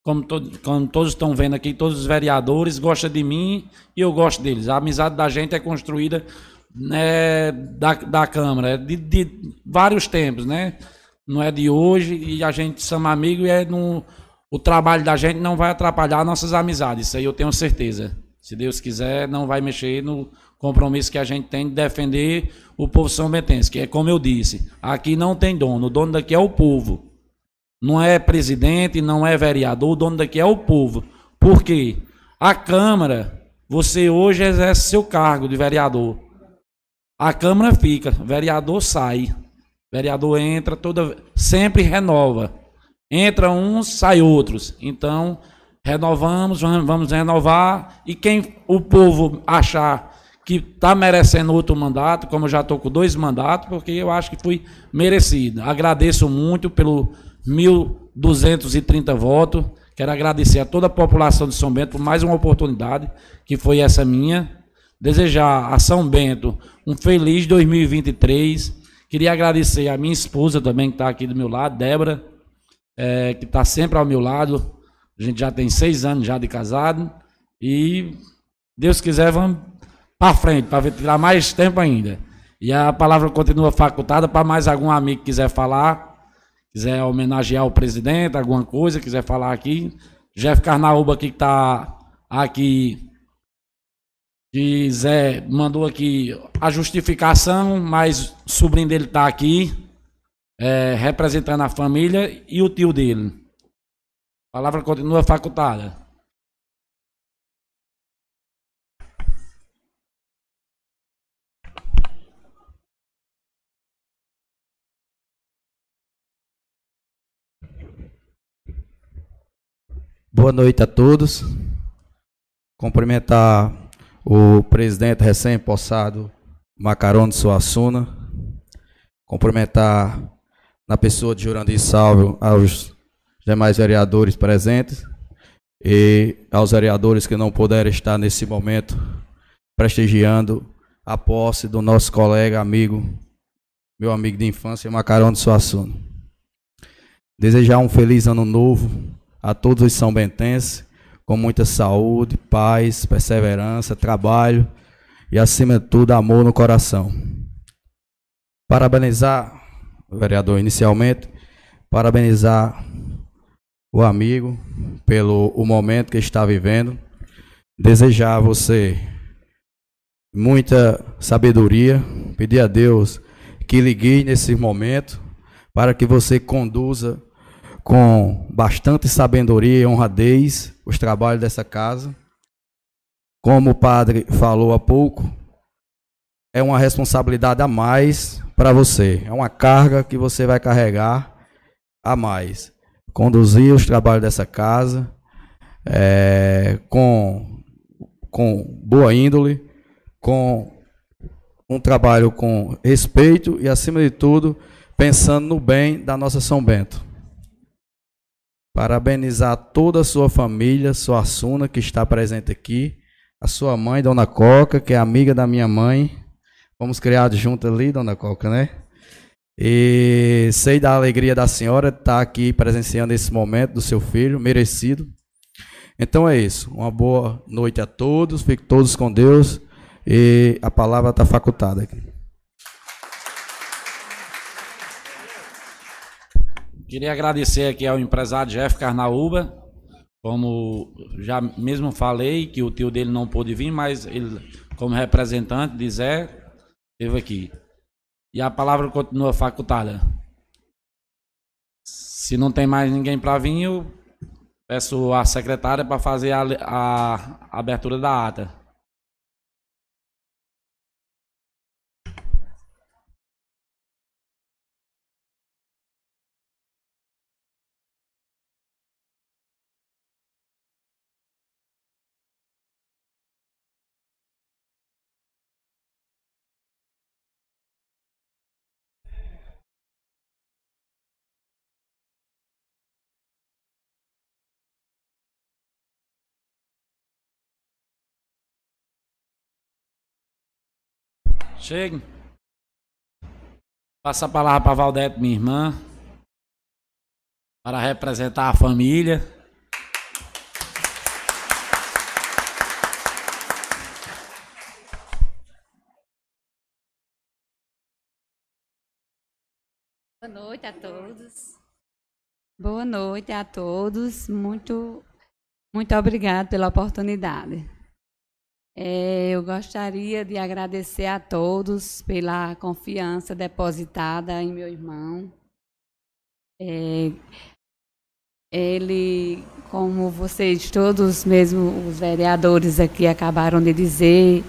Como, 0.00 0.24
como 0.62 0.86
todos 0.86 1.08
estão 1.08 1.34
vendo 1.34 1.54
aqui, 1.54 1.74
todos 1.74 1.98
os 1.98 2.06
vereadores 2.06 2.78
gostam 2.78 3.10
de 3.10 3.24
mim 3.24 3.68
e 3.96 4.00
eu 4.00 4.12
gosto 4.12 4.40
deles. 4.40 4.68
A 4.68 4.76
amizade 4.76 5.16
da 5.16 5.28
gente 5.28 5.56
é 5.56 5.58
construída 5.58 6.24
né, 6.72 7.50
da, 7.50 7.94
da 7.94 8.26
Câmara, 8.28 8.68
é 8.70 8.76
de, 8.76 8.94
de 8.94 9.40
vários 9.66 10.06
tempos, 10.06 10.46
né? 10.46 10.78
Não 11.26 11.42
é 11.42 11.50
de 11.50 11.68
hoje 11.68 12.14
e 12.14 12.44
a 12.44 12.52
gente 12.52 12.80
somos 12.80 13.10
amigos 13.10 13.44
e 13.44 13.50
é 13.50 13.64
no, 13.64 14.04
o 14.52 14.58
trabalho 14.60 15.02
da 15.02 15.16
gente 15.16 15.40
não 15.40 15.56
vai 15.56 15.70
atrapalhar 15.70 16.24
nossas 16.24 16.52
amizades, 16.52 17.08
isso 17.08 17.16
aí 17.16 17.24
eu 17.24 17.32
tenho 17.32 17.52
certeza. 17.52 18.16
Se 18.40 18.54
Deus 18.54 18.78
quiser, 18.78 19.26
não 19.26 19.48
vai 19.48 19.60
mexer 19.60 20.00
no 20.00 20.30
compromisso 20.64 21.12
que 21.12 21.18
a 21.18 21.24
gente 21.24 21.48
tem 21.48 21.68
de 21.68 21.74
defender 21.74 22.50
o 22.74 22.88
povo 22.88 23.10
são 23.10 23.30
bentense, 23.30 23.70
que 23.70 23.80
é 23.80 23.86
como 23.86 24.08
eu 24.08 24.18
disse, 24.18 24.66
aqui 24.80 25.14
não 25.14 25.36
tem 25.36 25.54
dono, 25.54 25.88
o 25.88 25.90
dono 25.90 26.12
daqui 26.12 26.34
é 26.34 26.38
o 26.38 26.48
povo. 26.48 27.12
Não 27.82 28.02
é 28.02 28.18
presidente, 28.18 29.02
não 29.02 29.26
é 29.26 29.36
vereador, 29.36 29.90
o 29.90 29.96
dono 29.96 30.16
daqui 30.16 30.40
é 30.40 30.44
o 30.44 30.56
povo. 30.56 31.04
Por 31.38 31.62
quê? 31.62 31.98
A 32.40 32.54
Câmara, 32.54 33.42
você 33.68 34.08
hoje 34.08 34.42
exerce 34.42 34.88
seu 34.88 35.04
cargo 35.04 35.46
de 35.46 35.54
vereador. 35.54 36.18
A 37.18 37.34
Câmara 37.34 37.74
fica, 37.74 38.10
vereador 38.10 38.80
sai. 38.80 39.36
Vereador 39.92 40.38
entra, 40.38 40.74
toda 40.74 41.14
sempre 41.36 41.82
renova. 41.82 42.54
Entra 43.10 43.50
uns, 43.50 43.88
sai 43.98 44.22
outros. 44.22 44.74
Então, 44.80 45.38
renovamos, 45.84 46.62
vamos 46.62 46.86
vamos 46.86 47.12
renovar. 47.12 48.00
E 48.06 48.14
quem 48.14 48.56
o 48.66 48.80
povo 48.80 49.42
achar 49.46 50.13
que 50.44 50.56
está 50.56 50.94
merecendo 50.94 51.52
outro 51.52 51.74
mandato, 51.74 52.26
como 52.26 52.44
eu 52.44 52.48
já 52.48 52.60
estou 52.60 52.78
com 52.78 52.90
dois 52.90 53.16
mandatos, 53.16 53.68
porque 53.68 53.90
eu 53.92 54.10
acho 54.10 54.30
que 54.30 54.36
fui 54.42 54.62
merecido. 54.92 55.62
Agradeço 55.62 56.28
muito 56.28 56.68
pelo 56.68 57.12
1.230 57.46 59.14
votos. 59.14 59.64
Quero 59.96 60.12
agradecer 60.12 60.58
a 60.58 60.64
toda 60.64 60.86
a 60.86 60.90
população 60.90 61.48
de 61.48 61.54
São 61.54 61.72
Bento 61.72 61.92
por 61.92 62.00
mais 62.00 62.22
uma 62.22 62.34
oportunidade, 62.34 63.10
que 63.46 63.56
foi 63.56 63.78
essa 63.78 64.04
minha. 64.04 64.58
Desejar 65.00 65.72
a 65.72 65.78
São 65.78 66.06
Bento 66.06 66.58
um 66.86 66.96
feliz 66.96 67.46
2023. 67.46 68.82
Queria 69.08 69.32
agradecer 69.32 69.88
a 69.88 69.96
minha 69.96 70.12
esposa 70.12 70.60
também, 70.60 70.90
que 70.90 70.96
está 70.96 71.08
aqui 71.08 71.26
do 71.26 71.36
meu 71.36 71.48
lado, 71.48 71.78
Débora, 71.78 72.22
eh, 72.96 73.34
que 73.34 73.44
está 73.44 73.64
sempre 73.64 73.98
ao 73.98 74.04
meu 74.04 74.20
lado. 74.20 74.74
A 75.18 75.22
gente 75.22 75.38
já 75.40 75.50
tem 75.50 75.70
seis 75.70 76.04
anos 76.04 76.26
já 76.26 76.36
de 76.36 76.48
casado. 76.48 77.10
E 77.60 78.12
Deus 78.76 79.00
quiser, 79.00 79.30
vamos 79.30 79.58
para 80.18 80.34
frente, 80.34 80.68
para 80.68 80.90
tirar 80.90 81.18
mais 81.18 81.52
tempo 81.52 81.80
ainda. 81.80 82.18
E 82.60 82.72
a 82.72 82.92
palavra 82.92 83.28
continua 83.30 83.70
facultada 83.70 84.26
para 84.26 84.44
mais 84.44 84.66
algum 84.66 84.90
amigo 84.90 85.20
que 85.20 85.26
quiser 85.26 85.48
falar, 85.48 86.30
quiser 86.72 87.02
homenagear 87.02 87.66
o 87.66 87.70
presidente, 87.70 88.36
alguma 88.36 88.64
coisa, 88.64 89.00
quiser 89.00 89.22
falar 89.22 89.52
aqui. 89.52 89.94
Jeff 90.36 90.60
Carnaúba 90.62 91.14
aqui 91.14 91.28
que 91.28 91.34
está 91.34 91.98
aqui, 92.28 93.10
que 94.52 94.90
Zé 94.90 95.40
mandou 95.48 95.84
aqui 95.84 96.30
a 96.60 96.70
justificação, 96.70 97.80
mas 97.80 98.30
o 98.46 98.50
sobrinho 98.50 98.88
dele 98.88 99.04
está 99.04 99.26
aqui, 99.26 99.72
é, 100.58 100.94
representando 100.94 101.62
a 101.62 101.68
família 101.68 102.42
e 102.48 102.62
o 102.62 102.68
tio 102.68 102.92
dele. 102.92 103.32
A 104.52 104.58
palavra 104.58 104.82
continua 104.82 105.22
facultada. 105.22 106.03
Boa 120.36 120.50
noite 120.50 120.82
a 120.82 120.86
todos. 120.86 121.44
Cumprimentar 122.76 123.72
o 124.24 124.64
presidente 124.64 125.22
recém-possado 125.22 126.28
Macarone 126.76 127.32
Suassuna. 127.32 128.08
Cumprimentar 129.24 130.20
na 130.88 130.98
pessoa 130.98 131.36
de 131.36 131.44
Jurandir 131.44 131.78
Salvo 131.78 132.36
aos 132.40 132.92
demais 133.46 133.76
vereadores 133.76 134.34
presentes 134.34 135.04
e 135.80 136.36
aos 136.50 136.72
vereadores 136.72 137.28
que 137.28 137.36
não 137.36 137.52
puderam 137.52 137.88
estar 137.88 138.18
nesse 138.18 138.44
momento 138.44 138.98
prestigiando 139.76 140.68
a 141.06 141.16
posse 141.16 141.68
do 141.68 141.80
nosso 141.80 142.10
colega, 142.10 142.60
amigo, 142.60 143.08
meu 143.96 144.10
amigo 144.10 144.36
de 144.36 144.46
infância, 144.46 144.90
Macarone 144.90 145.36
Suassuna. 145.36 145.94
Desejar 147.38 147.78
um 147.78 147.88
feliz 147.88 148.26
ano 148.26 148.44
novo 148.44 149.13
a 149.44 149.52
todos 149.52 149.82
os 149.84 149.92
são 149.92 150.10
bentenses, 150.10 150.82
com 151.26 151.36
muita 151.36 151.66
saúde, 151.66 152.34
paz, 152.34 153.04
perseverança, 153.04 153.94
trabalho 153.94 154.66
e, 155.30 155.38
acima 155.38 155.78
de 155.78 155.86
tudo, 155.86 156.12
amor 156.12 156.42
no 156.42 156.50
coração. 156.50 157.12
Parabenizar 158.66 159.62
o 160.10 160.16
vereador 160.16 160.58
inicialmente, 160.58 161.28
parabenizar 161.90 162.86
o 163.92 164.00
amigo 164.00 164.58
pelo 165.04 165.48
o 165.48 165.66
momento 165.66 166.10
que 166.10 166.16
está 166.16 166.46
vivendo, 166.46 166.98
desejar 167.78 168.36
a 168.36 168.40
você 168.40 168.98
muita 170.34 171.04
sabedoria, 171.20 172.02
pedir 172.38 172.60
a 172.60 172.66
Deus 172.66 173.20
que 173.68 173.82
lhe 173.82 173.92
guie 173.92 174.24
nesse 174.24 174.56
momento, 174.56 175.20
para 175.74 175.92
que 175.92 176.06
você 176.06 176.40
conduza 176.40 177.22
com 177.84 178.46
bastante 178.50 179.06
sabedoria 179.06 179.80
e 179.80 179.86
honradez 179.86 180.72
os 180.86 180.98
trabalhos 180.98 181.42
dessa 181.42 181.62
casa. 181.62 182.16
Como 183.42 183.70
o 183.70 183.74
padre 183.74 184.24
falou 184.30 184.72
há 184.72 184.78
pouco, 184.78 185.30
é 186.54 186.62
uma 186.62 186.78
responsabilidade 186.78 187.60
a 187.60 187.68
mais 187.68 188.42
para 188.56 188.72
você, 188.72 189.22
é 189.26 189.32
uma 189.32 189.50
carga 189.50 190.02
que 190.02 190.16
você 190.16 190.46
vai 190.46 190.58
carregar 190.58 191.36
a 192.02 192.16
mais. 192.16 192.72
Conduzir 193.12 193.74
os 193.74 193.84
trabalhos 193.84 194.22
dessa 194.22 194.46
casa 194.46 195.12
é, 195.86 196.78
com, 196.88 197.60
com 198.30 198.64
boa 198.82 199.12
índole, 199.12 199.62
com 200.20 200.72
um 201.68 201.78
trabalho 201.78 202.30
com 202.30 202.78
respeito 202.82 203.58
e, 203.60 203.68
acima 203.68 204.00
de 204.00 204.10
tudo, 204.10 204.56
pensando 204.96 205.46
no 205.46 205.60
bem 205.60 206.02
da 206.02 206.16
nossa 206.16 206.40
São 206.40 206.64
Bento. 206.64 207.04
Parabenizar 208.74 209.56
toda 209.56 210.00
a 210.00 210.04
sua 210.04 210.28
família, 210.28 210.92
sua 210.92 211.24
Suna, 211.24 211.68
que 211.68 211.78
está 211.78 212.04
presente 212.04 212.50
aqui, 212.50 212.96
a 213.40 213.46
sua 213.46 213.76
mãe, 213.76 214.02
Dona 214.02 214.26
Coca, 214.26 214.80
que 214.80 214.92
é 214.92 214.96
amiga 214.96 215.32
da 215.32 215.46
minha 215.46 215.68
mãe. 215.68 216.18
Fomos 216.76 216.98
criados 216.98 217.38
juntos 217.38 217.70
ali, 217.70 217.92
Dona 217.92 218.16
Coca, 218.16 218.50
né? 218.50 218.70
E 219.56 220.50
sei 220.52 220.80
da 220.80 220.96
alegria 220.96 221.36
da 221.36 221.46
senhora 221.46 221.90
estar 221.90 222.20
aqui 222.20 222.52
presenciando 222.52 223.14
esse 223.14 223.32
momento 223.32 223.74
do 223.74 223.80
seu 223.80 224.00
filho, 224.00 224.40
merecido. 224.40 225.06
Então 225.96 226.28
é 226.28 226.36
isso. 226.36 226.68
Uma 226.74 226.90
boa 226.90 227.40
noite 227.46 227.80
a 227.80 227.86
todos. 227.86 228.42
Fiquem 228.42 228.66
todos 228.66 228.96
com 228.96 229.12
Deus. 229.12 229.60
E 230.04 230.58
a 230.60 230.70
palavra 230.70 231.10
está 231.10 231.24
facultada 231.24 231.82
aqui. 231.84 232.13
Queria 236.88 237.12
agradecer 237.12 237.68
aqui 237.68 237.86
ao 237.86 237.98
empresário 237.98 238.52
Jeff 238.52 238.76
Carnaúba, 238.78 239.64
como 240.22 240.94
já 241.18 241.40
mesmo 241.40 241.90
falei, 241.90 242.46
que 242.46 242.62
o 242.62 242.70
tio 242.70 242.90
dele 242.90 243.10
não 243.10 243.26
pôde 243.26 243.54
vir, 243.54 243.70
mas 243.70 244.06
ele, 244.06 244.40
como 244.76 244.94
representante 244.94 245.76
de 245.76 245.90
Zé, 245.90 246.52
esteve 246.92 247.18
aqui. 247.18 247.52
E 248.34 248.40
a 248.40 248.50
palavra 248.50 248.90
continua 248.90 249.32
facultada. 249.32 250.00
Se 251.84 252.36
não 252.36 252.50
tem 252.50 252.66
mais 252.66 252.90
ninguém 252.90 253.18
para 253.18 253.38
vir, 253.38 253.62
eu 253.62 253.86
peço 254.66 255.12
à 255.12 255.24
secretária 255.24 255.84
para 255.84 255.98
fazer 255.98 256.32
a, 256.32 256.42
a 256.60 257.58
abertura 257.58 257.98
da 257.98 258.26
ata. 258.26 258.63
Chegue. 291.64 291.96
Passa 294.04 294.26
a 294.26 294.28
palavra 294.28 294.62
para 294.62 294.74
Valdete, 294.74 295.18
minha 295.18 295.34
irmã, 295.34 295.72
para 297.64 297.80
representar 297.80 298.50
a 298.50 298.54
família. 298.54 299.20
Boa 310.20 310.28
noite 310.34 310.66
a 310.66 310.72
todos. 310.74 311.58
Boa 312.60 312.84
noite 312.84 313.32
a 313.32 313.42
todos. 313.42 314.28
Muito, 314.28 315.02
muito 315.74 315.94
obrigado 315.94 316.50
pela 316.50 316.68
oportunidade. 316.68 317.73
É, 318.76 319.30
eu 319.30 319.42
gostaria 319.42 320.24
de 320.24 320.36
agradecer 320.36 321.06
a 321.06 321.20
todos 321.20 322.02
pela 322.02 322.56
confiança 322.56 323.32
depositada 323.32 324.42
em 324.42 324.52
meu 324.52 324.66
irmão. 324.66 325.32
É, 326.60 327.12
ele, 328.52 329.44
como 329.70 330.10
vocês 330.10 330.70
todos, 330.70 331.24
mesmo 331.24 331.88
os 331.88 332.00
vereadores 332.00 332.80
aqui 332.80 333.06
acabaram 333.06 333.62
de 333.62 333.72
dizer, 333.72 334.44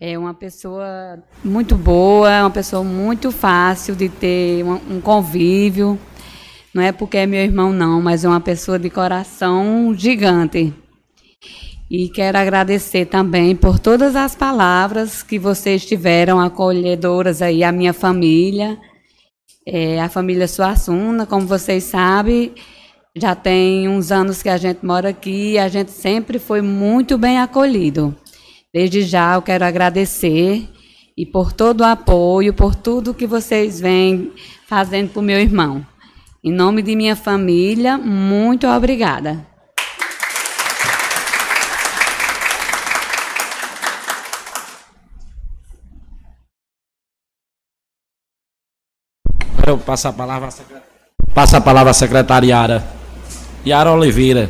é 0.00 0.18
uma 0.18 0.32
pessoa 0.32 1.22
muito 1.44 1.76
boa, 1.76 2.42
uma 2.42 2.50
pessoa 2.50 2.82
muito 2.82 3.30
fácil 3.30 3.94
de 3.94 4.08
ter 4.08 4.64
um, 4.64 4.96
um 4.96 5.00
convívio. 5.00 5.98
Não 6.72 6.82
é 6.82 6.92
porque 6.92 7.18
é 7.18 7.26
meu 7.26 7.40
irmão, 7.40 7.72
não, 7.72 8.00
mas 8.00 8.24
é 8.24 8.28
uma 8.28 8.40
pessoa 8.40 8.78
de 8.78 8.88
coração 8.88 9.92
gigante. 9.94 10.72
E 11.90 12.10
quero 12.10 12.36
agradecer 12.36 13.06
também 13.06 13.56
por 13.56 13.78
todas 13.78 14.14
as 14.14 14.34
palavras 14.34 15.22
que 15.22 15.38
vocês 15.38 15.86
tiveram 15.86 16.38
acolhedoras 16.38 17.40
aí, 17.40 17.64
a 17.64 17.72
minha 17.72 17.94
família, 17.94 18.78
é, 19.66 19.98
a 19.98 20.08
família 20.10 20.46
Suassuna, 20.46 21.24
como 21.24 21.46
vocês 21.46 21.84
sabem, 21.84 22.52
já 23.16 23.34
tem 23.34 23.88
uns 23.88 24.12
anos 24.12 24.42
que 24.42 24.50
a 24.50 24.58
gente 24.58 24.84
mora 24.84 25.08
aqui 25.08 25.52
e 25.52 25.58
a 25.58 25.68
gente 25.68 25.90
sempre 25.90 26.38
foi 26.38 26.60
muito 26.60 27.16
bem 27.16 27.38
acolhido. 27.38 28.14
Desde 28.72 29.00
já 29.00 29.34
eu 29.34 29.42
quero 29.42 29.64
agradecer 29.64 30.68
e 31.16 31.24
por 31.24 31.54
todo 31.54 31.80
o 31.80 31.84
apoio, 31.84 32.52
por 32.52 32.74
tudo 32.74 33.14
que 33.14 33.26
vocês 33.26 33.80
vêm 33.80 34.30
fazendo 34.66 35.08
para 35.08 35.20
o 35.20 35.24
meu 35.24 35.40
irmão. 35.40 35.84
Em 36.44 36.52
nome 36.52 36.82
de 36.82 36.94
minha 36.94 37.16
família, 37.16 37.96
muito 37.96 38.66
obrigada. 38.66 39.48
Agora 39.58 39.58
a 50.08 50.12
palavra 50.12 50.48
passo 51.34 51.56
a 51.56 51.60
palavra 51.60 51.90
à 51.90 51.94
secretária. 51.94 52.82
Yara 53.64 53.92
Oliveira. 53.92 54.48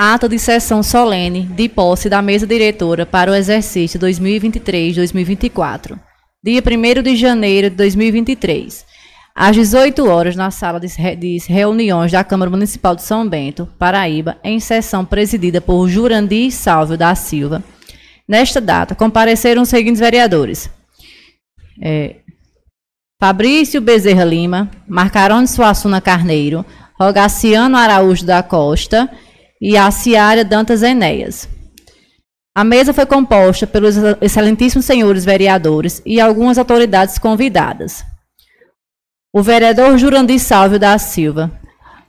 Ato 0.00 0.28
de 0.28 0.38
sessão 0.38 0.80
solene 0.80 1.42
de 1.42 1.68
posse 1.68 2.08
da 2.08 2.22
mesa 2.22 2.46
diretora 2.46 3.04
para 3.04 3.32
o 3.32 3.34
exercício 3.34 3.98
2023-2024. 3.98 5.98
Dia 6.40 6.62
1 6.64 7.02
de 7.02 7.16
janeiro 7.16 7.68
de 7.68 7.74
2023. 7.74 8.86
Às 9.34 9.56
18 9.56 10.08
horas, 10.08 10.36
na 10.36 10.52
sala 10.52 10.78
de 10.78 10.86
re- 10.86 11.16
de 11.16 11.38
reuniões 11.48 12.12
da 12.12 12.22
Câmara 12.22 12.48
Municipal 12.48 12.94
de 12.94 13.02
São 13.02 13.28
Bento, 13.28 13.68
Paraíba, 13.76 14.38
em 14.44 14.60
sessão 14.60 15.04
presidida 15.04 15.60
por 15.60 15.88
Jurandir 15.88 16.52
Salvio 16.52 16.96
da 16.96 17.12
Silva. 17.16 17.60
Nesta 18.28 18.60
data, 18.60 18.94
compareceram 18.94 19.62
os 19.62 19.68
seguintes 19.68 19.98
vereadores. 19.98 20.70
É, 21.82 22.18
Fabrício 23.20 23.80
Bezerra 23.80 24.24
Lima, 24.24 24.70
Marcarone 24.86 25.48
Suassuna 25.48 26.00
Carneiro, 26.00 26.64
Rogaciano 27.00 27.76
Araújo 27.76 28.24
da 28.24 28.44
Costa 28.44 29.10
e 29.60 29.76
a 29.76 29.90
Ciara 29.90 30.44
Dantas 30.44 30.82
Enéas. 30.82 31.48
A 32.54 32.64
mesa 32.64 32.92
foi 32.92 33.06
composta 33.06 33.66
pelos 33.66 33.96
excelentíssimos 34.20 34.84
senhores 34.84 35.24
vereadores 35.24 36.02
e 36.04 36.20
algumas 36.20 36.58
autoridades 36.58 37.18
convidadas. 37.18 38.04
O 39.32 39.42
vereador 39.42 39.96
Jurandir 39.98 40.40
Salvio 40.40 40.78
da 40.78 40.98
Silva, 40.98 41.52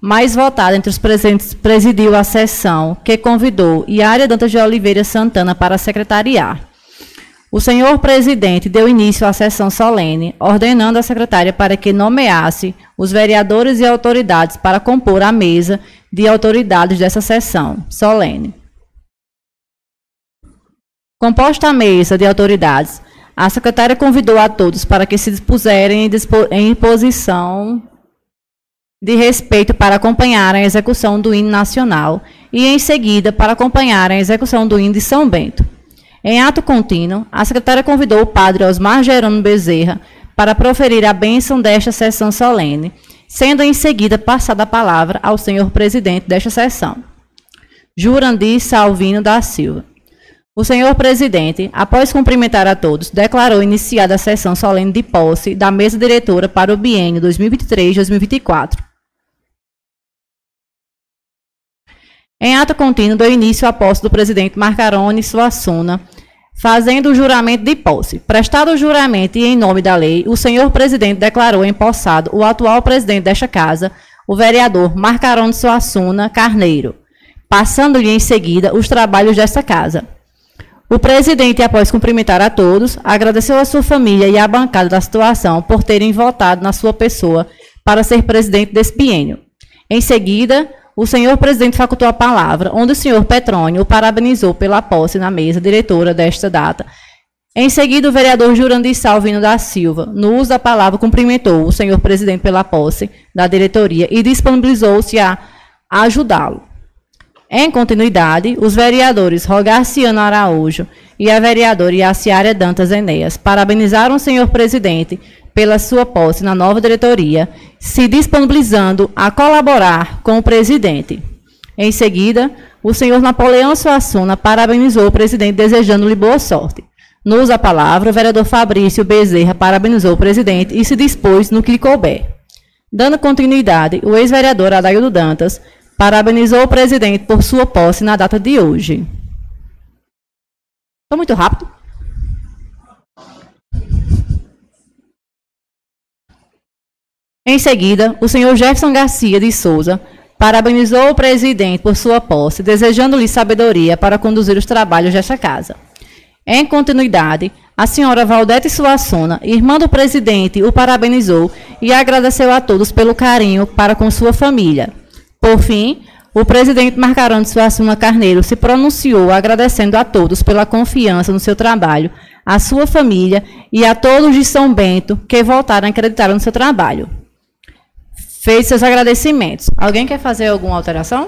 mais 0.02 0.34
votado 0.34 0.76
entre 0.76 0.90
os 0.90 0.98
presentes, 0.98 1.54
presidiu 1.54 2.16
a 2.16 2.24
sessão 2.24 2.98
que 3.04 3.18
convidou 3.18 3.86
Iária 3.88 4.28
Dantas 4.28 4.50
de 4.50 4.58
Oliveira 4.58 5.04
Santana 5.04 5.54
para 5.54 5.78
secretariar. 5.78 6.70
O 7.52 7.60
senhor 7.60 7.98
presidente 7.98 8.70
deu 8.70 8.88
início 8.88 9.26
à 9.26 9.34
sessão 9.34 9.72
solene, 9.72 10.36
ordenando 10.40 11.00
à 11.00 11.02
secretária 11.02 11.52
para 11.52 11.76
que 11.76 11.92
nomeasse 11.92 12.76
os 12.96 13.12
vereadores 13.12 13.80
e 13.80 13.86
autoridades 13.86 14.56
para 14.56 14.80
compor 14.80 15.24
a 15.24 15.32
mesa 15.32 15.80
de 16.12 16.28
autoridades 16.28 17.00
dessa 17.00 17.22
sessão 17.22 17.86
solene. 17.90 18.54
Composta 21.20 21.68
a 21.68 21.74
mesa 21.74 22.18
de 22.18 22.26
autoridades, 22.26 23.02
a 23.36 23.50
secretária 23.50 23.96
convidou 23.96 24.38
a 24.38 24.50
todos 24.50 24.86
para 24.86 25.06
que 25.06 25.18
se 25.18 25.32
dispuserem 25.32 26.10
em 26.52 26.76
posição 26.76 27.82
de 29.02 29.16
respeito 29.16 29.74
para 29.74 29.96
acompanharem 29.96 30.64
a 30.64 30.66
execução 30.66 31.20
do 31.20 31.34
hino 31.34 31.50
nacional 31.50 32.22
e, 32.52 32.66
em 32.66 32.78
seguida, 32.78 33.32
para 33.32 33.54
acompanharem 33.54 34.18
a 34.18 34.22
execução 34.22 34.68
do 34.68 34.78
hino 34.78 34.94
de 34.94 35.02
São 35.02 35.30
Bento. 35.30 35.66
Em 36.22 36.42
ato 36.42 36.62
contínuo, 36.62 37.26
a 37.32 37.46
secretária 37.46 37.84
convidou 37.84 38.22
o 38.22 38.26
padre 38.26 38.66
Osmar 38.66 39.04
Jerônimo 39.04 39.42
Bezerra 39.42 40.02
para 40.36 40.54
proferir 40.54 41.06
a 41.06 41.14
bênção 41.14 41.62
desta 41.62 41.94
sessão 41.94 42.32
solene, 42.32 42.92
sendo 43.30 43.62
em 43.62 43.76
seguida 43.76 44.18
passada 44.18 44.64
a 44.64 44.66
palavra 44.66 45.20
ao 45.22 45.38
senhor 45.38 45.70
presidente 45.70 46.28
desta 46.28 46.50
sessão, 46.50 47.04
Jurandir 47.96 48.60
Salvino 48.60 49.22
da 49.22 49.40
Silva. 49.40 49.86
O 50.56 50.64
senhor 50.64 50.94
presidente, 50.96 51.70
após 51.72 52.12
cumprimentar 52.12 52.66
a 52.66 52.76
todos, 52.76 53.12
declarou 53.12 53.62
iniciada 53.62 54.16
a 54.16 54.18
sessão 54.18 54.56
solene 54.56 54.92
de 54.92 55.04
posse 55.04 55.54
da 55.54 55.70
mesa 55.70 55.98
diretora 55.98 56.50
para 56.50 56.74
o 56.74 56.78
biênio 56.78 57.22
2023-2024. 57.22 58.78
Em 62.42 62.58
ato 62.58 62.74
contínuo, 62.74 63.18
deu 63.18 63.32
início 63.32 63.68
à 63.68 63.72
posse 63.72 64.02
do 64.02 64.10
presidente 64.10 64.58
Marcarone 64.58 65.22
Suassuna, 65.22 66.02
fazendo 66.62 67.10
o 67.10 67.16
juramento 67.16 67.64
de 67.64 67.76
posse. 67.76 68.20
Prestado 68.20 68.72
o 68.72 68.78
juramento 68.78 69.38
e 69.38 69.46
em 69.46 69.56
nome 69.56 69.82
da 69.82 69.96
lei, 69.96 70.26
o 70.28 70.36
senhor 70.36 70.70
presidente 70.72 71.20
declarou 71.20 71.64
empossado 71.64 72.30
o 72.34 72.44
atual 72.44 72.82
presidente 72.82 73.24
desta 73.24 73.48
casa, 73.48 73.92
o 74.28 74.36
vereador 74.36 74.96
Marcarone 74.96 75.54
Suassuna 75.54 76.30
Carneiro, 76.30 76.96
passando-lhe 77.48 78.10
em 78.10 78.20
seguida 78.20 78.76
os 78.76 78.88
trabalhos 78.88 79.38
desta 79.38 79.64
casa. 79.64 80.06
O 80.90 81.00
presidente, 81.00 81.62
após 81.62 81.92
cumprimentar 81.92 82.42
a 82.42 82.50
todos, 82.50 82.98
agradeceu 83.04 83.58
à 83.58 83.64
sua 83.64 83.82
família 83.82 84.28
e 84.28 84.38
à 84.38 84.48
bancada 84.48 84.90
da 84.90 85.00
situação 85.00 85.62
por 85.62 85.84
terem 85.84 86.12
votado 86.12 86.64
na 86.64 86.74
sua 86.74 86.92
pessoa 86.92 87.48
para 87.86 88.04
ser 88.04 88.24
presidente 88.24 88.74
desse 88.74 88.98
biênio. 88.98 89.40
Em 89.90 90.02
seguida, 90.02 90.68
o 90.96 91.06
senhor 91.06 91.38
presidente 91.38 91.78
facultou 91.78 92.08
a 92.08 92.14
palavra, 92.14 92.72
onde 92.74 92.92
o 92.92 92.96
senhor 92.96 93.24
Petrônio 93.26 93.82
o 93.82 93.86
parabenizou 93.86 94.54
pela 94.54 94.82
posse 94.82 95.18
na 95.18 95.32
mesa 95.32 95.62
diretora 95.62 96.14
desta 96.14 96.50
data. 96.50 96.86
Em 97.56 97.70
seguida, 97.70 98.08
o 98.08 98.12
vereador 98.12 98.56
Jurandir 98.56 98.96
Salvino 98.96 99.42
da 99.42 99.58
Silva, 99.58 100.06
no 100.06 100.36
uso 100.36 100.50
da 100.50 100.60
palavra, 100.60 101.00
cumprimentou 101.00 101.66
o 101.66 101.72
senhor 101.72 102.00
presidente 102.00 102.42
pela 102.42 102.64
posse 102.64 103.10
da 103.34 103.48
diretoria 103.48 104.08
e 104.12 104.22
disponibilizou-se 104.22 105.18
a 105.20 105.38
ajudá-lo. 105.90 106.64
Em 107.50 107.72
continuidade, 107.72 108.56
os 108.62 108.76
vereadores 108.76 109.46
Rogarciano 109.46 110.20
Araújo 110.20 110.86
e 111.18 111.32
a 111.32 111.40
vereadora 111.40 111.96
Iaciara 111.96 112.54
Dantas 112.54 112.92
Enéas 112.92 113.36
parabenizaram 113.38 114.16
o 114.16 114.20
senhor 114.20 114.48
presidente 114.50 115.20
pela 115.60 115.78
sua 115.78 116.06
posse 116.06 116.42
na 116.42 116.56
nova 116.56 116.80
diretoria, 116.80 117.50
se 117.78 118.08
disponibilizando 118.08 119.12
a 119.14 119.30
colaborar 119.30 120.22
com 120.24 120.38
o 120.38 120.42
presidente. 120.42 121.22
Em 121.78 121.92
seguida, 121.92 122.50
o 122.82 122.94
senhor 122.94 123.22
Napoleão 123.22 123.76
Suassuna 123.76 124.38
parabenizou 124.38 125.08
o 125.08 125.12
presidente, 125.12 125.58
desejando-lhe 125.58 126.16
boa 126.16 126.40
sorte. 126.40 126.82
No 127.26 127.42
uso 127.42 127.52
a 127.52 127.60
palavra, 127.60 128.10
o 128.10 128.14
vereador 128.14 128.46
Fabrício 128.46 129.04
Bezerra 129.04 129.54
parabenizou 129.54 130.14
o 130.14 130.18
presidente 130.18 130.80
e 130.80 130.86
se 130.86 130.96
dispôs 130.96 131.52
no 131.52 131.62
que 131.62 131.74
lhe 131.74 131.78
couber. 131.78 132.38
Dando 132.90 133.20
continuidade, 133.20 134.00
o 134.02 134.16
ex-vereador 134.16 134.72
Adaildo 134.72 135.10
Dantas 135.10 135.62
parabenizou 135.98 136.64
o 136.64 136.70
presidente 136.70 137.26
por 137.26 137.44
sua 137.44 137.66
posse 137.66 138.02
na 138.02 138.16
data 138.16 138.40
de 138.40 138.58
hoje. 138.62 139.06
Estou 141.04 141.18
muito 141.18 141.34
rápido? 141.34 141.70
Em 147.52 147.58
seguida, 147.58 148.16
o 148.22 148.28
senhor 148.28 148.56
Jefferson 148.56 148.94
Garcia 148.94 149.40
de 149.40 149.52
Souza 149.52 150.00
parabenizou 150.38 151.10
o 151.10 151.16
presidente 151.16 151.82
por 151.82 151.96
sua 151.96 152.22
posse, 152.22 152.62
desejando-lhe 152.62 153.28
sabedoria 153.28 153.98
para 153.98 154.20
conduzir 154.20 154.56
os 154.56 154.68
trabalhos 154.68 155.14
desta 155.16 155.36
casa. 155.36 155.76
Em 156.46 156.64
continuidade, 156.64 157.52
a 157.76 157.88
senhora 157.88 158.24
Valdete 158.24 158.70
Suassuna, 158.70 159.40
irmã 159.42 159.80
do 159.80 159.90
presidente, 159.90 160.62
o 160.62 160.72
parabenizou 160.72 161.52
e 161.82 161.92
agradeceu 161.92 162.52
a 162.52 162.62
todos 162.62 162.92
pelo 162.92 163.16
carinho 163.16 163.66
para 163.66 163.96
com 163.96 164.12
sua 164.12 164.32
família. 164.32 164.94
Por 165.42 165.58
fim, 165.58 166.04
o 166.36 166.46
presidente 166.46 167.00
Marcarão 167.00 167.42
de 167.42 167.50
Suassuna 167.50 167.96
Carneiro 167.96 168.44
se 168.44 168.56
pronunciou 168.56 169.32
agradecendo 169.32 169.98
a 169.98 170.04
todos 170.04 170.44
pela 170.44 170.68
confiança 170.68 171.32
no 171.32 171.40
seu 171.40 171.56
trabalho, 171.56 172.12
à 172.46 172.60
sua 172.60 172.86
família 172.86 173.44
e 173.74 173.84
a 173.84 173.96
todos 173.96 174.36
de 174.36 174.46
São 174.46 174.72
Bento 174.72 175.20
que 175.28 175.42
voltaram 175.42 175.88
a 175.88 175.90
acreditar 175.90 176.30
no 176.30 176.40
seu 176.40 176.52
trabalho 176.52 177.10
fez 178.42 178.68
seus 178.68 178.82
agradecimentos. 178.82 179.70
Alguém 179.78 180.06
quer 180.06 180.20
fazer 180.20 180.48
alguma 180.48 180.76
alteração? 180.76 181.28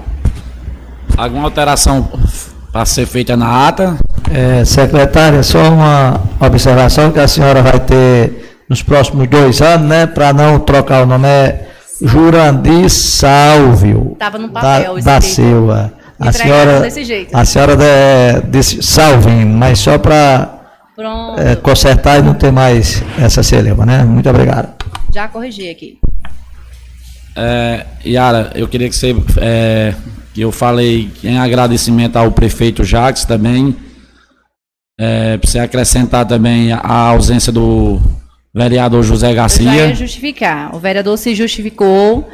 Alguma 1.17 1.43
alteração 1.43 2.09
para 2.71 2.85
ser 2.85 3.05
feita 3.05 3.35
na 3.35 3.67
ata? 3.67 3.97
É, 4.33 4.63
secretária, 4.63 5.43
só 5.43 5.59
uma 5.59 6.21
observação 6.39 7.11
que 7.11 7.19
a 7.19 7.27
senhora 7.27 7.61
vai 7.61 7.79
ter 7.79 8.63
nos 8.69 8.81
próximos 8.81 9.27
dois 9.27 9.61
anos, 9.61 9.87
né? 9.87 10.07
Para 10.07 10.31
não 10.31 10.57
trocar 10.59 11.03
o 11.03 11.05
nome, 11.05 11.27
é 11.27 11.67
Jurandir 12.01 12.89
Salvio. 12.89 14.13
Estava 14.13 14.37
no 14.37 14.49
papel, 14.49 14.95
da, 14.95 15.01
da 15.01 15.21
Silva. 15.21 15.93
A 16.17 16.31
senhora, 16.31 16.79
desse 16.81 17.03
jeito. 17.03 17.35
a 17.35 17.43
senhora 17.43 17.75
de, 17.75 18.47
disse 18.47 18.81
Salvin, 18.83 19.43
mas 19.43 19.79
só 19.79 19.97
para 19.97 20.59
é, 21.39 21.55
consertar 21.55 22.19
e 22.19 22.21
não 22.21 22.35
ter 22.35 22.51
mais 22.51 23.03
essa 23.19 23.41
celeuma, 23.41 23.85
né? 23.85 24.03
Muito 24.03 24.29
obrigado. 24.29 24.69
Já 25.11 25.27
corrigi 25.27 25.69
aqui. 25.69 25.99
É, 27.35 27.85
Yara, 28.05 28.51
eu 28.55 28.67
queria 28.67 28.89
que 28.89 28.95
você. 28.95 29.15
É, 29.37 29.95
que 30.33 30.41
eu 30.41 30.51
falei 30.51 31.11
em 31.23 31.37
agradecimento 31.37 32.15
ao 32.15 32.31
prefeito 32.31 32.83
Jacques 32.83 33.25
também. 33.25 33.75
É, 34.99 35.37
para 35.37 35.49
você 35.49 35.59
acrescentar 35.59 36.25
também 36.25 36.71
a 36.71 37.07
ausência 37.07 37.51
do 37.51 37.99
vereador 38.53 39.03
José 39.03 39.33
Garcia. 39.33 39.65
Eu 39.65 39.73
já 39.73 39.87
ia 39.87 39.95
justificar. 39.95 40.75
O 40.75 40.79
vereador 40.79 41.17
se 41.17 41.33
justificou, 41.33 42.29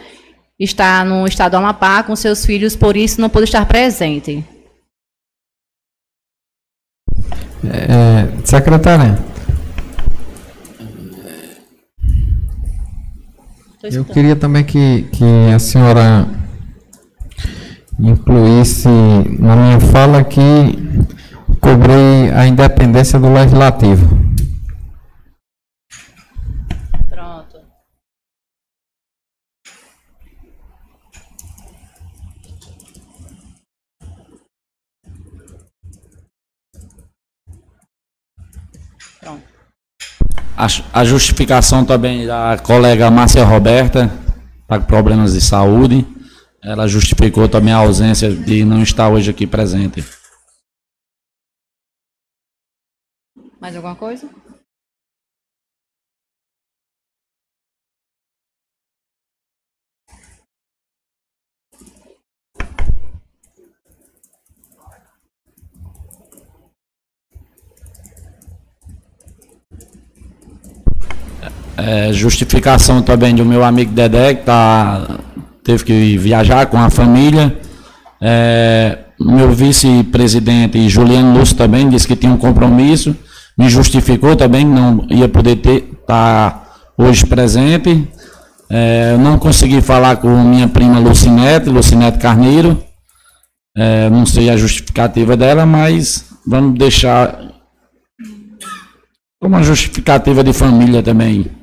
está 0.59 1.03
no 1.05 1.25
estado 1.25 1.51
do 1.51 1.57
Amapá 1.57 2.03
com 2.03 2.15
seus 2.15 2.45
filhos, 2.45 2.75
por 2.75 2.97
isso 2.97 3.21
não 3.21 3.29
pôde 3.29 3.45
estar 3.45 3.65
presente. 3.65 4.43
É, 7.63 8.45
secretária, 8.45 9.17
Eu 13.83 14.03
queria 14.03 14.35
também 14.35 14.63
que, 14.63 15.03
que 15.11 15.23
a 15.53 15.59
senhora 15.59 16.27
incluísse 17.99 18.89
na 19.39 19.55
minha 19.55 19.79
fala 19.79 20.23
que 20.23 20.41
cobrei 21.61 22.31
a 22.35 22.47
independência 22.47 23.19
do 23.19 23.31
legislativo. 23.31 24.26
A, 40.57 41.05
justificação 41.05 41.85
também 41.85 42.25
da 42.25 42.57
colega 42.57 43.11
Márcia 43.11 43.45
Roberta, 43.45 44.11
para 44.67 44.81
problemas 44.81 45.33
de 45.33 45.41
saúde. 45.41 46.03
Ela 46.63 46.87
justificou 46.87 47.47
também 47.47 47.71
a 47.71 47.77
ausência 47.77 48.33
de 48.33 48.65
não 48.65 48.81
estar 48.81 49.07
hoje 49.07 49.29
aqui 49.29 49.45
presente. 49.45 50.03
Mais 53.61 53.75
alguma 53.75 53.95
coisa? 53.95 54.27
É, 71.87 72.11
justificação 72.11 73.01
também 73.01 73.33
do 73.33 73.45
meu 73.45 73.63
amigo 73.63 73.93
Dedé, 73.93 74.33
que 74.33 74.43
tá, 74.43 75.07
teve 75.63 75.85
que 75.85 76.17
viajar 76.17 76.65
com 76.65 76.77
a 76.77 76.89
família. 76.89 77.57
É, 78.19 78.97
meu 79.17 79.53
vice-presidente 79.53 80.89
Juliano 80.89 81.39
Lúcio 81.39 81.55
também 81.55 81.87
disse 81.87 82.05
que 82.05 82.17
tinha 82.17 82.33
um 82.33 82.37
compromisso, 82.37 83.15
me 83.57 83.69
justificou 83.69 84.35
também, 84.35 84.65
não 84.65 85.07
ia 85.09 85.29
poder 85.29 85.59
estar 85.59 85.95
tá 86.05 86.63
hoje 86.97 87.25
presente. 87.25 88.05
É, 88.69 89.15
não 89.15 89.39
consegui 89.39 89.79
falar 89.79 90.17
com 90.17 90.27
minha 90.43 90.67
prima 90.67 90.99
Lucinete, 90.99 91.69
Lucinete 91.69 92.17
Carneiro. 92.17 92.83
É, 93.77 94.09
não 94.09 94.25
sei 94.25 94.49
a 94.49 94.57
justificativa 94.57 95.37
dela, 95.37 95.65
mas 95.65 96.25
vamos 96.45 96.77
deixar 96.77 97.39
uma 99.41 99.63
justificativa 99.63 100.43
de 100.43 100.51
família 100.51 101.01
também. 101.01 101.56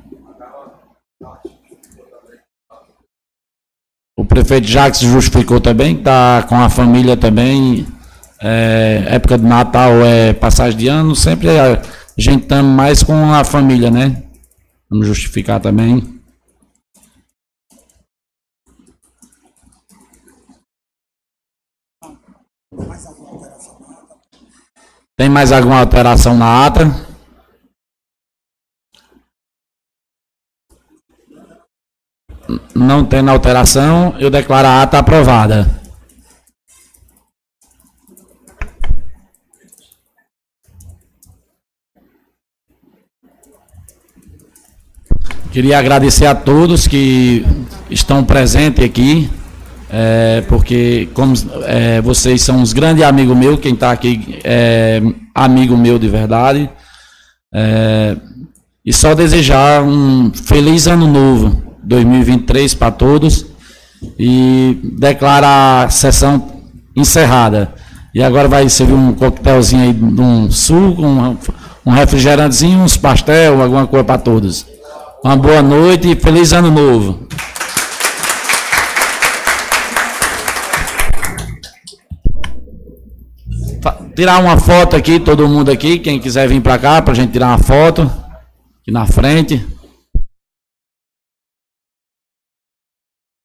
O 4.17 4.23
prefeito 4.23 4.65
Jacques 4.65 5.01
justificou 5.01 5.59
também, 5.59 5.97
está 5.97 6.43
com 6.47 6.55
a 6.55 6.69
família 6.69 7.17
também. 7.17 7.85
É, 8.41 9.03
época 9.09 9.37
de 9.37 9.43
Natal 9.43 9.91
é 10.05 10.31
passagem 10.33 10.77
de 10.77 10.87
ano, 10.87 11.15
sempre 11.15 11.49
a 11.59 11.81
gente 12.17 12.43
está 12.43 12.63
mais 12.63 13.03
com 13.03 13.33
a 13.33 13.43
família, 13.43 13.91
né? 13.91 14.23
Vamos 14.89 15.07
justificar 15.07 15.59
também. 15.59 16.15
Tem 25.17 25.29
mais 25.29 25.51
alguma 25.51 25.79
alteração 25.79 26.37
na 26.37 26.65
ata? 26.65 27.14
Não 32.73 33.03
tendo 33.03 33.31
alteração, 33.31 34.13
eu 34.19 34.29
declaro 34.29 34.67
a 34.67 34.81
ata 34.81 34.99
aprovada. 34.99 35.83
Queria 45.51 45.79
agradecer 45.79 46.25
a 46.25 46.35
todos 46.35 46.85
que 46.85 47.45
estão 47.89 48.25
presentes 48.25 48.83
aqui, 48.83 49.29
é, 49.89 50.43
porque 50.49 51.07
como 51.13 51.33
é, 51.63 52.01
vocês 52.01 52.41
são 52.41 52.57
uns 52.57 52.73
grandes 52.73 53.03
amigos 53.05 53.37
meus, 53.37 53.59
quem 53.61 53.73
está 53.73 53.91
aqui 53.91 54.37
é 54.43 55.01
amigo 55.33 55.77
meu 55.77 55.97
de 55.97 56.09
verdade. 56.09 56.69
É, 57.53 58.17
e 58.85 58.91
só 58.91 59.15
desejar 59.15 59.81
um 59.81 60.31
feliz 60.33 60.87
ano 60.87 61.07
novo 61.07 61.64
2023 61.85 62.73
para 62.73 62.91
todos 62.91 63.45
e 64.17 64.79
declara 64.97 65.83
a 65.83 65.89
sessão 65.89 66.61
encerrada. 66.95 67.73
E 68.13 68.23
agora 68.23 68.47
vai 68.47 68.67
servir 68.69 68.93
um 68.93 69.13
coquetelzinho 69.13 69.83
aí, 69.83 69.89
um 69.91 70.49
suco, 70.49 71.01
um, 71.01 71.37
um 71.85 71.91
refrigerantezinho, 71.91 72.79
uns 72.79 72.97
pastel, 72.97 73.61
alguma 73.61 73.85
coisa 73.85 74.05
para 74.05 74.17
todos. 74.17 74.65
Uma 75.23 75.35
boa 75.35 75.61
noite 75.61 76.11
e 76.11 76.15
feliz 76.15 76.53
ano 76.53 76.71
novo. 76.71 77.27
Tirar 84.15 84.39
uma 84.39 84.57
foto 84.57 84.95
aqui, 84.95 85.19
todo 85.19 85.47
mundo 85.49 85.69
aqui, 85.69 85.99
quem 85.99 86.19
quiser 86.19 86.47
vir 86.47 86.61
para 86.61 86.77
cá, 86.77 87.01
para 87.01 87.11
a 87.11 87.15
gente 87.15 87.33
tirar 87.33 87.47
uma 87.47 87.57
foto 87.57 88.09
aqui 88.81 88.91
na 88.91 89.05
frente. 89.05 89.74